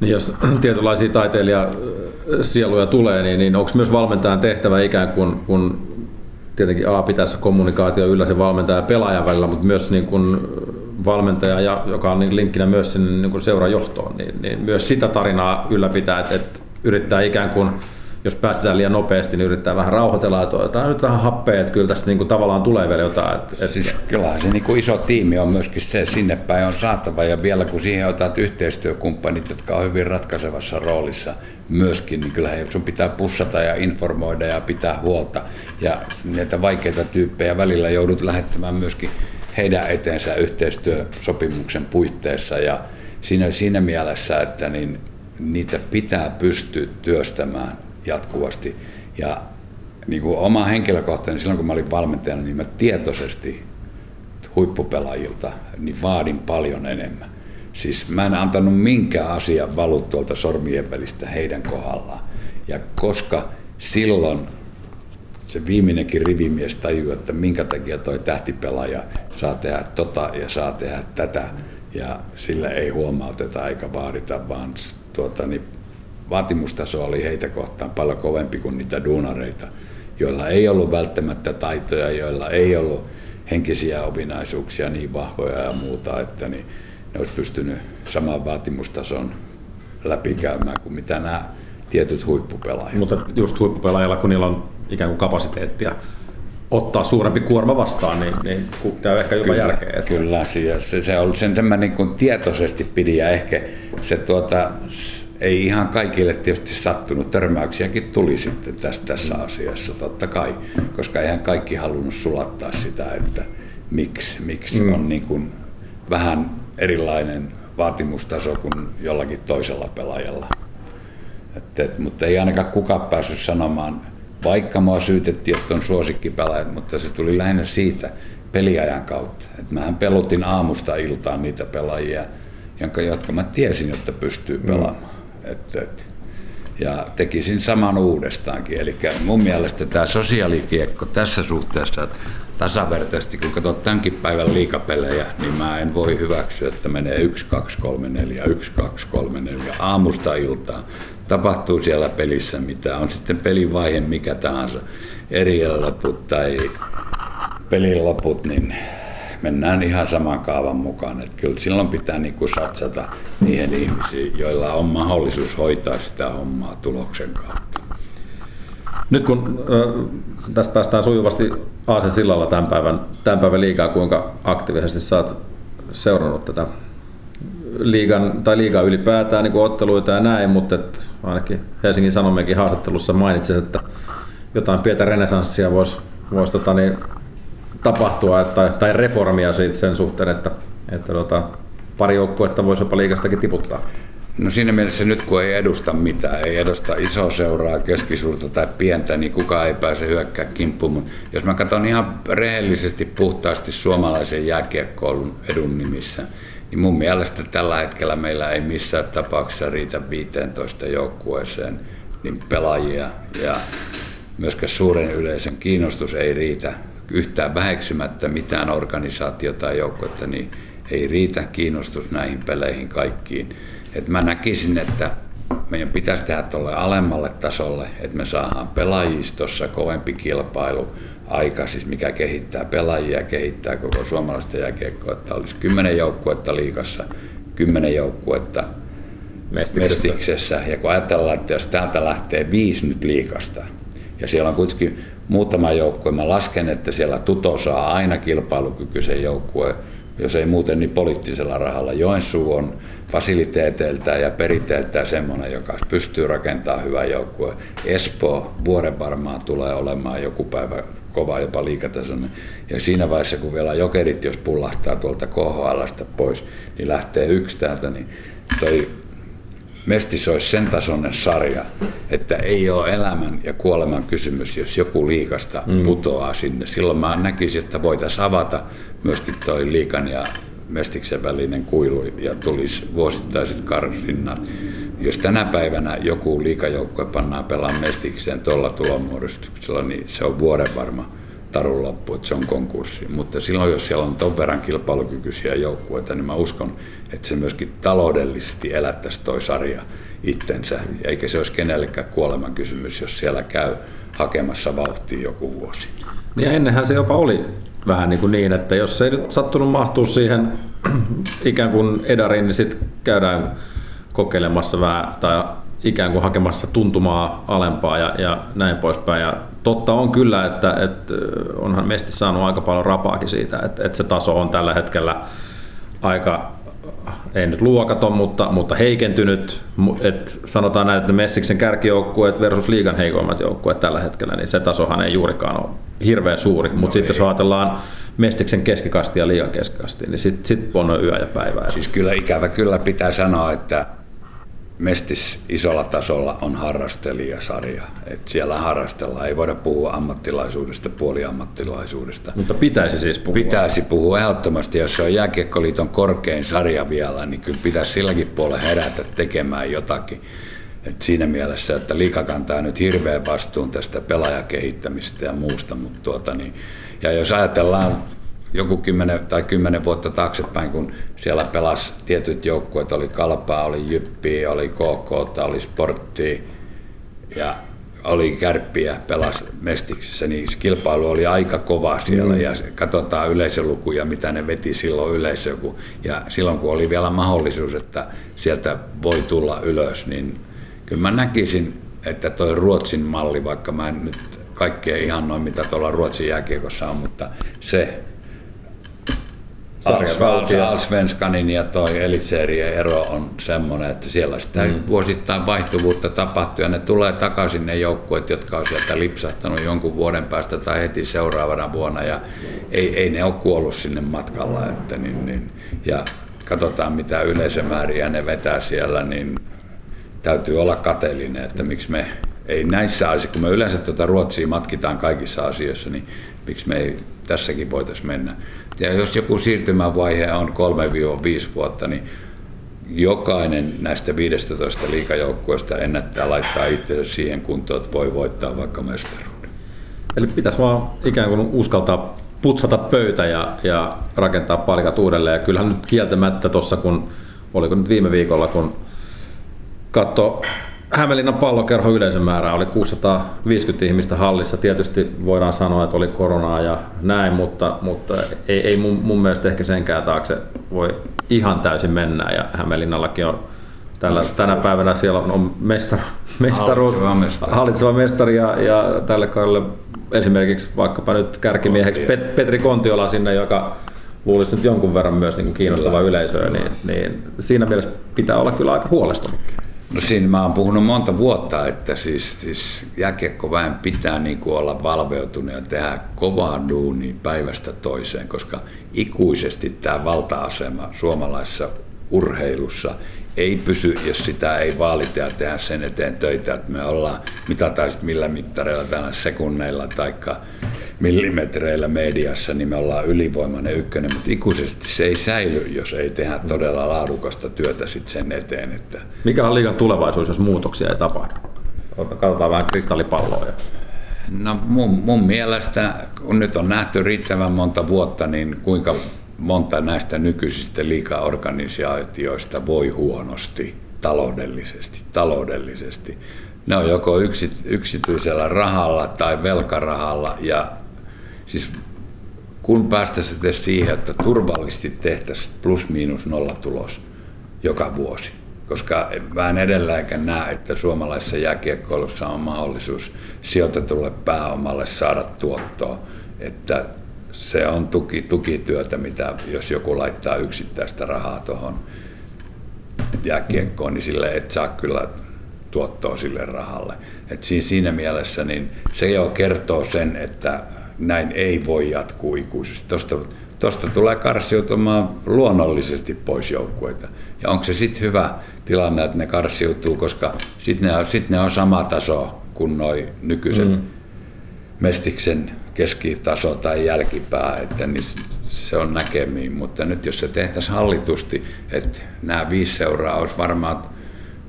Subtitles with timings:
[0.01, 5.88] Niin jos tietynlaisia taiteilijasieluja tulee, niin, niin onko myös valmentajan tehtävä ikään kuin kun
[6.59, 10.41] tietenkin A pitää se kommunikaatio yllä se valmentaja ja pelaajan välillä, mutta myös niin kuin
[11.05, 15.09] valmentaja, ja, joka on niin linkkinä myös sinne niin kuin seurajohtoon, niin, niin myös sitä
[15.09, 17.71] tarinaa ylläpitää, että, että yrittää ikään kuin
[18.25, 21.89] jos päästetään liian nopeasti, niin yrittää vähän rauhoitella, että otetaan nyt vähän happea, että kyllä
[21.89, 23.37] tästä niin kuin tavallaan tulee vielä jotain.
[23.37, 23.67] Että, että...
[23.67, 27.25] Siis kyllähän se niin kuin iso tiimi on myöskin se, sinne päin on saatava.
[27.25, 31.35] Ja vielä kun siihen otat yhteistyökumppanit, jotka on hyvin ratkaisevassa roolissa
[31.69, 35.43] myöskin, niin kyllähän sun pitää pussata ja informoida ja pitää huolta.
[35.81, 39.11] Ja näitä vaikeita tyyppejä välillä joudut lähettämään myöskin
[39.57, 42.59] heidän eteensä yhteistyösopimuksen puitteissa.
[42.59, 42.81] Ja
[43.21, 44.99] siinä, siinä mielessä, että niin,
[45.39, 48.77] niitä pitää pystyä työstämään jatkuvasti.
[49.19, 49.43] Ja
[50.07, 53.63] niin kuin oma henkilökohtainen, silloin kun mä olin valmentajana, niin mä tietoisesti
[54.57, 57.31] huippupelaajilta niin vaadin paljon enemmän.
[57.73, 62.21] Siis mä en antanut minkään asian valu tuolta sormien välistä heidän kohdallaan.
[62.69, 64.41] Ja koska silloin
[65.49, 69.03] se viimeinenkin rivimies tajuu, että minkä takia toi tähtipelaaja
[69.37, 71.51] saa tehdä tota ja saa tehdä tätä,
[71.95, 74.75] ja sillä ei huomauteta eikä vaadita, vaan
[75.13, 75.63] tuota, niin
[76.31, 79.67] vaatimustaso oli heitä kohtaan paljon kovempi kuin niitä duunareita,
[80.21, 83.05] joilla ei ollut välttämättä taitoja, joilla ei ollut
[83.51, 86.67] henkisiä ominaisuuksia niin vahvoja ja muuta, että niin
[87.15, 89.33] ne olisi pystynyt saman vaatimustason
[90.05, 91.45] läpikäymään kuin mitä nämä
[91.91, 92.95] tietyt huippupelaajat.
[92.95, 95.93] Mutta just huippupelaajilla, kun niillä on ikään kuin kapasiteettia
[96.71, 98.69] ottaa suurempi kuorma vastaan, niin, niin
[99.03, 99.89] käy ehkä jopa järkeä.
[99.89, 100.03] Että...
[100.03, 103.61] Kyllä, se, se on sen tämä niin kuin tietoisesti pidi ja ehkä
[104.03, 104.71] se tuota,
[105.41, 110.55] ei ihan kaikille tietysti sattunut, törmäyksiäkin tuli sitten tässä, tässä asiassa, totta kai,
[110.97, 113.45] koska eihän kaikki halunnut sulattaa sitä, että
[113.91, 114.93] miksi, miksi mm.
[114.93, 115.53] on niin kuin
[116.11, 120.47] vähän erilainen vaatimustaso kuin jollakin toisella pelaajalla.
[121.57, 124.01] Et, et, mutta ei ainakaan kukaan päässyt sanomaan,
[124.45, 128.11] vaikka mua syytettiin, että on suosikkipelaajat, mutta se tuli lähinnä siitä
[128.53, 129.45] peliajan kautta.
[129.59, 132.25] Et mähän pelotin aamusta iltaan niitä pelaajia,
[132.81, 134.67] jonka, jotka mä tiesin, että pystyy mm.
[134.67, 135.13] pelaamaan.
[135.13, 135.18] Mm.
[135.45, 136.07] Et, et,
[136.79, 138.81] ja tekisin saman uudestaankin.
[138.81, 142.19] Eli mun mielestä tämä sosiaalikiekko tässä suhteessa, että
[142.59, 147.79] tasavertaisesti, kun katsot tämänkin päivän liikapelejä, niin mä en voi hyväksyä, että menee 1, 2,
[147.79, 150.85] 3, 4, 1, 2, 3, 4 aamusta iltaan.
[151.29, 154.81] Tapahtuu siellä pelissä mitä on sitten pelin vaihe mikä tahansa,
[155.31, 156.57] eri loput tai
[157.71, 158.75] pelin loput, niin
[159.43, 161.21] mennään ihan saman kaavan mukaan.
[161.21, 163.09] Että kyllä silloin pitää niin kuin satsata
[163.41, 167.81] niihin ihmisiin, joilla on mahdollisuus hoitaa sitä hommaa tuloksen kautta.
[169.11, 170.11] Nyt kun äh,
[170.55, 171.53] tästä päästään sujuvasti
[171.87, 175.37] Aasen sillalla tämän päivän, tämän päivän liikaa, kuinka aktiivisesti saat
[175.93, 176.67] seurannut tätä
[177.79, 183.57] liigan, tai liigaa ylipäätään niin otteluita ja näin, mutta et ainakin Helsingin Sanomienkin haastattelussa mainitsit,
[183.57, 183.81] että
[184.55, 185.99] jotain pientä renesanssia voisi
[186.33, 186.97] vois, tota, niin,
[187.83, 190.51] tapahtua tai, tai reformia siitä sen suhteen, että,
[190.93, 191.43] että tota,
[191.99, 193.83] pari joukkuetta voisi jopa liikastakin tiputtaa.
[194.39, 199.17] No siinä mielessä nyt kun ei edusta mitään, ei edusta iso seuraa, keskisuurta tai pientä,
[199.17, 200.93] niin kukaan ei pääse hyökkää kimppuun.
[200.93, 206.23] Mutta jos mä katson ihan rehellisesti, puhtaasti suomalaisen jääkiekkoilun edun nimissä,
[206.71, 211.81] niin mun mielestä tällä hetkellä meillä ei missään tapauksessa riitä 15 joukkueeseen
[212.23, 213.11] niin pelaajia
[213.43, 213.57] ja
[214.39, 216.73] myöskään suuren yleisön kiinnostus ei riitä
[217.11, 220.51] yhtään väheksymättä mitään organisaatiota tai joukkuetta, niin
[220.91, 223.49] ei riitä kiinnostus näihin peleihin kaikkiin.
[223.95, 225.11] Et mä näkisin, että
[225.71, 230.89] meidän pitäisi tehdä tuolle alemmalle tasolle, että me saadaan pelaajistossa kovempi kilpailu
[231.27, 237.05] aika, siis mikä kehittää pelaajia, kehittää koko suomalaista jääkiekkoa, että olisi kymmenen joukkuetta liikassa,
[237.55, 238.65] kymmenen joukkuetta
[239.51, 240.09] mestiksessä.
[240.09, 240.63] mestiksessä.
[240.67, 243.65] Ja kun ajatellaan, että jos täältä lähtee viisi nyt liikasta,
[244.21, 249.75] ja siellä on kuitenkin muutama joukkue, mä lasken, että siellä Tuto saa aina kilpailukykyisen joukkueen,
[250.19, 251.93] jos ei muuten niin poliittisella rahalla.
[251.93, 252.75] Joensuu on
[253.13, 257.57] fasiliteeteiltä ja periteiltä semmoinen, joka pystyy rakentamaan hyvän joukkueen.
[257.85, 262.31] Espoo vuoden varmaan tulee olemaan joku päivä kova jopa liikatasoinen.
[262.71, 266.45] Ja siinä vaiheessa, kun vielä jokerit, jos pullahtaa tuolta KHLstä pois,
[266.79, 268.09] niin lähtee yksi täältä, niin
[268.61, 268.89] toi
[269.89, 271.65] Mestis olisi sen tasoinen sarja,
[272.11, 275.83] että ei ole elämän ja kuoleman kysymys, jos joku liikasta mm.
[275.83, 276.67] putoaa sinne.
[276.67, 278.63] Silloin mä näkisin, että voitaisiin avata
[279.05, 280.25] myöskin toi liikan ja
[280.69, 284.43] Mestiksen välinen kuilu ja tulisi vuosittaiset karsinnat.
[285.01, 291.13] Jos tänä päivänä joku liikajoukkue pannaan pelaamaan Mestikseen tuolla tulomuodostuksella, niin se on vuoden varma
[291.53, 293.07] tarun loppu, että se on konkurssi.
[293.09, 296.77] Mutta silloin, jos siellä on ton verran kilpailukykyisiä joukkueita, niin mä uskon,
[297.13, 299.83] että se myöskin taloudellisesti elättäisi toi sarja
[300.23, 303.77] itsensä, eikä se olisi kenellekään kuoleman kysymys, jos siellä käy
[304.17, 305.89] hakemassa vauhtia joku vuosi.
[306.37, 307.45] Ja ennenhän se jopa oli
[307.87, 310.53] vähän niin, kuin niin että jos ei nyt sattunut mahtua siihen
[311.45, 313.57] ikään kuin edariin, niin sitten käydään
[314.13, 315.45] kokeilemassa vähän tai
[315.85, 319.23] ikään kuin hakemassa tuntumaa alempaa ja, ja näin poispäin.
[319.23, 321.15] Ja totta on kyllä, että, että
[321.57, 325.21] onhan Mesti saanut aika paljon rapaakin siitä, että, että se taso on tällä hetkellä
[326.03, 326.53] aika,
[327.35, 329.63] ei nyt luokaton, mutta, mutta heikentynyt.
[330.01, 335.03] Et sanotaan näin, että Messiksen kärkijoukkueet versus liigan heikoimmat joukkueet tällä hetkellä, niin se tasohan
[335.03, 335.71] ei juurikaan ole
[336.05, 336.69] hirveän suuri.
[336.69, 337.79] Mutta no sitten jos ajatellaan
[338.17, 341.71] Mestiksen keskikasti ja liigan keskikasti, niin sitten sit on yö ja päivä.
[341.71, 343.87] Siis kyllä ikävä kyllä pitää sanoa, että
[344.79, 347.83] Mestis isolla tasolla on harrastelijasarja.
[348.07, 352.33] Et siellä harrastellaan, ei voida puhua ammattilaisuudesta, puoliammattilaisuudesta.
[352.37, 353.35] Mutta pitäisi siis puhua.
[353.35, 358.59] Pitäisi puhua ehdottomasti, jos se on Jääkiekkoliiton korkein sarja vielä, niin kyllä pitäisi silläkin puolella
[358.59, 360.23] herätä tekemään jotakin.
[360.85, 366.35] Et siinä mielessä, että liika kantaa nyt hirveän vastuun tästä pelaajakehittämisestä ja muusta, mutta tuota,
[366.35, 366.55] niin,
[367.03, 368.03] ja jos ajatellaan
[368.53, 374.47] joku kymmenen tai kymmenen vuotta taaksepäin, kun siellä pelas tietyt joukkueet, oli Kalpaa, oli Jyppi,
[374.47, 376.45] oli KK, oli Sportti
[377.37, 377.55] ja
[378.05, 382.41] oli kärppiä, pelas Mestiksessä, niin kilpailu oli aika kova siellä mm.
[382.41, 385.57] ja katsotaan yleisölukuja, mitä ne veti silloin yleisö.
[386.05, 390.35] Ja silloin kun oli vielä mahdollisuus, että sieltä voi tulla ylös, niin
[390.87, 395.65] kyllä mä näkisin, että toi Ruotsin malli, vaikka mä en nyt kaikkea ihan noin mitä
[395.65, 397.29] tuolla Ruotsin jääkiekossa on, mutta
[397.61, 398.01] se
[400.67, 404.87] Allsvenskanin ja toi Elitserien ero on semmoinen, että siellä sitä mm.
[404.87, 410.25] vuosittain vaihtuvuutta tapahtuu ja ne tulee takaisin ne joukkueet, jotka on sieltä lipsahtanut jonkun vuoden
[410.25, 412.21] päästä tai heti seuraavana vuonna ja
[412.71, 414.67] ei, ei ne ole kuollut sinne matkalla.
[414.71, 415.51] Että niin, niin,
[415.85, 416.05] ja
[416.45, 419.35] katsotaan mitä yleisömääriä ne vetää siellä, niin
[420.23, 422.07] täytyy olla kateellinen, että miksi me
[422.47, 426.07] ei näissä asioissa, kun me yleensä tuota Ruotsia matkitaan kaikissa asioissa, niin
[426.47, 426.97] miksi me ei
[427.29, 428.37] tässäkin voitaisiin mennä.
[428.81, 430.53] Ja jos joku siirtymävaihe on 3-5
[431.55, 432.03] vuotta, niin
[432.91, 439.51] jokainen näistä 15 liikajoukkueesta ennättää laittaa itsensä siihen kuntoon, että voi voittaa vaikka mestaruuden.
[440.17, 445.41] Eli pitäisi vaan ikään kuin uskaltaa putsata pöytä ja, ja rakentaa palikat uudelleen.
[445.41, 447.09] Ja kyllähän nyt kieltämättä tuossa, kun
[447.55, 448.77] oliko nyt viime viikolla, kun
[449.91, 450.43] katso
[450.91, 454.57] Hämeenlinnan pallokerho yleisömäärä oli 650 ihmistä hallissa.
[454.57, 458.15] Tietysti voidaan sanoa, että oli koronaa ja näin, mutta, mutta
[458.49, 460.37] ei, ei mun, mun mielestä ehkä senkään taakse
[460.73, 460.95] voi
[461.31, 462.33] ihan täysin mennä.
[462.33, 463.39] Ja Hämeenlinnallakin on
[463.99, 465.99] tällä, tänä päivänä siellä on mestar,
[466.39, 469.63] mestaruus, hallitseva mestari, hallitseva mestari ja, ja tälle kaudelle
[470.13, 473.77] esimerkiksi vaikkapa nyt kärkimieheksi Pet, Petri Kontiola sinne, joka
[474.25, 478.73] luulisi nyt jonkun verran myös niin kiinnostava yleisöä, niin, niin siinä mielessä pitää olla kyllä
[478.73, 479.41] aika huolestunut.
[479.95, 484.83] No siinä mä oon puhunut monta vuotta, että siis, siis jääkiekkoväen pitää niin kuin olla
[484.83, 488.61] valveutunut ja tehdä kovaa duunia päivästä toiseen, koska
[488.95, 491.69] ikuisesti tämä valta-asema suomalaisessa
[492.11, 492.95] urheilussa
[493.39, 497.91] ei pysy, jos sitä ei vaalita ja tehdä sen eteen töitä, että me ollaan, mitataan
[497.91, 500.15] sitten millä mittareilla, täällä sekunneilla tai
[501.01, 506.39] millimetreillä mediassa, niin me ollaan ylivoimainen ykkönen, mutta ikuisesti se ei säily, jos ei tehdä
[506.49, 508.73] todella laadukasta työtä sitten sen eteen.
[508.73, 509.01] Että...
[509.25, 511.35] Mikä on liikan tulevaisuus, jos muutoksia ei tapahdu?
[511.97, 513.47] Katsotaan vähän kristallipalloa.
[514.39, 518.95] No mun, mun mielestä, kun nyt on nähty riittävän monta vuotta, niin kuinka
[519.39, 525.03] monta näistä nykyisistä liikaorganisaatioista voi huonosti taloudellisesti.
[525.13, 526.19] taloudellisesti.
[526.67, 527.21] Ne on joko
[527.65, 530.73] yksityisellä rahalla tai velkarahalla ja
[531.47, 531.73] siis
[532.63, 537.01] kun päästäisiin sitten siihen, että turvallisesti tehtäisiin plus-miinus nolla tulos
[537.63, 538.33] joka vuosi.
[538.69, 543.13] Koska mä en edelleenkään näe, että suomalaisessa jääkiekkoilussa on mahdollisuus
[543.43, 545.99] sijoitetulle pääomalle saada tuottoa.
[546.41, 546.85] Että
[547.39, 551.79] se on tuki, tukityötä, mitä jos joku laittaa yksittäistä rahaa tuohon
[553.25, 555.09] jääkiekkoon, niin sille et saa kyllä
[555.71, 556.95] tuottoa sille rahalle.
[557.31, 560.63] Et siinä mielessä niin se jo kertoo sen, että
[560.99, 562.89] näin ei voi jatkuu ikuisesti.
[562.89, 563.17] Tuosta,
[563.59, 567.09] tuosta tulee karsiutumaan luonnollisesti pois joukkueita.
[567.43, 568.35] Ja onko se sitten hyvä
[568.65, 573.69] tilanne, että ne karsiutuu, koska sitten ne, sit ne on sama taso kuin nuo nykyiset
[573.69, 573.83] mm.
[574.81, 578.05] Mestiksen keskitaso tai jälkipää, että niin
[578.47, 579.53] se on näkemiin.
[579.53, 583.83] Mutta nyt jos se tehtäisiin hallitusti, että nämä viisi seuraa olisi varmaan,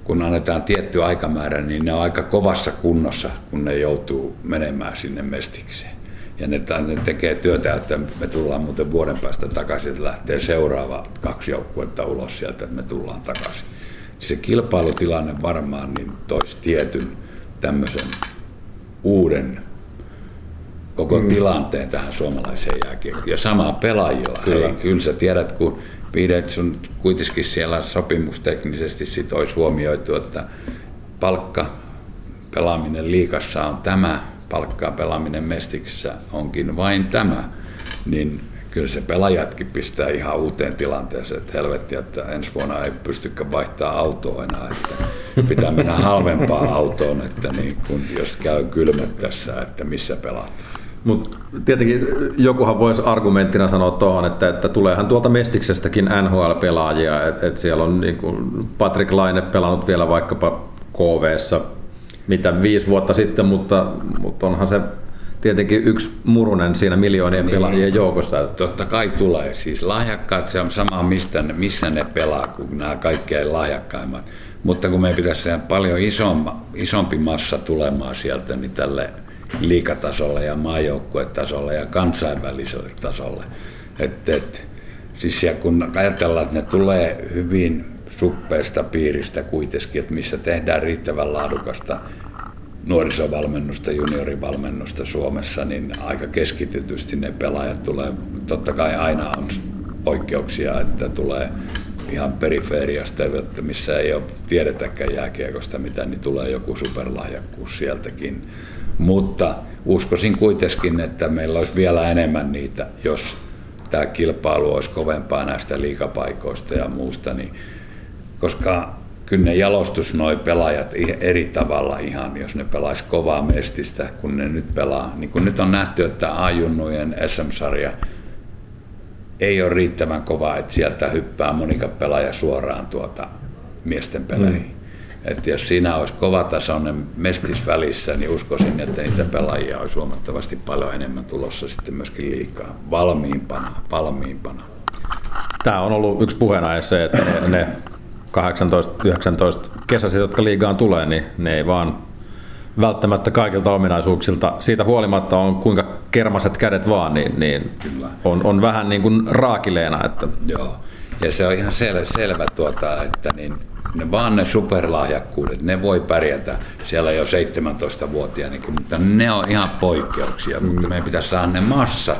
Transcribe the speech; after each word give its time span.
kun 0.04 0.22
annetaan 0.22 0.64
tietty 0.64 1.04
aikamäärä, 1.04 1.62
niin 1.62 1.86
ne 1.86 1.94
on 1.94 2.02
aika 2.02 2.24
kovassa 2.24 2.72
kunnossa, 2.72 3.30
kun 3.52 3.66
ne 3.66 3.78
joutuu 3.78 4.36
menemään 4.44 4.98
sinne 4.98 5.22
Mestikseen 5.22 5.92
ja 6.40 6.48
ne, 6.48 6.62
ne 6.88 6.96
tekee 6.96 7.36
työtä, 7.36 7.74
että 7.74 8.00
me 8.20 8.28
tullaan 8.28 8.62
muuten 8.62 8.92
vuoden 8.92 9.20
päästä 9.20 9.48
takaisin, 9.48 9.90
että 9.92 10.04
lähtee 10.04 10.40
seuraava 10.40 11.04
kaksi 11.22 11.52
joukkuetta 11.52 12.06
ulos 12.06 12.38
sieltä, 12.38 12.64
että 12.64 12.76
me 12.76 12.84
tullaan 12.84 13.22
takaisin. 13.22 13.66
Se 14.20 14.36
kilpailutilanne 14.36 15.42
varmaan 15.42 15.94
niin 15.94 16.12
toisi 16.28 16.58
tietyn 16.62 17.18
tämmöisen 17.62 18.08
uuden 19.04 19.69
koko 21.00 21.22
mm. 21.22 21.28
tilanteen 21.28 21.90
tähän 21.90 22.14
suomalaiseen 22.14 22.78
jääkiekkoon. 22.86 23.30
Ja 23.30 23.38
samaa 23.38 23.74
pelaajilla. 23.74 24.42
Kyllä. 24.46 24.68
Hei, 24.68 24.76
kyllä 24.76 25.02
sä 25.02 25.14
tiedät, 25.14 25.52
kun 25.52 25.80
Pidet 26.12 26.50
sun 26.50 26.72
kuitenkin 27.02 27.44
siellä 27.44 27.82
sopimusteknisesti 27.82 29.06
sit 29.06 29.34
olisi 29.34 29.56
huomioitu, 29.56 30.16
että 30.16 30.44
palkka 31.20 31.66
pelaaminen 32.56 33.12
liikassa 33.12 33.66
on 33.66 33.78
tämä, 33.78 34.24
palkkaa 34.50 34.92
pelaaminen 34.92 35.44
mestiksessä 35.44 36.14
onkin 36.32 36.76
vain 36.76 37.06
tämä, 37.06 37.50
niin 38.06 38.40
kyllä 38.72 38.88
se 38.88 39.02
pelaajatkin 39.02 39.68
pistää 39.68 40.10
ihan 40.10 40.38
uuteen 40.38 40.76
tilanteeseen, 40.76 41.42
että 41.42 41.54
helvetti, 41.54 41.96
että 41.96 42.22
ensi 42.22 42.52
vuonna 42.56 42.86
ei 42.86 42.92
pystykään 42.92 43.52
vaihtaa 43.52 44.00
autoa 44.00 44.44
enää, 44.44 44.70
että 44.70 45.44
pitää 45.48 45.72
mennä 45.72 45.96
halvempaan 45.96 46.70
autoon, 46.70 47.22
että 47.22 47.52
niin 47.52 47.78
kun, 47.88 48.02
jos 48.18 48.36
käy 48.36 48.64
kylmät 48.64 49.18
tässä, 49.18 49.62
että 49.62 49.84
missä 49.84 50.16
pelaat. 50.16 50.79
Mutta 51.04 51.38
tietenkin 51.66 52.08
jokuhan 52.38 52.80
voisi 52.80 53.02
argumenttina 53.06 53.68
sanoa 53.68 53.92
tuohon, 53.92 54.26
että, 54.26 54.50
että 54.50 54.70
tuleehan 54.70 55.08
tuolta 55.08 55.30
Mestiksestäkin 55.30 56.06
NHL-pelaajia, 56.06 57.28
että 57.28 57.48
et 57.48 57.58
siellä 57.58 57.84
on 57.84 58.00
niin 58.00 58.18
kuin 58.18 58.68
Patrick 58.78 59.12
Laine 59.12 59.42
pelannut 59.42 59.88
vielä 59.88 60.08
vaikkapa 60.08 60.70
KVssa 60.94 61.62
mitä 62.30 62.62
viisi 62.62 62.88
vuotta 62.88 63.14
sitten, 63.14 63.46
mutta, 63.46 63.86
mutta 64.20 64.48
onhan 64.48 64.68
se 64.68 64.82
tietenkin 65.42 65.84
yksi 65.84 66.10
murunen 66.24 66.76
siinä 66.76 66.96
miljoonien 66.96 67.46
niin. 67.46 67.56
pelaajien 67.56 67.94
joukossa. 67.94 68.48
Totta 68.48 68.86
kai 68.86 69.10
tulee. 69.10 69.54
Siis 69.54 69.82
lahjakkaat, 69.82 70.48
se 70.48 70.62
on 70.62 70.72
sama 70.72 71.04
mistä 71.04 71.42
ne, 71.42 71.54
missä 71.54 71.90
ne 71.90 72.04
pelaa 72.04 72.48
kuin 72.48 72.78
nämä 72.78 72.96
kaikkein 72.96 73.54
lahjakkaimmat. 73.54 74.32
Mutta 74.64 74.90
kun 74.90 75.02
me 75.02 75.14
pitäisi 75.14 75.50
paljon 75.68 76.00
isomma, 76.00 76.66
isompi 76.74 77.18
massa 77.18 77.58
tulemaan 77.58 78.16
sieltä, 78.16 78.56
niin 78.56 78.72
tälle 78.72 79.10
liikatasolle 79.60 80.46
ja 80.46 80.56
maajoukkuetasolle 80.56 81.76
ja 81.76 81.86
kansainväliselle 81.86 82.92
tasolle. 83.02 83.44
Et, 84.00 84.30
et, 84.30 84.68
siis 85.18 85.44
ja 85.44 85.54
kun 85.54 85.92
ajatellaan, 85.96 86.46
että 86.46 86.60
ne 86.60 86.66
tulee 86.66 87.30
hyvin 87.34 87.86
suppeesta 88.10 88.84
piiristä 88.84 89.44
kuitenkin, 89.44 90.02
että 90.02 90.14
missä 90.14 90.38
tehdään 90.38 90.84
riittävän 90.84 91.34
laadukasta 91.34 92.00
nuorisovalmennusta, 92.86 93.92
juniorivalmennusta 93.92 95.06
Suomessa, 95.06 95.66
niin 95.66 95.92
aika 96.02 96.28
keskitetysti 96.28 97.16
ne 97.16 97.32
pelaajat 97.32 97.84
tulee, 97.84 98.14
totta 98.48 98.74
kai 98.74 98.96
aina 98.96 99.30
on 99.30 99.48
poikkeuksia, 100.04 100.82
että 100.82 101.10
tulee 101.10 101.50
ihan 102.12 102.34
periferiasta, 102.34 103.24
missä 103.62 103.98
ei 103.98 104.14
ole 104.14 104.24
tiedetäkään 104.48 105.14
jääkiekosta 105.14 105.80
mitä, 105.80 106.06
niin 106.06 106.20
tulee 106.20 106.50
joku 106.50 106.76
superlahjakkuus 106.76 107.78
sieltäkin. 107.78 108.48
Mutta 109.00 109.56
uskoisin 109.86 110.38
kuitenkin, 110.38 111.00
että 111.00 111.28
meillä 111.28 111.60
olisi 111.60 111.76
vielä 111.76 112.12
enemmän 112.12 112.52
niitä, 112.52 112.88
jos 113.04 113.38
tämä 113.90 114.06
kilpailu 114.06 114.74
olisi 114.74 114.90
kovempaa 114.90 115.46
näistä 115.46 115.82
liikapaikoista 115.82 116.74
ja 116.74 116.88
muusta, 116.88 117.34
niin, 117.34 117.54
koska 118.40 119.00
kyllä 119.26 119.46
ne 119.46 119.56
jalostus 119.56 120.14
noi 120.14 120.36
pelaajat 120.36 120.94
eri 121.20 121.46
tavalla 121.46 122.00
ihan, 122.00 122.38
jos 122.38 122.56
ne 122.56 122.64
pelaisi 122.64 123.04
kovaa 123.04 123.42
mestistä, 123.42 124.10
kun 124.22 124.38
ne 124.38 124.50
nyt 124.50 124.76
pelaa. 124.76 125.14
Niin 125.16 125.30
kun 125.30 125.46
nyt 125.46 125.60
on 125.60 125.72
nähty, 125.72 126.06
että 126.06 126.44
ajunnujen 126.44 127.16
SM-sarja 127.28 127.92
ei 129.40 129.62
ole 129.62 129.70
riittävän 129.70 130.22
kova, 130.22 130.58
että 130.58 130.74
sieltä 130.74 131.08
hyppää 131.08 131.54
monika 131.54 131.88
pelaaja 131.88 132.34
suoraan 132.34 132.88
tuota 132.88 133.28
miesten 133.86 134.26
peleihin. 134.26 134.62
Mm. 134.62 134.79
Että 135.26 135.50
jos 135.50 135.68
siinä 135.68 135.96
olisi 135.96 136.14
kovatasoinen 136.14 137.08
mestis 137.18 137.66
välissä, 137.66 138.14
niin 138.14 138.30
uskoisin, 138.30 138.80
että 138.80 139.02
niitä 139.02 139.26
pelaajia 139.26 139.80
olisi 139.80 139.96
huomattavasti 139.96 140.56
paljon 140.56 140.94
enemmän 140.94 141.26
tulossa 141.26 141.68
sitten 141.68 141.94
myöskin 141.94 142.32
liikaa. 142.32 142.76
Valmiimpana, 142.92 143.72
valmiimpana. 143.92 144.62
Tämä 145.64 145.82
on 145.82 145.92
ollut 145.92 146.22
yksi 146.22 146.36
puheenaihe 146.36 146.82
se, 146.82 147.04
että 147.04 147.18
ne, 147.18 147.48
ne 147.48 147.68
18-19 148.32 149.70
kesäiset, 149.88 150.20
jotka 150.20 150.44
liigaan 150.44 150.78
tulee, 150.78 151.06
niin 151.06 151.24
ne 151.38 151.56
ei 151.58 151.66
vaan 151.66 151.98
välttämättä 152.82 153.32
kaikilta 153.32 153.72
ominaisuuksilta, 153.72 154.54
siitä 154.60 154.84
huolimatta 154.84 155.38
on 155.38 155.56
kuinka 155.56 155.88
kermaset 156.12 156.58
kädet 156.58 156.90
vaan, 156.90 157.14
niin, 157.14 157.40
niin 157.40 157.72
on, 158.26 158.46
on 158.46 158.62
vähän 158.62 158.90
niin 158.90 159.02
kuin 159.02 159.28
raakileena. 159.28 160.06
Että... 160.06 160.28
Joo, 160.46 160.76
ja 161.22 161.32
se 161.32 161.48
on 161.48 161.54
ihan 161.54 161.72
sel, 161.72 162.06
selvä, 162.06 162.46
tuota, 162.56 163.04
että 163.04 163.30
niin 163.36 163.56
ne 163.96 164.12
vaan 164.12 164.36
ne 164.36 164.46
superlahjakkuudet, 164.46 165.62
ne 165.62 165.82
voi 165.82 166.00
pärjätä 166.00 166.56
siellä 166.88 167.12
jo 167.12 167.24
17-vuotiaanikin, 167.24 168.74
mutta 168.74 168.98
ne 168.98 169.32
on 169.32 169.52
ihan 169.52 169.70
poikkeuksia, 169.70 170.60
mm. 170.60 170.66
mutta 170.66 170.88
meidän 170.88 171.06
pitäisi 171.06 171.30
saada 171.30 171.48
ne 171.48 171.62
massa, 171.62 172.16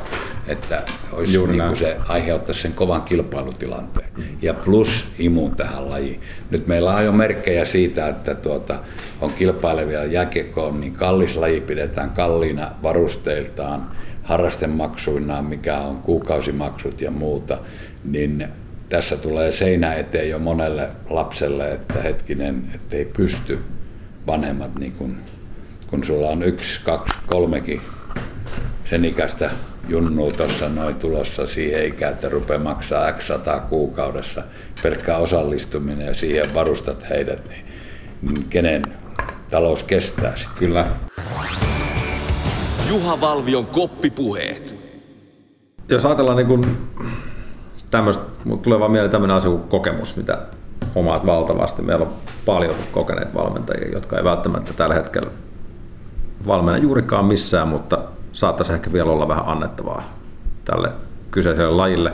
että 0.46 0.82
olisi 1.12 1.38
niin 1.38 1.62
kuin 1.62 1.76
se 1.76 1.96
aiheuttaisi 2.08 2.60
sen 2.60 2.74
kovan 2.74 3.02
kilpailutilanteen. 3.02 4.08
Mm. 4.16 4.24
Ja 4.42 4.54
plus 4.54 5.06
imun 5.18 5.56
tähän 5.56 5.90
lajiin. 5.90 6.20
Nyt 6.50 6.66
meillä 6.66 6.94
on 6.94 7.04
jo 7.04 7.12
merkkejä 7.12 7.64
siitä, 7.64 8.08
että 8.08 8.34
tuota, 8.34 8.78
on 9.20 9.32
kilpailevia 9.32 10.04
jääkiekkoon, 10.04 10.80
niin 10.80 10.92
kallis 10.92 11.36
laji 11.36 11.60
pidetään 11.60 12.10
kalliina 12.10 12.70
varusteiltaan, 12.82 13.90
harrastemaksuinaan, 14.22 15.44
mikä 15.44 15.78
on 15.78 15.96
kuukausimaksut 15.96 17.00
ja 17.00 17.10
muuta, 17.10 17.58
niin 18.04 18.48
tässä 18.90 19.16
tulee 19.16 19.52
seinä 19.52 19.94
eteen 19.94 20.28
jo 20.28 20.38
monelle 20.38 20.88
lapselle, 21.10 21.72
että 21.72 22.02
hetkinen, 22.02 22.70
ettei 22.74 23.04
pysty 23.04 23.58
vanhemmat, 24.26 24.74
niin 24.74 24.92
kun, 24.92 25.16
kun 25.86 26.04
sulla 26.04 26.28
on 26.28 26.42
yksi, 26.42 26.80
kaksi, 26.84 27.18
kolmekin 27.26 27.80
sen 28.90 29.04
ikäistä 29.04 29.50
junnu 29.88 30.30
tuossa 30.30 30.68
noin 30.68 30.94
tulossa 30.94 31.46
siihen 31.46 31.86
ikään, 31.86 32.12
että 32.12 32.28
rupeaa 32.28 32.60
maksaa 32.60 33.12
x 33.12 33.26
100 33.26 33.60
kuukaudessa 33.60 34.42
pelkkää 34.82 35.18
osallistuminen 35.18 36.06
ja 36.06 36.14
siihen 36.14 36.54
varustat 36.54 37.10
heidät, 37.10 37.48
niin, 37.48 37.66
niin 38.22 38.48
kenen 38.48 38.82
talous 39.50 39.82
kestää 39.82 40.36
sitten. 40.36 40.56
Kyllä. 40.58 40.86
Juha 42.88 43.20
Valvion 43.20 43.66
koppipuheet. 43.66 44.76
Jos 45.88 46.06
ajatellaan 46.06 46.36
niin 46.36 46.46
kuin 46.46 46.66
tämmöistä, 47.90 48.24
mutta 48.44 48.64
tulee 48.64 48.80
vaan 48.80 48.90
mieleen 48.90 49.10
tämmöinen 49.10 49.36
asia 49.36 49.50
kuin 49.50 49.62
kokemus, 49.62 50.16
mitä 50.16 50.38
omaat 50.94 51.26
valtavasti. 51.26 51.82
Meillä 51.82 52.04
on 52.04 52.12
paljon 52.46 52.74
kokeneet 52.92 53.34
valmentajia, 53.34 53.92
jotka 53.92 54.18
ei 54.18 54.24
välttämättä 54.24 54.72
tällä 54.72 54.94
hetkellä 54.94 55.30
valmenna 56.46 56.78
juurikaan 56.78 57.24
missään, 57.24 57.68
mutta 57.68 57.98
saattaisi 58.32 58.72
ehkä 58.72 58.92
vielä 58.92 59.10
olla 59.10 59.28
vähän 59.28 59.44
annettavaa 59.46 60.02
tälle 60.64 60.92
kyseiselle 61.30 61.72
lajille. 61.72 62.12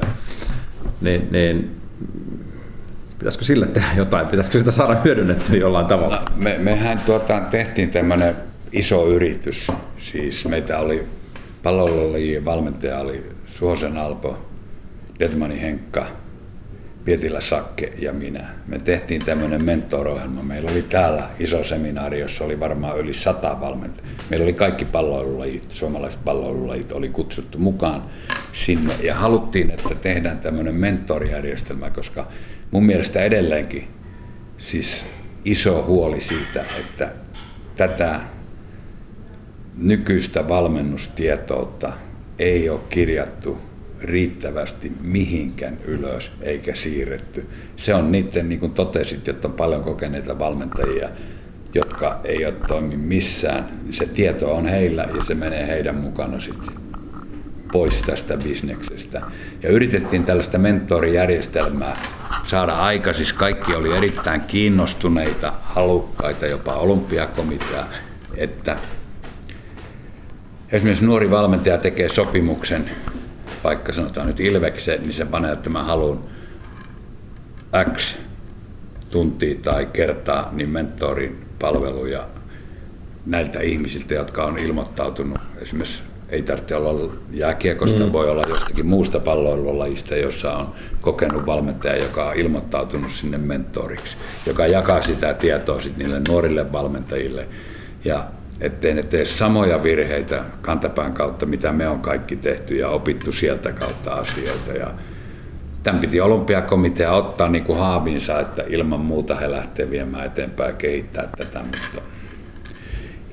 Niin, 1.00 1.28
niin 1.30 1.80
pitäisikö 3.18 3.44
sille 3.44 3.66
tehdä 3.66 3.88
jotain? 3.96 4.26
Pitäisikö 4.26 4.58
sitä 4.58 4.70
saada 4.70 4.94
hyödynnettyä 5.04 5.56
jollain 5.56 5.86
tavalla? 5.86 6.16
No, 6.16 6.36
me, 6.36 6.56
mehän 6.58 6.98
tuota, 6.98 7.40
tehtiin 7.40 7.90
tämmöinen 7.90 8.36
iso 8.72 9.06
yritys. 9.06 9.72
Siis 9.98 10.44
meitä 10.48 10.78
oli 10.78 11.06
pallolajien 11.62 12.44
valmentaja 12.44 12.98
oli 12.98 13.28
Suosen 13.46 13.96
Alpo, 13.96 14.38
Detmani 15.18 15.60
Henkka, 15.62 16.06
Pietilä 17.04 17.40
Sakke 17.40 17.92
ja 17.98 18.12
minä. 18.12 18.48
Me 18.66 18.78
tehtiin 18.78 19.24
tämmöinen 19.24 19.64
mentorohjelma. 19.64 20.42
Meillä 20.42 20.70
oli 20.70 20.82
täällä 20.82 21.28
iso 21.38 21.64
seminaari, 21.64 22.20
jossa 22.20 22.44
oli 22.44 22.60
varmaan 22.60 22.98
yli 22.98 23.14
sata 23.14 23.60
valmentajaa. 23.60 24.10
Meillä 24.30 24.44
oli 24.44 24.52
kaikki 24.52 24.84
palloilulajit, 24.84 25.70
suomalaiset 25.70 26.24
palloilulajit 26.24 26.92
oli 26.92 27.08
kutsuttu 27.08 27.58
mukaan 27.58 28.04
sinne. 28.52 28.94
Ja 29.02 29.14
haluttiin, 29.14 29.70
että 29.70 29.94
tehdään 29.94 30.38
tämmöinen 30.38 30.74
mentorijärjestelmä, 30.74 31.90
koska 31.90 32.28
mun 32.70 32.86
mielestä 32.86 33.22
edelleenkin 33.22 33.88
siis 34.58 35.04
iso 35.44 35.84
huoli 35.86 36.20
siitä, 36.20 36.64
että 36.80 37.12
tätä 37.76 38.20
nykyistä 39.76 40.48
valmennustietoutta 40.48 41.92
ei 42.38 42.68
ole 42.68 42.80
kirjattu 42.88 43.58
riittävästi 44.00 44.92
mihinkään 45.00 45.78
ylös 45.84 46.32
eikä 46.42 46.74
siirretty. 46.74 47.46
Se 47.76 47.94
on 47.94 48.12
niiden, 48.12 48.48
niin 48.48 48.60
kuin 48.60 48.72
totesit, 48.72 49.28
että 49.28 49.48
on 49.48 49.54
paljon 49.54 49.82
kokeneita 49.82 50.38
valmentajia, 50.38 51.08
jotka 51.74 52.20
ei 52.24 52.44
ole 52.44 52.54
toimi 52.66 52.96
missään. 52.96 53.68
Se 53.90 54.06
tieto 54.06 54.54
on 54.54 54.66
heillä 54.66 55.08
ja 55.16 55.24
se 55.24 55.34
menee 55.34 55.66
heidän 55.66 55.94
mukana 55.94 56.40
sitten 56.40 56.74
pois 57.72 58.02
tästä 58.02 58.36
bisneksestä. 58.36 59.22
Ja 59.62 59.68
yritettiin 59.68 60.24
tällaista 60.24 60.58
mentorijärjestelmää 60.58 61.96
saada 62.46 62.72
aika, 62.72 63.12
siis 63.12 63.32
kaikki 63.32 63.74
oli 63.74 63.96
erittäin 63.96 64.40
kiinnostuneita, 64.40 65.52
halukkaita, 65.62 66.46
jopa 66.46 66.74
olympiakomitea, 66.74 67.86
että 68.36 68.76
esimerkiksi 70.72 71.04
nuori 71.04 71.30
valmentaja 71.30 71.78
tekee 71.78 72.08
sopimuksen 72.08 72.90
vaikka 73.64 73.92
sanotaan 73.92 74.26
nyt 74.26 74.40
Ilvekseen, 74.40 75.02
niin 75.02 75.12
se 75.12 75.24
panee, 75.24 75.52
että 75.52 75.70
mä 75.70 75.82
haluan 75.82 76.20
X 77.94 78.16
tuntia 79.10 79.54
tai 79.62 79.86
kertaa 79.86 80.48
niin 80.52 80.70
mentorin 80.70 81.46
palveluja 81.58 82.26
näiltä 83.26 83.60
ihmisiltä, 83.60 84.14
jotka 84.14 84.44
on 84.44 84.58
ilmoittautunut 84.58 85.38
esimerkiksi 85.60 86.02
Ei 86.28 86.42
tarvitse 86.42 86.76
olla 86.76 87.12
jääkiekosta, 87.30 88.06
mm. 88.06 88.12
voi 88.12 88.30
olla 88.30 88.42
jostakin 88.48 88.86
muusta 88.86 89.20
palloilulajista, 89.20 90.16
jossa 90.16 90.56
on 90.56 90.72
kokenut 91.00 91.46
valmentaja, 91.46 91.96
joka 91.96 92.28
on 92.28 92.36
ilmoittautunut 92.36 93.10
sinne 93.10 93.38
mentoriksi, 93.38 94.16
joka 94.46 94.66
jakaa 94.66 95.02
sitä 95.02 95.34
tietoa 95.34 95.80
sit 95.80 95.96
niille 95.96 96.20
nuorille 96.28 96.72
valmentajille. 96.72 97.48
Ja 98.04 98.24
ettei 98.60 98.94
ne 98.94 99.02
tee 99.02 99.24
samoja 99.24 99.82
virheitä 99.82 100.44
kantapään 100.60 101.12
kautta, 101.12 101.46
mitä 101.46 101.72
me 101.72 101.88
on 101.88 102.00
kaikki 102.00 102.36
tehty 102.36 102.76
ja 102.76 102.88
opittu 102.88 103.32
sieltä 103.32 103.72
kautta 103.72 104.14
asioita. 104.14 104.72
Ja 104.72 104.94
tämän 105.82 106.00
piti 106.00 106.20
olympiakomitea 106.20 107.12
ottaa 107.12 107.48
niin 107.48 107.64
kuin 107.64 107.78
haavinsa, 107.78 108.40
että 108.40 108.64
ilman 108.68 109.00
muuta 109.00 109.34
he 109.34 109.50
lähtevät 109.50 109.90
viemään 109.90 110.26
eteenpäin 110.26 110.68
ja 110.68 110.76
kehittää 110.76 111.28
tätä, 111.38 111.58
mutta 111.58 112.02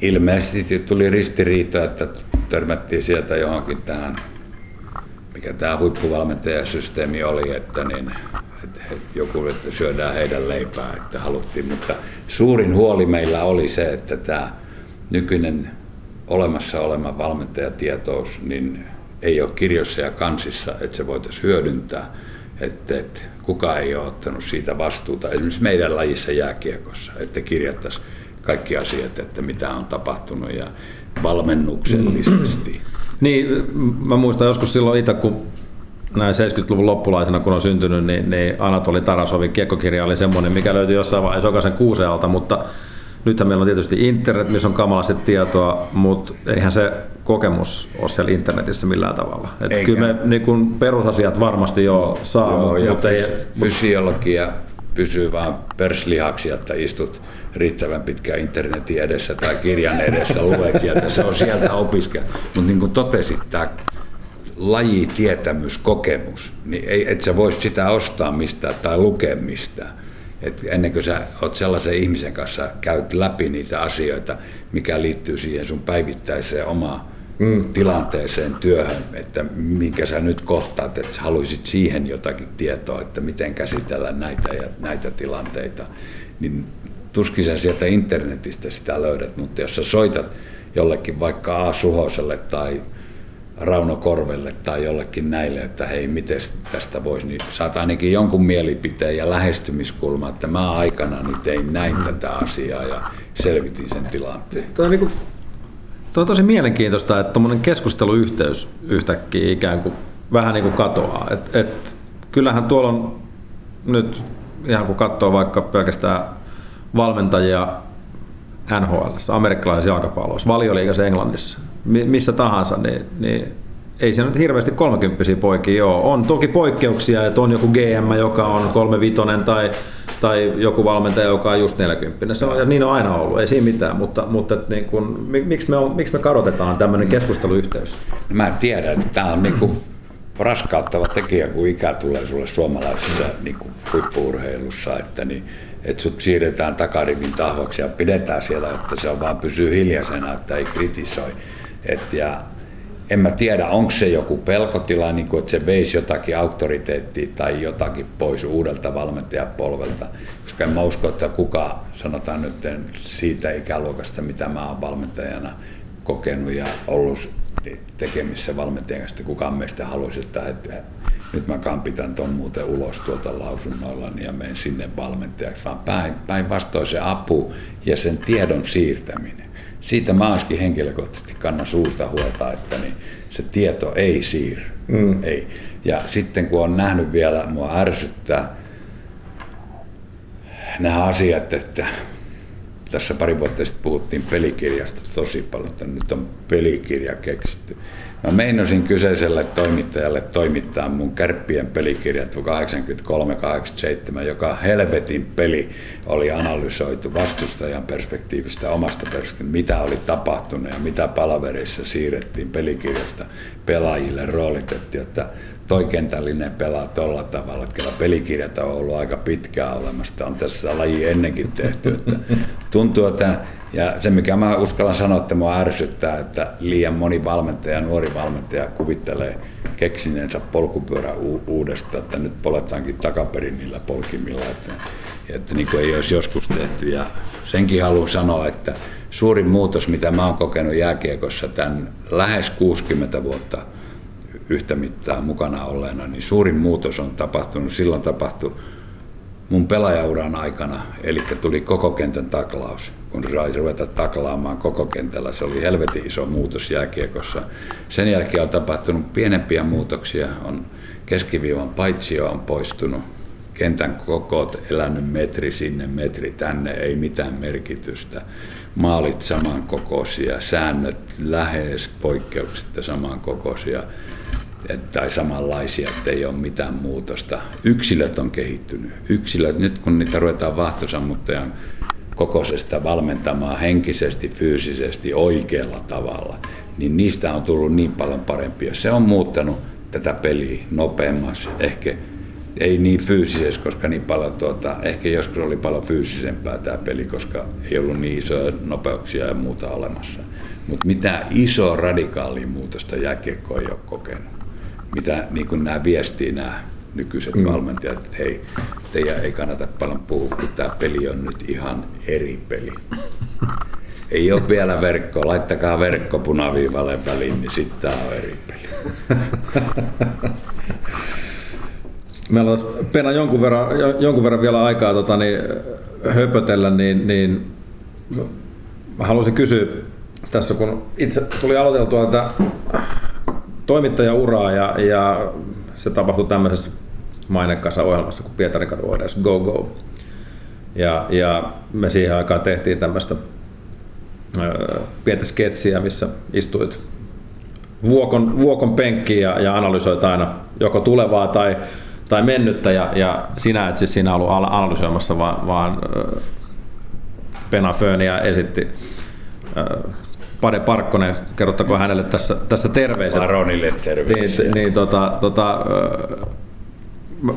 ilmeisesti 0.02 0.80
tuli 0.80 1.10
ristiriita, 1.10 1.84
että 1.84 2.08
törmättiin 2.50 3.04
sieltä 3.04 3.38
johonkin 3.38 3.82
tähän, 3.82 4.16
mikä 5.34 5.54
tämä 5.54 5.78
huippuvalmentajasysteemi 5.78 7.24
oli, 7.24 7.56
että, 7.56 7.84
niin, 7.84 8.12
että, 8.64 8.82
että 8.92 9.20
joku, 9.20 9.48
että 9.48 9.72
syödään 9.72 10.14
heidän 10.14 10.50
leipää, 10.50 10.94
että 10.98 11.20
haluttiin, 11.20 11.66
mutta 11.66 11.96
suurin 12.28 12.76
huoli 12.76 13.06
meillä 13.06 13.44
oli 13.44 13.68
se, 13.68 13.94
että 13.94 14.18
tämä 14.18 14.63
nykyinen 15.14 15.72
olemassa 16.28 16.82
oleva 16.82 17.18
valmentajatietous 17.18 18.42
niin 18.42 18.86
ei 19.22 19.42
ole 19.42 19.52
kirjoissa 19.56 20.02
ja 20.02 20.12
kansissa, 20.12 20.76
että 20.82 20.98
se 20.98 21.08
voitaisiin 21.08 21.44
hyödyntää, 21.44 22.14
että, 22.62 22.98
että 22.98 23.20
kukaan 23.44 23.82
ei 23.82 23.96
ole 23.96 24.08
ottanut 24.08 24.44
siitä 24.44 24.78
vastuuta, 24.78 25.30
esimerkiksi 25.30 25.64
meidän 25.64 25.96
lajissa 25.96 26.32
jääkiekossa, 26.32 27.12
että 27.20 27.42
kirjattaisiin 27.42 28.06
kaikki 28.42 28.78
asiat, 28.78 29.20
että 29.20 29.42
mitä 29.42 29.70
on 29.70 29.86
tapahtunut 29.86 30.54
ja 30.54 30.68
valmennuksellisesti. 31.24 32.72
Mm. 32.72 33.18
Niin, 33.22 33.48
mä 34.08 34.16
muistan 34.16 34.48
joskus 34.48 34.74
silloin 34.74 35.00
itse, 35.00 35.14
kun 35.14 35.42
näin 36.16 36.36
70-luvun 36.36 36.86
loppulaisena, 36.86 37.40
kun 37.40 37.54
on 37.54 37.62
syntynyt, 37.62 38.06
niin, 38.06 38.30
niin 38.30 38.56
Anatoli 38.60 39.02
Tarasovin 39.02 39.52
kiekkokirja 39.52 40.06
oli 40.06 40.16
semmoinen, 40.16 40.52
mikä 40.52 40.74
löytyi 40.74 40.96
jossain 40.96 41.24
vaiheessa 41.24 41.48
jokaisen 41.48 41.74
kuuseen 41.74 42.10
alta, 42.10 42.28
mutta 42.28 42.66
nythän 43.26 43.48
meillä 43.48 43.62
on 43.62 43.68
tietysti 43.68 44.08
internet, 44.08 44.50
missä 44.50 44.68
on 44.68 44.74
kamalasti 44.74 45.14
tietoa, 45.14 45.88
mutta 45.94 46.34
eihän 46.48 46.72
se 46.72 46.92
kokemus 47.24 47.90
ole 48.00 48.10
siellä 48.10 48.32
internetissä 48.32 48.88
millään 48.88 49.16
tavalla. 49.16 49.50
Et 49.62 49.86
kyllä 49.86 50.00
me 50.14 50.16
niin 50.24 50.42
kun 50.42 50.74
perusasiat 50.80 51.40
varmasti 51.40 51.84
jo 51.84 52.18
saa, 52.24 52.80
Joo, 52.80 52.94
mutta 52.94 53.10
ei, 53.10 53.26
fysiologia 53.60 54.48
pysyy 54.94 55.32
vaan 55.32 55.56
perslihaksi, 55.78 56.50
että 56.50 56.74
istut 56.74 57.22
riittävän 57.56 58.02
pitkään 58.02 58.40
internetin 58.40 59.04
edessä 59.04 59.36
tai 59.36 59.56
kirjan 59.56 60.02
edessä, 60.02 60.42
luet 60.42 60.80
sieltä, 60.80 61.10
se 61.10 61.24
on 61.24 61.36
sieltä 61.36 61.74
opiskella. 61.74 62.28
Mutta 62.56 62.62
niin 62.62 62.80
kuin 62.80 62.92
totesit, 62.92 63.40
tämä 63.50 63.70
lajitietämys, 64.58 65.78
kokemus, 65.78 66.54
niin 66.66 66.84
ei, 66.88 67.12
et 67.12 67.22
sä 67.22 67.36
vois 67.36 67.62
sitä 67.62 67.90
ostaa 67.90 68.32
mistään 68.32 68.74
tai 68.82 68.98
lukea 68.98 69.36
mistään. 69.36 70.03
Et 70.44 70.62
ennen 70.66 70.94
kuin 70.94 71.04
sä 71.04 71.22
oot 71.42 71.56
sellaisen 71.56 71.94
ihmisen 71.94 72.34
kanssa 72.34 72.70
käyt 72.82 73.14
läpi 73.14 73.50
niitä 73.50 73.82
asioita, 73.82 74.38
mikä 74.72 75.02
liittyy 75.02 75.38
siihen 75.38 75.66
sun 75.66 75.80
päivittäiseen 75.80 76.66
omaan 76.66 77.02
mm. 77.40 77.74
tilanteeseen, 77.74 78.56
työhön, 78.56 79.04
että 79.14 79.44
minkä 79.56 80.06
sä 80.06 80.20
nyt 80.20 80.42
kohtaat, 80.42 80.98
että 80.98 81.14
sä 81.14 81.22
haluaisit 81.22 81.66
siihen 81.66 82.08
jotakin 82.08 82.48
tietoa, 82.58 83.02
että 83.02 83.22
miten 83.22 83.54
käsitellä 83.54 84.12
näitä 84.12 84.54
ja 84.54 84.64
näitä 84.80 85.12
tilanteita, 85.12 85.86
niin 86.40 86.66
tuskin 87.14 87.46
sä 87.46 87.58
sieltä 87.58 87.86
internetistä 87.86 88.70
sitä 88.70 89.02
löydät, 89.02 89.38
mutta 89.38 89.62
jos 89.62 89.76
sä 89.76 89.84
soitat 89.84 90.38
jollekin 90.76 91.20
vaikka 91.20 91.68
A. 91.68 91.74
Suhoselle 91.74 92.38
tai 92.38 92.82
Rauno 93.64 93.96
Korvelle 93.96 94.56
tai 94.64 94.86
jollekin 94.86 95.32
näille, 95.32 95.60
että 95.60 95.88
hei, 95.88 96.08
miten 96.08 96.40
tästä 96.72 97.04
voisi, 97.04 97.28
niin 97.28 97.40
saat 97.52 97.78
ainakin 97.78 98.12
jonkun 98.12 98.46
mielipiteen 98.46 99.18
ja 99.18 99.30
lähestymiskulma, 99.30 100.30
että 100.30 100.48
mä 100.48 100.72
aikana 100.72 101.24
niin 101.24 101.40
tein 101.40 101.74
näin 101.74 101.98
mm. 101.98 102.04
tätä 102.04 102.32
asiaa 102.32 102.84
ja 102.84 103.02
selvitin 103.34 103.90
sen 103.90 104.06
tilanteen. 104.06 104.66
Tuo 104.74 104.86
on, 104.86 104.92
niin 104.92 105.00
kuin, 105.00 105.12
tuo 106.14 106.22
on 106.22 106.28
tosi 106.28 106.44
mielenkiintoista, 106.44 107.20
että 107.20 107.34
tuommoinen 107.34 107.62
keskusteluyhteys 107.62 108.70
yhtäkkiä 108.88 109.52
ikään 109.52 109.80
kuin 109.80 109.96
vähän 110.34 110.54
niin 110.54 110.64
kuin 110.64 110.74
katoaa. 110.74 111.28
Et, 111.32 111.56
et, 111.56 111.96
kyllähän 112.32 112.66
tuolla 112.66 112.90
on 112.90 113.16
nyt, 113.86 114.24
ihan 114.68 114.86
kun 114.86 114.96
katsoo 114.96 115.32
vaikka 115.32 115.62
pelkästään 115.62 116.24
valmentajia 116.96 117.68
NHL, 118.80 119.18
amerikkalaisessa 119.30 119.90
jalkapallossa, 119.90 120.48
valioliigassa 120.48 121.06
Englannissa, 121.06 121.60
missä 121.86 122.32
tahansa, 122.32 122.78
niin, 122.78 123.02
niin 123.20 123.48
ei 124.00 124.14
se 124.14 124.24
nyt 124.24 124.38
hirveästi 124.38 124.72
30 124.72 125.24
poikia 125.42 125.86
ole. 125.86 126.04
On 126.04 126.26
toki 126.26 126.48
poikkeuksia, 126.48 127.26
että 127.26 127.42
on 127.42 127.52
joku 127.52 127.68
GM, 127.68 128.14
joka 128.18 128.46
on 128.46 128.70
35 128.70 129.16
tai, 129.46 129.72
tai 130.22 130.54
joku 130.58 130.84
valmentaja, 130.84 131.28
joka 131.28 131.52
on 131.52 131.60
just 131.60 131.78
40. 131.78 132.34
Se 132.34 132.46
on, 132.46 132.60
ja 132.60 132.66
niin 132.66 132.84
on 132.84 132.92
aina 132.94 133.16
ollut, 133.16 133.40
ei 133.40 133.48
siinä 133.48 133.66
mitään, 133.66 133.96
mutta, 133.96 134.26
mutta 134.26 134.58
niin 134.70 134.86
kun, 134.86 135.28
miksi, 135.46 135.70
me 135.70 135.78
on, 135.78 135.96
miksi 135.96 136.14
me 136.14 136.20
kadotetaan 136.20 136.78
tämmöinen 136.78 137.08
keskusteluyhteys? 137.08 137.98
Mä 138.30 138.48
en 138.48 138.54
tiedä, 138.54 138.92
että 138.92 139.10
tämä 139.14 139.34
on 139.34 139.44
niin 139.44 139.60
kuin 139.60 139.78
raskauttava 140.40 141.08
tekijä, 141.08 141.48
kun 141.48 141.68
ikä 141.68 141.94
tulee 141.94 142.26
sulle 142.26 142.48
suomalaisessa 142.48 143.24
niin 143.44 143.56
kuin 143.56 143.72
huippuurheilussa, 143.94 145.00
että 145.00 145.26
niin 145.26 145.44
että 145.86 146.02
sut 146.02 146.22
siirretään 146.22 146.76
takarivin 146.76 147.34
tahvoksi 147.34 147.82
ja 147.82 147.88
pidetään 147.88 148.42
siellä, 148.42 148.70
että 148.70 148.96
se 149.02 149.10
on 149.10 149.20
vaan 149.20 149.38
pysyy 149.38 149.76
hiljaisena, 149.76 150.34
että 150.34 150.56
ei 150.56 150.64
kritisoi. 150.64 151.32
Et 151.86 152.14
ja 152.14 152.44
en 153.10 153.20
mä 153.20 153.32
tiedä, 153.32 153.68
onko 153.68 153.92
se 153.92 154.08
joku 154.08 154.38
pelkotila, 154.38 155.12
niin 155.12 155.28
kuin, 155.28 155.40
että 155.40 155.52
se 155.52 155.66
veisi 155.66 155.98
jotakin 155.98 156.38
auktoriteettia 156.38 157.28
tai 157.36 157.62
jotakin 157.62 158.06
pois 158.18 158.44
uudelta 158.44 158.94
valmentajapolvelta, 158.94 160.06
koska 160.44 160.64
en 160.64 160.70
mä 160.70 160.82
usko, 160.82 161.10
että 161.10 161.30
kuka, 161.30 161.84
sanotaan 161.94 162.42
nyt 162.42 162.54
siitä 162.98 163.52
ikäluokasta, 163.52 164.22
mitä 164.22 164.50
mä 164.50 164.68
oon 164.68 164.82
valmentajana 164.82 165.50
kokenut 166.04 166.54
ja 166.54 166.66
ollut 166.88 167.32
tekemissä 167.98 168.56
valmentajan 168.56 169.02
kanssa, 169.02 169.24
kukaan 169.24 169.54
meistä 169.54 169.86
haluaisi, 169.86 170.20
että 170.20 170.84
nyt 171.34 171.48
mä 171.48 171.58
kampitan 171.58 172.16
ton 172.16 172.30
muuten 172.30 172.64
ulos 172.64 173.00
tuolta 173.00 173.40
lausunnoilla 173.40 174.12
ja 174.22 174.32
menen 174.32 174.56
sinne 174.56 174.90
valmentajaksi, 174.98 175.66
vaan 175.66 175.80
päinvastoin 176.28 176.88
se 176.88 177.00
apu 177.00 177.54
ja 177.86 177.98
sen 177.98 178.18
tiedon 178.18 178.66
siirtäminen. 178.66 179.53
Siitä 179.86 180.14
mä 180.14 180.32
olisikin 180.32 180.60
henkilökohtaisesti 180.60 181.34
kannan 181.34 181.68
suurta 181.68 182.08
huolta, 182.08 182.54
että 182.54 182.78
niin 182.78 182.94
se 183.30 183.44
tieto 183.44 183.94
ei 183.96 184.24
siirry. 184.24 184.64
Mm. 184.88 185.24
Ei. 185.24 185.48
Ja 185.86 186.02
sitten 186.12 186.46
kun 186.46 186.64
on 186.64 186.78
nähnyt 186.78 187.12
vielä, 187.12 187.46
mua 187.46 187.80
ärsyttää 187.80 188.56
nämä 190.80 191.04
asiat, 191.04 191.54
että 191.54 191.88
tässä 192.92 193.14
pari 193.14 193.40
vuotta 193.40 193.66
sitten 193.66 193.84
puhuttiin 193.84 194.22
pelikirjasta 194.22 195.02
tosi 195.16 195.42
paljon, 195.42 195.70
että 195.70 195.86
nyt 195.86 196.12
on 196.12 196.30
pelikirja 196.48 197.16
keksitty. 197.16 197.78
Mä 198.24 198.32
meinasin 198.32 198.84
kyseiselle 198.84 199.44
toimittajalle 199.44 200.22
toimittaa 200.22 200.90
mun 200.90 201.16
kärppien 201.16 201.68
pelikirjat 201.68 202.36
83-87, 202.36 204.22
joka 204.22 204.56
helvetin 204.56 205.26
peli 205.36 205.70
oli 206.06 206.32
analysoitu 206.32 207.14
vastustajan 207.14 207.84
perspektiivistä, 207.84 208.70
omasta 208.70 209.06
perspektiivistä, 209.12 209.44
mitä 209.44 209.82
oli 209.82 209.98
tapahtunut 209.98 210.74
ja 210.74 210.80
mitä 210.80 211.08
palavereissa 211.08 211.86
siirrettiin 211.86 212.50
pelikirjasta 212.50 213.26
pelaajille 213.66 214.26
roolitettiin, 214.26 215.02
että 215.02 215.30
toi 215.68 215.86
kentällinen 215.86 216.52
pelaa 216.52 216.88
tuolla 216.88 217.24
tavalla, 217.24 217.64
että 217.64 217.84
pelikirjat 218.00 218.58
on 218.58 218.72
ollut 218.72 218.96
aika 218.96 219.18
pitkään 219.18 219.78
olemassa. 219.78 220.26
On 220.26 220.36
tässä 220.36 220.78
laji 220.78 221.06
ennenkin 221.06 221.52
tehty. 221.52 221.90
Että 221.90 222.16
tuntuu, 222.72 223.06
että 223.06 223.40
ja 223.74 224.02
se, 224.02 224.10
mikä 224.10 224.36
mä 224.36 224.56
uskallan 224.56 224.96
sanoa, 224.96 225.18
että 225.18 225.36
mua 225.36 225.60
ärsyttää, 225.60 226.20
että 226.20 226.54
liian 226.60 226.94
moni 226.94 227.24
valmentaja, 227.24 227.82
nuori 227.82 228.14
valmentaja 228.14 228.66
kuvittelee 228.66 229.38
keksineensä 229.76 230.40
polkupyörä 230.40 231.14
u- 231.14 231.42
uudestaan, 231.48 232.04
että 232.04 232.20
nyt 232.20 232.42
poletaankin 232.42 232.98
takaperin 232.98 233.58
niillä 233.58 233.80
polkimilla, 233.80 234.42
että, 234.42 234.72
että 235.30 235.56
niin 235.56 235.68
kuin 235.72 235.84
ei 235.84 235.96
olisi 235.96 236.16
joskus 236.16 236.48
tehty. 236.48 236.90
Ja 236.90 237.06
senkin 237.44 237.84
haluan 237.84 238.10
sanoa, 238.10 238.48
että 238.48 238.74
suurin 239.10 239.48
muutos, 239.48 239.88
mitä 239.88 240.12
mä 240.12 240.26
oon 240.26 240.38
kokenut 240.38 240.76
jääkiekossa 240.76 241.48
tämän 241.48 241.94
lähes 242.12 242.50
60 242.50 243.24
vuotta 243.24 243.66
yhtä 244.50 244.76
mittaa 244.76 245.22
mukana 245.22 245.66
olleena, 245.66 246.08
niin 246.08 246.22
suurin 246.22 246.58
muutos 246.58 247.00
on 247.00 247.12
tapahtunut, 247.12 247.74
silloin 247.74 248.02
tapahtui 248.02 248.56
mun 249.54 249.68
pelaajauran 249.68 250.36
aikana, 250.36 250.86
eli 251.04 251.24
tuli 251.42 251.62
koko 251.62 251.92
kentän 251.92 252.26
taklaus, 252.26 252.92
kun 253.10 253.24
sai 253.32 253.52
ruveta 253.52 253.88
taklaamaan 253.88 254.58
koko 254.58 254.86
kentällä. 254.86 255.34
Se 255.34 255.46
oli 255.46 255.62
helvetin 255.62 256.08
iso 256.08 256.26
muutos 256.26 256.72
jääkiekossa. 256.72 257.42
Sen 257.90 258.12
jälkeen 258.12 258.44
on 258.44 258.50
tapahtunut 258.50 259.14
pienempiä 259.14 259.64
muutoksia. 259.64 260.28
On 260.44 260.66
keskiviivan 261.06 261.70
paitsio 261.70 262.30
on 262.30 262.40
poistunut, 262.40 263.02
kentän 263.54 263.96
kokot 264.06 264.62
elänyt 264.72 265.12
metri 265.12 265.52
sinne, 265.52 265.88
metri 265.88 266.32
tänne, 266.32 266.72
ei 266.72 266.96
mitään 266.96 267.34
merkitystä. 267.34 268.22
maalit 268.76 269.22
samankokoisia, 269.22 270.42
säännöt 270.42 271.16
lähes 271.26 271.90
poikkeuksetta 272.02 272.84
samankokoisia 272.84 273.84
tai 274.92 275.10
samanlaisia, 275.10 275.88
että 275.98 276.12
ei 276.12 276.26
ole 276.26 276.36
mitään 276.36 276.74
muutosta. 276.74 277.42
Yksilöt 277.64 278.20
on 278.20 278.32
kehittynyt. 278.32 278.92
Yksilöt, 279.10 279.60
nyt 279.60 279.80
kun 279.80 280.00
niitä 280.00 280.20
ruvetaan 280.20 280.56
vahtosammuttajan 280.56 281.54
kokoisesta 282.16 282.84
valmentamaan 282.84 283.60
henkisesti, 283.60 284.30
fyysisesti, 284.30 285.14
oikealla 285.14 285.80
tavalla, 285.80 286.38
niin 286.78 286.98
niistä 286.98 287.34
on 287.34 287.42
tullut 287.42 287.74
niin 287.74 287.92
paljon 287.92 288.20
parempia. 288.20 288.76
Se 288.76 288.92
on 288.92 289.02
muuttanut 289.02 289.60
tätä 289.92 290.14
peliä 290.14 290.64
nopeammaksi, 290.72 291.50
ehkä 291.60 291.96
ei 292.60 292.78
niin 292.78 293.00
fyysisesti, 293.00 293.64
koska 293.64 293.88
niin 293.88 294.02
paljon 294.02 294.34
tuota, 294.34 294.76
ehkä 294.84 295.10
joskus 295.10 295.38
oli 295.38 295.58
paljon 295.58 295.84
fyysisempää 295.84 296.58
tämä 296.58 296.78
peli, 296.78 297.06
koska 297.06 297.46
ei 297.72 297.78
ollut 297.78 298.00
niin 298.00 298.20
isoja 298.20 298.54
nopeuksia 298.66 299.26
ja 299.26 299.34
muuta 299.34 299.70
olemassa. 299.70 300.20
Mutta 300.68 300.88
mitä 300.88 301.26
isoa 301.32 301.76
radikaalia 301.76 302.48
muutosta 302.48 302.96
jääkiekko 302.96 303.60
ei 303.60 303.66
ole 303.66 303.80
kokenut. 303.86 304.43
Mitä 304.96 305.28
niin 305.32 305.48
kuin 305.48 305.64
nämä 305.64 305.84
viestii 305.84 306.32
nämä 306.32 306.60
nykyiset 306.96 307.36
mm. 307.36 307.46
valmentajat, 307.46 308.06
että 308.06 308.18
hei, 308.18 308.42
teidän 308.92 309.20
ei 309.20 309.32
kannata 309.32 309.68
paljon 309.80 310.00
puhua, 310.00 310.30
kun 310.30 310.50
tämä 310.56 310.70
peli 310.80 311.08
on 311.08 311.26
nyt 311.26 311.50
ihan 311.50 311.86
eri 312.08 312.40
peli. 312.50 312.74
Ei 314.12 314.32
ole 314.32 314.48
vielä 314.48 314.82
verkko, 314.82 315.28
laittakaa 315.28 315.80
verkko 315.80 316.20
punaviivalle 316.20 317.00
väliin, 317.06 317.42
niin 317.42 317.52
sitten 317.52 317.80
tämä 317.82 318.04
on 318.08 318.14
eri 318.14 318.38
peli. 318.48 318.68
Meillä 322.32 322.50
olisi 322.50 322.66
Pena 322.92 323.12
jonkun 323.12 323.42
verran, 323.42 323.80
jo- 323.80 324.00
jonkun 324.00 324.24
verran 324.24 324.42
vielä 324.42 324.64
aikaa 324.64 324.94
tota, 324.94 325.18
niin, 325.18 325.40
höpötellä, 326.10 326.70
niin, 326.70 327.08
niin 327.08 327.52
mä 328.98 329.06
haluaisin 329.06 329.34
kysyä 329.34 329.68
tässä, 330.32 330.54
kun 330.54 330.84
itse 330.98 331.22
tuli 331.42 331.58
aloiteltua 331.58 332.06
tätä 332.06 332.30
toimittajauraa 333.66 334.52
ja, 334.52 334.76
ja 334.82 335.32
se 335.76 335.90
tapahtui 335.90 336.26
tämmöisessä 336.26 336.72
mainekkaassa 337.28 337.84
ohjelmassa 337.84 338.24
kuin 338.24 338.34
Pietarin 338.38 338.70
kadun 338.70 339.00
Go 339.22 339.40
Go. 339.40 339.70
Ja, 340.76 341.06
ja 341.10 341.54
me 341.74 341.90
siihen 341.90 342.16
aikaan 342.16 342.42
tehtiin 342.42 342.78
tämmöistä 342.78 343.16
pientä 345.04 345.26
sketsiä, 345.26 345.80
missä 345.80 346.08
istuit 346.34 346.80
vuokon, 347.86 348.40
vuokon 348.40 348.74
penkkiin 348.74 349.22
ja, 349.22 349.40
ja 349.40 349.56
analysoit 349.56 350.04
aina 350.04 350.36
joko 350.60 350.80
tulevaa 350.80 351.28
tai, 351.28 351.58
tai 352.10 352.24
mennyttä 352.24 352.72
ja, 352.72 352.92
ja 352.96 353.28
sinä 353.38 353.70
et 353.70 353.78
siis 353.78 353.94
siinä 353.94 354.16
ollut 354.16 354.30
al- 354.30 354.48
analysoimassa, 354.50 355.18
vaan, 355.18 355.48
vaan 355.48 355.82
Pena 357.52 357.74
Föniä 357.74 358.18
esitti 358.18 358.68
Pade 360.44 360.60
Parkkonen, 360.60 361.16
kerrottakoon 361.36 361.80
hänelle 361.80 362.04
tässä, 362.04 362.36
tässä 362.50 362.70
terveiset. 362.70 363.20
Baronille 363.20 363.74
terveisiä. 363.84 364.44
Niin, 364.44 364.54
niin 364.54 364.74
tota, 364.74 365.18
tota, 365.20 365.66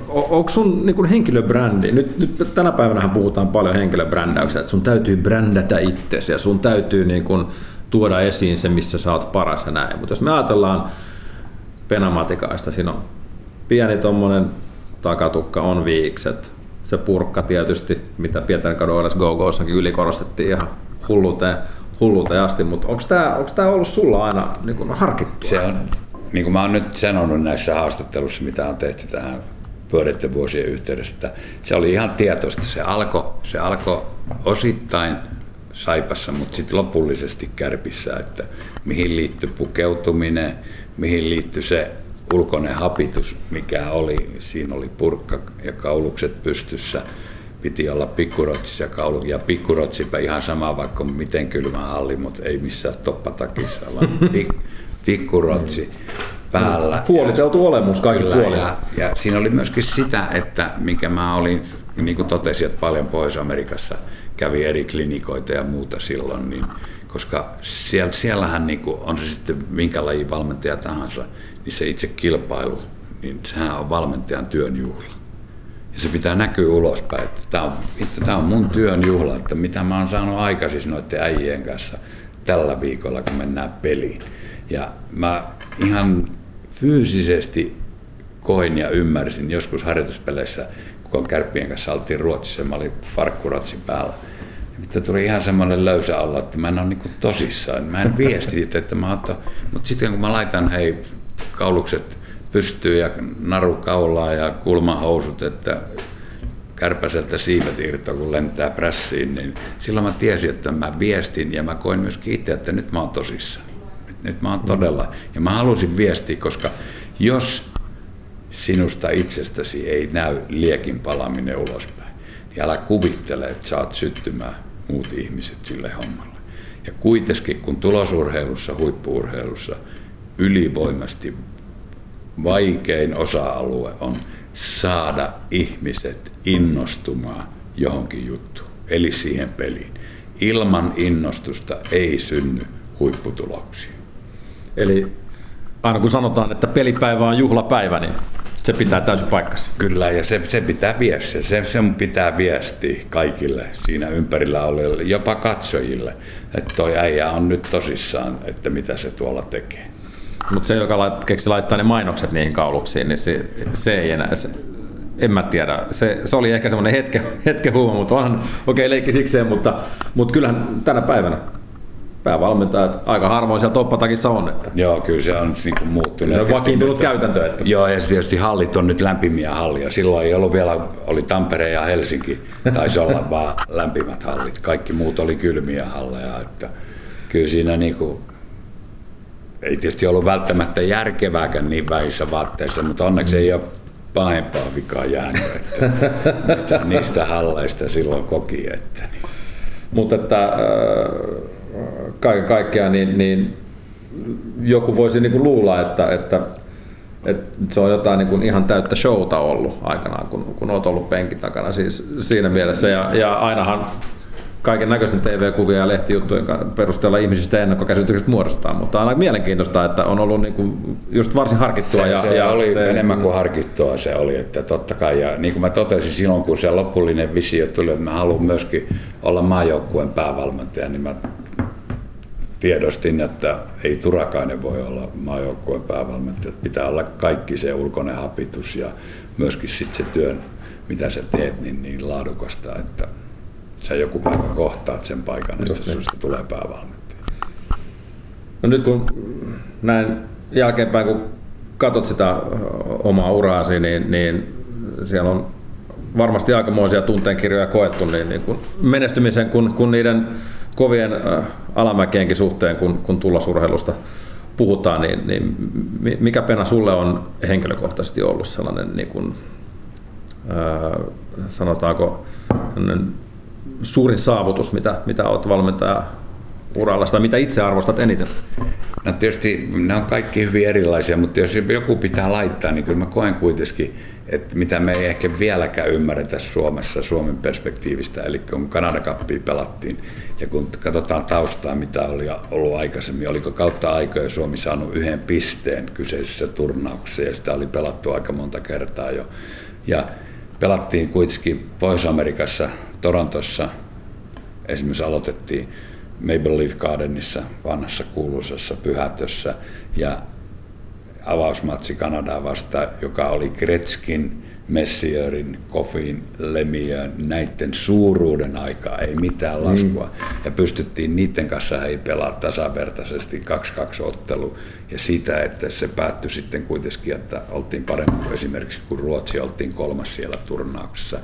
onko 0.08 0.48
sun 0.48 0.86
niin 0.86 0.96
kuin 0.96 1.08
henkilöbrändi, 1.08 1.92
nyt, 1.92 2.18
nyt 2.18 2.54
tänä 2.54 2.72
päivänä 2.72 3.08
puhutaan 3.08 3.48
paljon 3.48 3.74
henkilöbrändäyksestä, 3.74 4.60
että 4.60 4.70
sun 4.70 4.82
täytyy 4.82 5.16
brändätä 5.16 5.78
itsesi 5.78 6.32
ja 6.32 6.38
sun 6.38 6.60
täytyy 6.60 7.04
niin 7.04 7.24
kuin 7.24 7.46
tuoda 7.90 8.20
esiin 8.20 8.58
se, 8.58 8.68
missä 8.68 8.98
sä 8.98 9.12
oot 9.12 9.32
paras 9.32 9.66
ja 9.66 9.72
näin. 9.72 9.98
Mutta 9.98 10.12
jos 10.12 10.20
me 10.20 10.32
ajatellaan 10.32 10.84
Penamatikaista, 11.88 12.72
siinä 12.72 12.90
on 12.90 13.02
pieni 13.68 13.96
tommonen 13.96 14.46
takatukka, 15.02 15.60
on 15.60 15.84
viikset, 15.84 16.52
se 16.82 16.98
purkka 16.98 17.42
tietysti, 17.42 18.00
mitä 18.18 18.40
Pietarin 18.40 18.78
kadun 18.78 19.10
go 19.18 19.50
ylikorostettiin 19.68 20.50
ihan 20.50 20.68
hulluuteen, 21.08 21.56
hulluuteen 22.00 22.40
asti, 22.40 22.64
mutta 22.64 22.88
onko 22.88 23.02
tämä 23.54 23.68
ollut 23.68 23.88
sulla 23.88 24.24
aina 24.24 24.52
niin 24.64 24.76
kuin 24.76 24.90
harkittua? 24.90 25.50
Se 25.50 25.60
on, 25.60 25.90
niin 26.32 26.44
kuin 26.44 26.52
mä 26.52 26.62
oon 26.62 26.72
nyt 26.72 26.94
sanonut 26.94 27.42
näissä 27.42 27.74
haastatteluissa, 27.74 28.44
mitä 28.44 28.68
on 28.68 28.76
tehty 28.76 29.06
tähän 29.06 29.42
pyöreiden 29.88 30.34
vuosien 30.34 30.66
yhteydessä, 30.66 31.14
että 31.14 31.32
se 31.62 31.74
oli 31.74 31.92
ihan 31.92 32.10
tietoista. 32.10 32.62
Se 32.62 32.80
alkoi 32.80 33.32
se 33.42 33.58
alko 33.58 34.14
osittain 34.44 35.16
saipassa, 35.72 36.32
mutta 36.32 36.56
sitten 36.56 36.76
lopullisesti 36.76 37.50
kärpissä, 37.56 38.16
että 38.20 38.44
mihin 38.84 39.16
liittyy 39.16 39.48
pukeutuminen, 39.58 40.58
mihin 40.96 41.30
liittyy 41.30 41.62
se 41.62 41.90
ulkoinen 42.32 42.74
hapitus, 42.74 43.36
mikä 43.50 43.90
oli. 43.90 44.36
Siinä 44.38 44.74
oli 44.74 44.88
purkka 44.88 45.40
ja 45.64 45.72
kaulukset 45.72 46.42
pystyssä. 46.42 47.02
Piti 47.66 47.88
olla 47.88 48.06
pikkurotsissa 48.06 48.84
ja 48.84 48.90
kaulu. 48.90 49.22
Ja 49.24 49.38
pikkurotsipä 49.38 50.18
ihan 50.18 50.42
sama, 50.42 50.76
vaikka 50.76 51.04
on 51.04 51.12
miten 51.12 51.48
kylmä 51.48 51.78
halli, 51.78 52.16
mutta 52.16 52.42
ei 52.42 52.58
missään 52.58 52.94
toppatakissa, 53.04 53.80
vaan 53.94 54.08
pik, 54.32 54.48
pikkurotsi 55.06 55.90
päällä. 56.52 57.04
Huoliteltu 57.08 57.66
olemus 57.66 58.00
kaikilla 58.00 58.34
puolilla. 58.34 58.56
ja, 58.56 58.76
ja 58.96 59.14
siinä 59.14 59.38
oli 59.38 59.50
myöskin 59.50 59.82
sitä, 59.82 60.26
että 60.32 60.70
mikä 60.78 61.08
mä 61.08 61.34
olin, 61.36 61.62
niin 61.96 62.16
kuin 62.16 62.28
totesin, 62.28 62.66
että 62.66 62.80
paljon 62.80 63.06
Pohjois-Amerikassa 63.06 63.94
kävi 64.36 64.64
eri 64.64 64.84
klinikoita 64.84 65.52
ja 65.52 65.64
muuta 65.64 66.00
silloin, 66.00 66.50
niin, 66.50 66.64
koska 67.08 67.54
siellä, 67.60 68.12
siellähän 68.12 68.66
niin 68.66 68.80
kuin, 68.80 69.00
on 69.00 69.18
se 69.18 69.24
sitten 69.24 69.64
minkä 69.70 70.04
lajin 70.04 70.30
valmentaja 70.30 70.76
tahansa, 70.76 71.24
niin 71.64 71.76
se 71.76 71.88
itse 71.88 72.06
kilpailu, 72.06 72.78
niin 73.22 73.40
sehän 73.44 73.78
on 73.78 73.90
valmentajan 73.90 74.46
työn 74.46 74.76
juhla. 74.76 75.15
Ja 75.96 76.02
se 76.02 76.08
pitää 76.08 76.34
näkyä 76.34 76.68
ulospäin, 76.68 77.24
että 77.24 77.40
tämä 77.50 77.64
on, 77.64 77.72
että 78.02 78.20
tämä 78.24 78.36
on 78.36 78.44
mun 78.44 78.70
työn 78.70 79.02
juhla, 79.06 79.36
että 79.36 79.54
mitä 79.54 79.82
mä 79.82 79.98
oon 79.98 80.08
saanut 80.08 80.38
aikaisin 80.38 80.90
noiden 80.90 81.22
äijien 81.22 81.62
kanssa 81.62 81.98
tällä 82.44 82.80
viikolla, 82.80 83.22
kun 83.22 83.34
mennään 83.36 83.72
peliin. 83.72 84.20
Ja 84.70 84.92
mä 85.12 85.44
ihan 85.78 86.24
fyysisesti 86.70 87.76
koin 88.40 88.78
ja 88.78 88.90
ymmärsin 88.90 89.50
joskus 89.50 89.84
harjoituspeleissä, 89.84 90.68
kun 91.10 91.28
kärppien 91.28 91.68
kanssa 91.68 91.92
oltiin 91.92 92.20
Ruotsissa, 92.20 92.64
mä 92.64 92.76
olin 92.76 92.92
farkkurotsi 93.16 93.76
päällä. 93.86 94.12
Mutta 94.78 95.00
tuli 95.00 95.24
ihan 95.24 95.42
semmoinen 95.42 95.84
löysä 95.84 96.18
olla, 96.18 96.38
että 96.38 96.58
mä 96.58 96.68
en 96.68 96.78
ole 96.78 96.88
niinku 96.88 97.08
tosissaan. 97.20 97.84
Mä 97.84 98.02
en 98.02 98.16
viesti, 98.16 98.68
että 98.74 98.94
mä 98.94 99.12
otan, 99.12 99.36
mutta 99.72 99.88
sitten 99.88 100.10
kun 100.10 100.20
mä 100.20 100.32
laitan 100.32 100.70
hei 100.70 101.02
kaulukset 101.52 102.18
pystyy 102.52 102.98
ja 102.98 103.10
naru 103.40 103.74
kaulaa 103.74 104.32
ja 104.32 104.50
kulmahousut, 104.50 105.42
että 105.42 105.80
kärpäseltä 106.76 107.38
siivet 107.38 107.80
irtoa, 107.80 108.14
kun 108.14 108.32
lentää 108.32 108.70
prässiin, 108.70 109.34
niin 109.34 109.54
silloin 109.78 110.06
mä 110.06 110.12
tiesin, 110.12 110.50
että 110.50 110.72
mä 110.72 110.98
viestin 110.98 111.52
ja 111.52 111.62
mä 111.62 111.74
koin 111.74 112.00
myöskin 112.00 112.34
itse, 112.34 112.52
että 112.52 112.72
nyt 112.72 112.92
mä 112.92 113.00
oon 113.00 113.10
tosissani. 113.10 113.66
Nyt, 114.06 114.22
nyt 114.22 114.42
mä 114.42 114.50
oon 114.50 114.60
todella. 114.60 115.12
Ja 115.34 115.40
mä 115.40 115.50
halusin 115.50 115.96
viestiä, 115.96 116.36
koska 116.36 116.70
jos 117.18 117.70
sinusta 118.50 119.10
itsestäsi 119.10 119.90
ei 119.90 120.08
näy 120.12 120.40
liekin 120.48 121.00
palaminen 121.00 121.56
ulospäin, 121.56 122.14
niin 122.50 122.62
älä 122.62 122.76
kuvittele, 122.76 123.48
että 123.48 123.68
saat 123.68 123.92
syttymään 123.92 124.54
muut 124.88 125.12
ihmiset 125.12 125.64
sille 125.64 125.92
hommalle. 125.92 126.36
Ja 126.86 126.92
kuitenkin, 127.00 127.60
kun 127.60 127.76
tulosurheilussa, 127.76 128.74
huippuurheilussa 128.74 129.76
ylivoimasti 130.38 131.36
vaikein 132.44 133.16
osa-alue 133.16 133.92
on 134.00 134.16
saada 134.54 135.32
ihmiset 135.50 136.32
innostumaan 136.44 137.48
johonkin 137.76 138.26
juttuun, 138.26 138.70
eli 138.88 139.12
siihen 139.12 139.48
peliin. 139.48 139.94
Ilman 140.40 140.92
innostusta 140.96 141.76
ei 141.92 142.18
synny 142.18 142.66
huipputuloksia. 143.00 143.90
Eli 144.76 145.12
aina 145.82 146.00
kun 146.00 146.10
sanotaan, 146.10 146.52
että 146.52 146.66
pelipäivä 146.66 147.28
on 147.28 147.38
juhlapäivä, 147.38 147.98
niin 148.00 148.12
se 148.62 148.72
pitää 148.72 149.00
täysin 149.00 149.26
paikkansa. 149.26 149.70
Kyllä, 149.78 150.10
ja 150.10 150.24
se, 150.24 150.40
se 150.48 150.60
pitää 150.60 150.98
viestiä. 150.98 151.42
Se, 151.42 151.64
sen 151.64 151.94
pitää 151.94 152.36
viestiä 152.36 153.02
kaikille 153.10 153.66
siinä 153.86 154.08
ympärillä 154.08 154.64
oleville, 154.64 155.02
jopa 155.02 155.34
katsojille, 155.34 156.16
että 156.54 156.74
toi 156.76 156.98
äijä 156.98 157.30
on 157.30 157.48
nyt 157.48 157.68
tosissaan, 157.70 158.38
että 158.44 158.70
mitä 158.70 158.96
se 158.96 159.10
tuolla 159.10 159.42
tekee. 159.42 159.90
Mutta 160.50 160.66
se, 160.66 160.74
joka 160.74 160.98
lait, 160.98 161.24
keksi 161.24 161.48
laittaa 161.48 161.78
ne 161.78 161.84
mainokset 161.84 162.32
niihin 162.32 162.52
kauluksiin, 162.52 163.08
niin 163.08 163.18
se, 163.18 163.44
se 163.72 164.00
ei 164.00 164.10
enää, 164.10 164.34
se, 164.34 164.50
en 165.18 165.30
mä 165.30 165.42
tiedä. 165.42 165.86
Se, 165.90 166.20
se 166.24 166.36
oli 166.36 166.52
ehkä 166.52 166.68
semmoinen 166.68 166.92
hetke, 166.92 167.22
hetke 167.46 167.70
huuma, 167.70 167.94
mutta 167.94 168.14
onhan, 168.14 168.34
okei 168.66 168.86
okay, 168.86 168.90
leikki 168.90 169.12
sikseen, 169.12 169.46
mutta, 169.46 169.74
mutta 170.14 170.32
kyllähän 170.32 170.80
tänä 170.84 171.02
päivänä 171.02 171.38
päävalmentajat 172.26 173.02
aika 173.06 173.28
harvoin 173.28 173.60
siellä 173.60 173.74
toppatakissa 173.74 174.30
on. 174.30 174.48
Että 174.48 174.70
Joo, 174.74 175.00
kyllä 175.00 175.20
se 175.20 175.36
on 175.36 175.54
niin 175.64 175.74
kuin 175.78 175.88
muuttunut. 175.88 176.34
se 176.34 176.40
on 176.40 176.50
vakiintunut 176.50 176.98
käytäntö. 176.98 177.46
Että 177.46 177.64
Joo, 177.66 177.86
ja 177.86 178.00
tietysti 178.00 178.36
hallit 178.36 178.76
on 178.76 178.86
nyt 178.86 179.00
lämpimiä 179.00 179.54
hallia. 179.54 179.90
Silloin 179.90 180.26
ei 180.26 180.34
ollut 180.34 180.52
vielä, 180.52 180.80
oli 181.06 181.22
Tampere 181.22 181.70
ja 181.70 181.82
Helsinki, 181.82 182.38
taisi 182.74 182.98
olla 182.98 183.24
vaan 183.30 183.54
lämpimät 183.68 184.22
hallit. 184.22 184.58
Kaikki 184.58 184.92
muut 184.92 185.18
oli 185.18 185.36
kylmiä 185.36 185.84
halleja. 185.84 186.40
Että 186.40 186.68
kyllä 187.28 187.48
siinä 187.48 187.76
niin 187.76 187.94
kuin, 187.94 188.18
ei 189.62 189.76
tietysti 189.76 190.06
ollut 190.06 190.24
välttämättä 190.24 190.82
järkevääkään 190.82 191.70
niin 191.70 191.88
vähissä 191.88 192.30
vaatteissa, 192.30 192.82
mutta 192.82 193.04
onneksi 193.04 193.36
ei 193.36 193.52
ole 193.52 193.60
pahempaa 194.14 194.62
vikaa 194.74 195.04
jäänyt, 195.04 195.42
että 195.56 195.90
mitä 196.56 196.84
niistä 196.84 197.24
halleista 197.24 197.88
silloin 197.88 198.24
koki. 198.24 198.66
Että 198.74 199.02
niin. 199.12 199.22
Mutta 199.92 200.14
että 200.14 200.44
äh, 200.44 200.52
kaiken 202.20 202.44
kaikkiaan 202.44 202.92
niin, 202.92 203.18
niin 203.18 203.56
joku 204.62 204.96
voisi 204.96 205.20
niin 205.20 205.32
kuin 205.32 205.44
luulla, 205.44 205.80
että, 205.80 206.10
että, 206.10 206.40
että 207.24 207.74
se 207.74 207.80
on 207.80 207.90
jotain 207.90 208.18
niin 208.18 208.28
kuin 208.28 208.42
ihan 208.42 208.64
täyttä 208.64 208.96
showta 208.96 209.38
ollut 209.38 209.78
aikanaan, 209.82 210.26
kun, 210.26 210.44
kun 210.44 210.70
olet 210.70 210.86
ollut 210.86 211.08
penkin 211.08 211.38
takana 211.38 211.72
siis 211.72 212.16
siinä 212.20 212.48
mielessä. 212.48 212.88
Ja, 212.88 213.14
ja 213.14 213.34
ainahan 213.34 213.86
kaiken 214.66 214.88
näköisten 214.88 215.20
TV-kuvia 215.20 215.78
ja 215.78 215.88
lehtijuttujen 215.88 216.44
perusteella 216.74 217.18
ihmisistä 217.18 217.62
ennakkokäsitykset 217.62 218.28
muodostetaan, 218.28 218.76
mutta 218.76 219.00
on 219.00 219.08
aika 219.08 219.18
mielenkiintoista, 219.18 219.84
että 219.84 220.04
on 220.04 220.20
ollut 220.20 220.40
niinku 220.40 220.76
just 221.10 221.34
varsin 221.34 221.58
harkittua. 221.58 222.02
Se, 222.02 222.08
ja, 222.08 222.20
se 222.20 222.36
ja 222.36 222.48
oli 222.48 222.72
se, 222.72 222.90
enemmän 222.90 223.20
kuin 223.20 223.34
harkittua 223.34 223.96
se 223.96 224.16
oli, 224.16 224.36
että 224.36 224.62
totta 224.62 224.94
kai, 224.94 225.20
ja 225.20 225.36
niin 225.38 225.54
kuin 225.54 225.60
mä 225.60 225.70
totesin 225.70 226.14
silloin, 226.14 226.42
kun 226.42 226.58
se 226.58 226.70
lopullinen 226.70 227.34
visio 227.34 227.66
tuli, 227.66 227.90
että 227.90 228.02
mä 228.02 228.12
haluan 228.12 228.42
myöskin 228.42 228.88
olla 229.22 229.42
maajoukkueen 229.42 230.08
päävalmentaja, 230.08 230.88
niin 230.88 231.00
mä 231.02 231.14
tiedostin, 232.60 233.20
että 233.20 233.58
ei 233.84 233.96
Turakainen 233.96 234.62
voi 234.62 234.82
olla 234.82 235.08
maajoukkueen 235.14 235.82
päävalmentaja, 235.82 236.48
että 236.48 236.62
pitää 236.62 236.88
olla 236.88 237.02
kaikki 237.04 237.56
se 237.56 237.74
ulkoinen 237.74 238.16
hapitus 238.16 238.76
ja 238.76 238.88
myöskin 239.38 239.68
sitten 239.68 239.96
se 239.96 240.12
työn, 240.12 240.40
mitä 240.88 241.10
sä 241.10 241.22
teet, 241.36 241.60
niin, 241.60 241.82
niin 241.82 242.08
laadukasta, 242.08 242.76
että 242.76 243.08
sä 243.88 243.94
joku 243.94 244.18
päivä 244.18 244.42
kohtaat 244.54 245.04
sen 245.04 245.22
paikan, 245.22 245.58
että 245.58 245.72
Just 245.72 245.86
niin. 245.86 245.96
susta 245.98 246.16
tulee 246.20 246.44
päävalmentaja. 246.48 247.20
No 248.62 248.68
nyt 248.68 248.82
kun 248.84 249.06
näin 249.82 250.16
jälkeenpäin, 250.52 251.06
kun 251.06 251.22
katsot 251.78 252.04
sitä 252.04 252.36
omaa 253.04 253.32
uraasi, 253.32 253.80
niin, 253.80 254.10
niin 254.10 254.54
siellä 255.04 255.30
on 255.30 255.46
varmasti 256.18 256.54
aikamoisia 256.54 257.02
tunteenkirjoja 257.02 257.66
koettu 257.66 258.04
niin, 258.04 258.28
niin 258.28 258.40
kun 258.40 258.58
menestymisen 258.80 259.50
kun, 259.50 259.74
kun 259.74 259.90
niiden 259.90 260.28
kovien 260.76 261.12
ö, 261.12 261.42
alamäkienkin 261.74 262.36
suhteen, 262.36 262.76
kun, 262.76 262.98
kun 262.98 263.20
tulosurheilusta 263.20 263.92
puhutaan, 264.56 265.00
niin, 265.00 265.26
niin 265.26 265.56
mi- 266.00 266.16
mikä 266.20 266.42
pena 266.42 266.64
sulle 266.64 266.92
on 266.92 267.28
henkilökohtaisesti 267.48 268.22
ollut 268.22 268.46
sellainen, 268.48 268.96
niin 268.96 269.08
kun, 269.08 269.34
ö, 270.50 271.10
sanotaanko, 271.48 272.24
suurin 273.82 274.18
saavutus, 274.18 274.72
mitä, 274.72 275.00
mitä 275.06 275.24
olet 275.28 275.48
valmentaja 275.48 276.02
uralla, 276.76 277.06
tai 277.06 277.20
mitä 277.20 277.36
itse 277.36 277.62
arvostat 277.62 277.98
eniten? 277.98 278.26
No 279.04 279.12
tietysti 279.12 279.70
ne 279.74 279.94
on 279.94 280.04
kaikki 280.04 280.44
hyvin 280.44 280.68
erilaisia, 280.68 281.16
mutta 281.16 281.40
jos 281.40 281.54
joku 281.54 281.96
pitää 281.96 282.32
laittaa, 282.32 282.72
niin 282.72 282.84
kyllä 282.84 282.98
mä 282.98 283.06
koen 283.06 283.34
kuitenkin, 283.34 283.96
että 284.28 284.56
mitä 284.56 284.80
me 284.80 284.92
ei 284.92 285.06
ehkä 285.06 285.38
vieläkään 285.38 285.90
ymmärretä 285.90 286.38
Suomessa 286.38 287.02
Suomen 287.02 287.36
perspektiivistä, 287.36 288.22
eli 288.22 288.38
kun 288.38 288.68
Kanada 288.68 289.00
Cupia 289.00 289.40
pelattiin, 289.44 289.98
ja 290.40 290.46
kun 290.46 290.68
katsotaan 290.80 291.24
taustaa, 291.24 291.74
mitä 291.74 292.02
oli 292.02 292.26
ollut 292.50 292.78
aikaisemmin, 292.78 293.28
oliko 293.28 293.50
kautta 293.50 293.90
aikoja 293.90 294.28
Suomi 294.28 294.56
saanut 294.56 294.96
yhden 294.96 295.20
pisteen 295.20 295.90
kyseisessä 295.94 296.46
turnauksessa, 296.46 297.22
ja 297.22 297.34
sitä 297.34 297.52
oli 297.52 297.66
pelattu 297.66 298.12
aika 298.12 298.32
monta 298.32 298.60
kertaa 298.60 299.10
jo. 299.10 299.26
Ja 299.86 300.08
pelattiin 300.60 301.08
kuitenkin 301.08 301.70
Pohjois-Amerikassa, 301.78 302.68
Torontossa, 303.06 303.68
esimerkiksi 304.68 305.02
aloitettiin 305.02 305.68
Maple 306.20 306.58
Leaf 306.58 306.74
Gardenissa, 306.74 307.42
vanhassa 307.64 308.04
kuuluisassa 308.04 308.76
pyhätössä, 308.76 309.54
ja 309.96 310.22
avausmatsi 311.26 311.94
Kanadaa 311.94 312.44
vastaan, 312.44 312.88
joka 313.02 313.28
oli 313.28 313.48
Gretzkin, 313.48 314.42
Messierin, 314.68 315.58
Koffin, 315.68 316.24
Lemieux, 316.38 317.10
näiden 317.18 317.74
suuruuden 317.74 318.58
aikaa, 318.58 318.98
ei 318.98 319.14
mitään 319.14 319.64
laskua. 319.64 320.04
Mm. 320.04 320.26
Ja 320.44 320.50
pystyttiin 320.50 321.16
niiden 321.16 321.48
kanssa 321.48 321.84
ei 321.84 321.98
pelaa 321.98 322.32
tasavertaisesti 322.32 323.42
2-2 324.00 324.02
ottelu. 324.02 324.56
Ja 324.90 324.98
sitä, 324.98 325.42
että 325.42 325.70
se 325.70 325.88
päättyi 325.88 326.30
sitten 326.30 326.62
kuitenkin, 326.62 327.14
että 327.14 327.42
oltiin 327.50 327.84
paremmin 327.84 328.22
kuin 328.22 328.34
esimerkiksi 328.34 328.80
kun 328.88 328.98
Ruotsi 328.98 329.40
oltiin 329.40 329.74
kolmas 329.74 330.16
siellä 330.16 330.36
turnauksessa. 330.46 331.18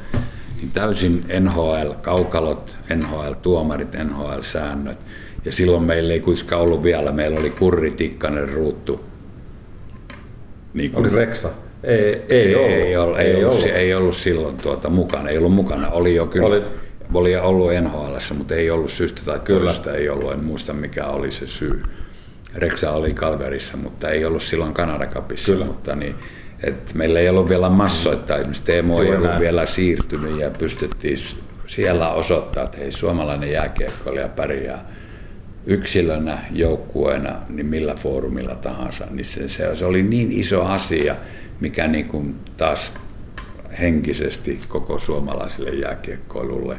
Niin 0.62 0.72
täysin 0.72 1.24
NHL-kaukalot, 1.40 2.76
NHL-tuomarit, 2.96 3.94
NHL-säännöt. 4.04 4.98
Ja 5.44 5.52
silloin 5.52 5.82
meillä 5.82 6.12
ei 6.12 6.20
kuitenkaan 6.20 6.62
ollut 6.62 6.82
vielä, 6.82 7.12
meillä 7.12 7.40
oli 7.40 7.50
Kurri, 7.50 7.90
Tikkanen, 7.90 8.48
Ruuttu, 8.48 9.04
niin 10.74 10.90
kuin- 10.92 11.06
Oli 11.06 11.14
Reksa? 11.14 11.48
Ei, 11.84 11.98
ei, 11.98 12.22
ei, 12.28 12.54
ollut. 12.54 12.70
ei, 12.70 12.96
ollut, 12.96 13.18
ei, 13.18 13.34
ollut, 13.44 13.54
ollut. 13.54 13.66
ei 13.76 13.94
ollut 13.94 14.16
silloin 14.16 14.56
tuota 14.56 14.90
mukana, 14.90 15.28
ei 15.28 15.38
ollut 15.38 15.54
mukana. 15.54 15.88
Oli 15.88 16.14
jo 16.14 16.26
kyllä, 16.26 16.46
Oli. 16.46 16.62
oli, 17.14 17.36
ollut 17.36 17.70
NHL, 17.80 18.34
mutta 18.38 18.54
ei 18.54 18.70
ollut 18.70 18.90
syystä 18.90 19.22
tai 19.24 19.40
Kyllä. 19.40 19.60
toisesta, 19.60 19.92
ei 19.92 20.08
ollut, 20.08 20.32
en 20.32 20.44
muista 20.44 20.72
mikä 20.72 21.06
oli 21.06 21.32
se 21.32 21.46
syy. 21.46 21.82
Reksa 22.54 22.90
oli 22.92 23.12
Calgaryssa, 23.12 23.76
mutta 23.76 24.10
ei 24.10 24.24
ollut 24.24 24.42
silloin 24.42 24.74
Kanada 24.74 25.06
Cupissa, 25.06 25.46
Kyllä. 25.52 25.64
mutta 25.64 25.96
niin, 25.96 26.14
et 26.62 26.94
meillä 26.94 27.20
ei 27.20 27.28
ollut 27.28 27.48
vielä 27.48 27.68
massoita, 27.68 28.36
esimerkiksi 28.36 28.62
Teemu 28.62 29.00
ei 29.00 29.10
ollut 29.10 29.28
näin. 29.28 29.40
vielä 29.40 29.66
siirtynyt 29.66 30.40
ja 30.40 30.50
pystyttiin 30.50 31.18
siellä 31.66 32.10
osoittaa, 32.10 32.64
että 32.64 32.78
hei, 32.78 32.92
suomalainen 32.92 33.52
jääkiekkoilija 33.52 34.28
pärjää 34.28 34.92
yksilönä, 35.66 36.38
joukkueena, 36.50 37.38
niin 37.48 37.66
millä 37.66 37.94
foorumilla 37.94 38.54
tahansa, 38.54 39.06
niin 39.10 39.24
se, 39.24 39.48
se, 39.48 39.76
se 39.76 39.84
oli 39.84 40.02
niin 40.02 40.32
iso 40.32 40.62
asia, 40.62 41.16
mikä 41.60 41.88
niin 41.88 42.08
kuin 42.08 42.34
taas 42.56 42.92
henkisesti 43.80 44.58
koko 44.68 44.98
suomalaiselle 44.98 45.70
jääkiekkoilulle 45.70 46.76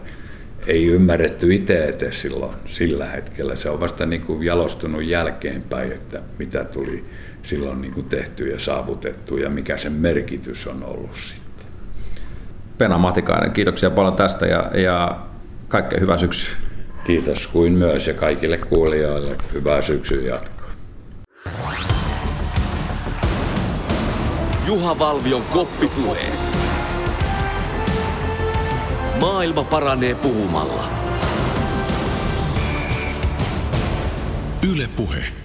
ei 0.68 0.86
ymmärretty 0.86 1.54
itse 1.54 1.86
edes 1.86 2.22
silloin 2.22 2.56
sillä 2.66 3.06
hetkellä. 3.06 3.56
Se 3.56 3.70
on 3.70 3.80
vasta 3.80 4.06
niin 4.06 4.22
kuin 4.22 4.44
jalostunut 4.44 5.04
jälkeenpäin, 5.04 5.92
että 5.92 6.22
mitä 6.40 6.64
tuli 6.64 7.06
silloin 7.44 7.82
niin 7.82 7.94
kuin 7.94 8.10
tehty 8.10 8.48
ja 8.48 8.60
saavutettu 8.60 9.38
ja 9.38 9.50
mikä 9.50 9.78
sen 9.78 9.92
merkitys 9.92 10.68
on 10.68 10.84
ollut 10.84 11.16
sitten. 11.16 11.66
Pena 12.78 12.98
Matikainen, 12.98 13.52
kiitoksia 13.52 13.90
paljon 13.90 14.16
tästä 14.16 14.46
ja, 14.46 14.72
ja 14.74 15.20
kaikkea 15.68 16.00
hyvää 16.00 16.18
syksyä. 16.18 16.56
Kiitos 17.06 17.48
kuin 17.48 17.74
myös 17.74 18.08
ja 18.08 18.14
kaikille 18.14 18.58
kuulijoille 18.58 19.36
hyvää 19.54 19.82
syksyn 19.82 20.26
jatkoa. 20.26 20.70
Juha 24.68 25.00
Valvion 25.00 25.42
koppipuheet. 25.42 26.40
Maailma 29.22 29.64
paranee 29.64 30.16
puhumalla. 30.16 30.84
Yle 34.72 34.90
Puhe. 34.96 35.43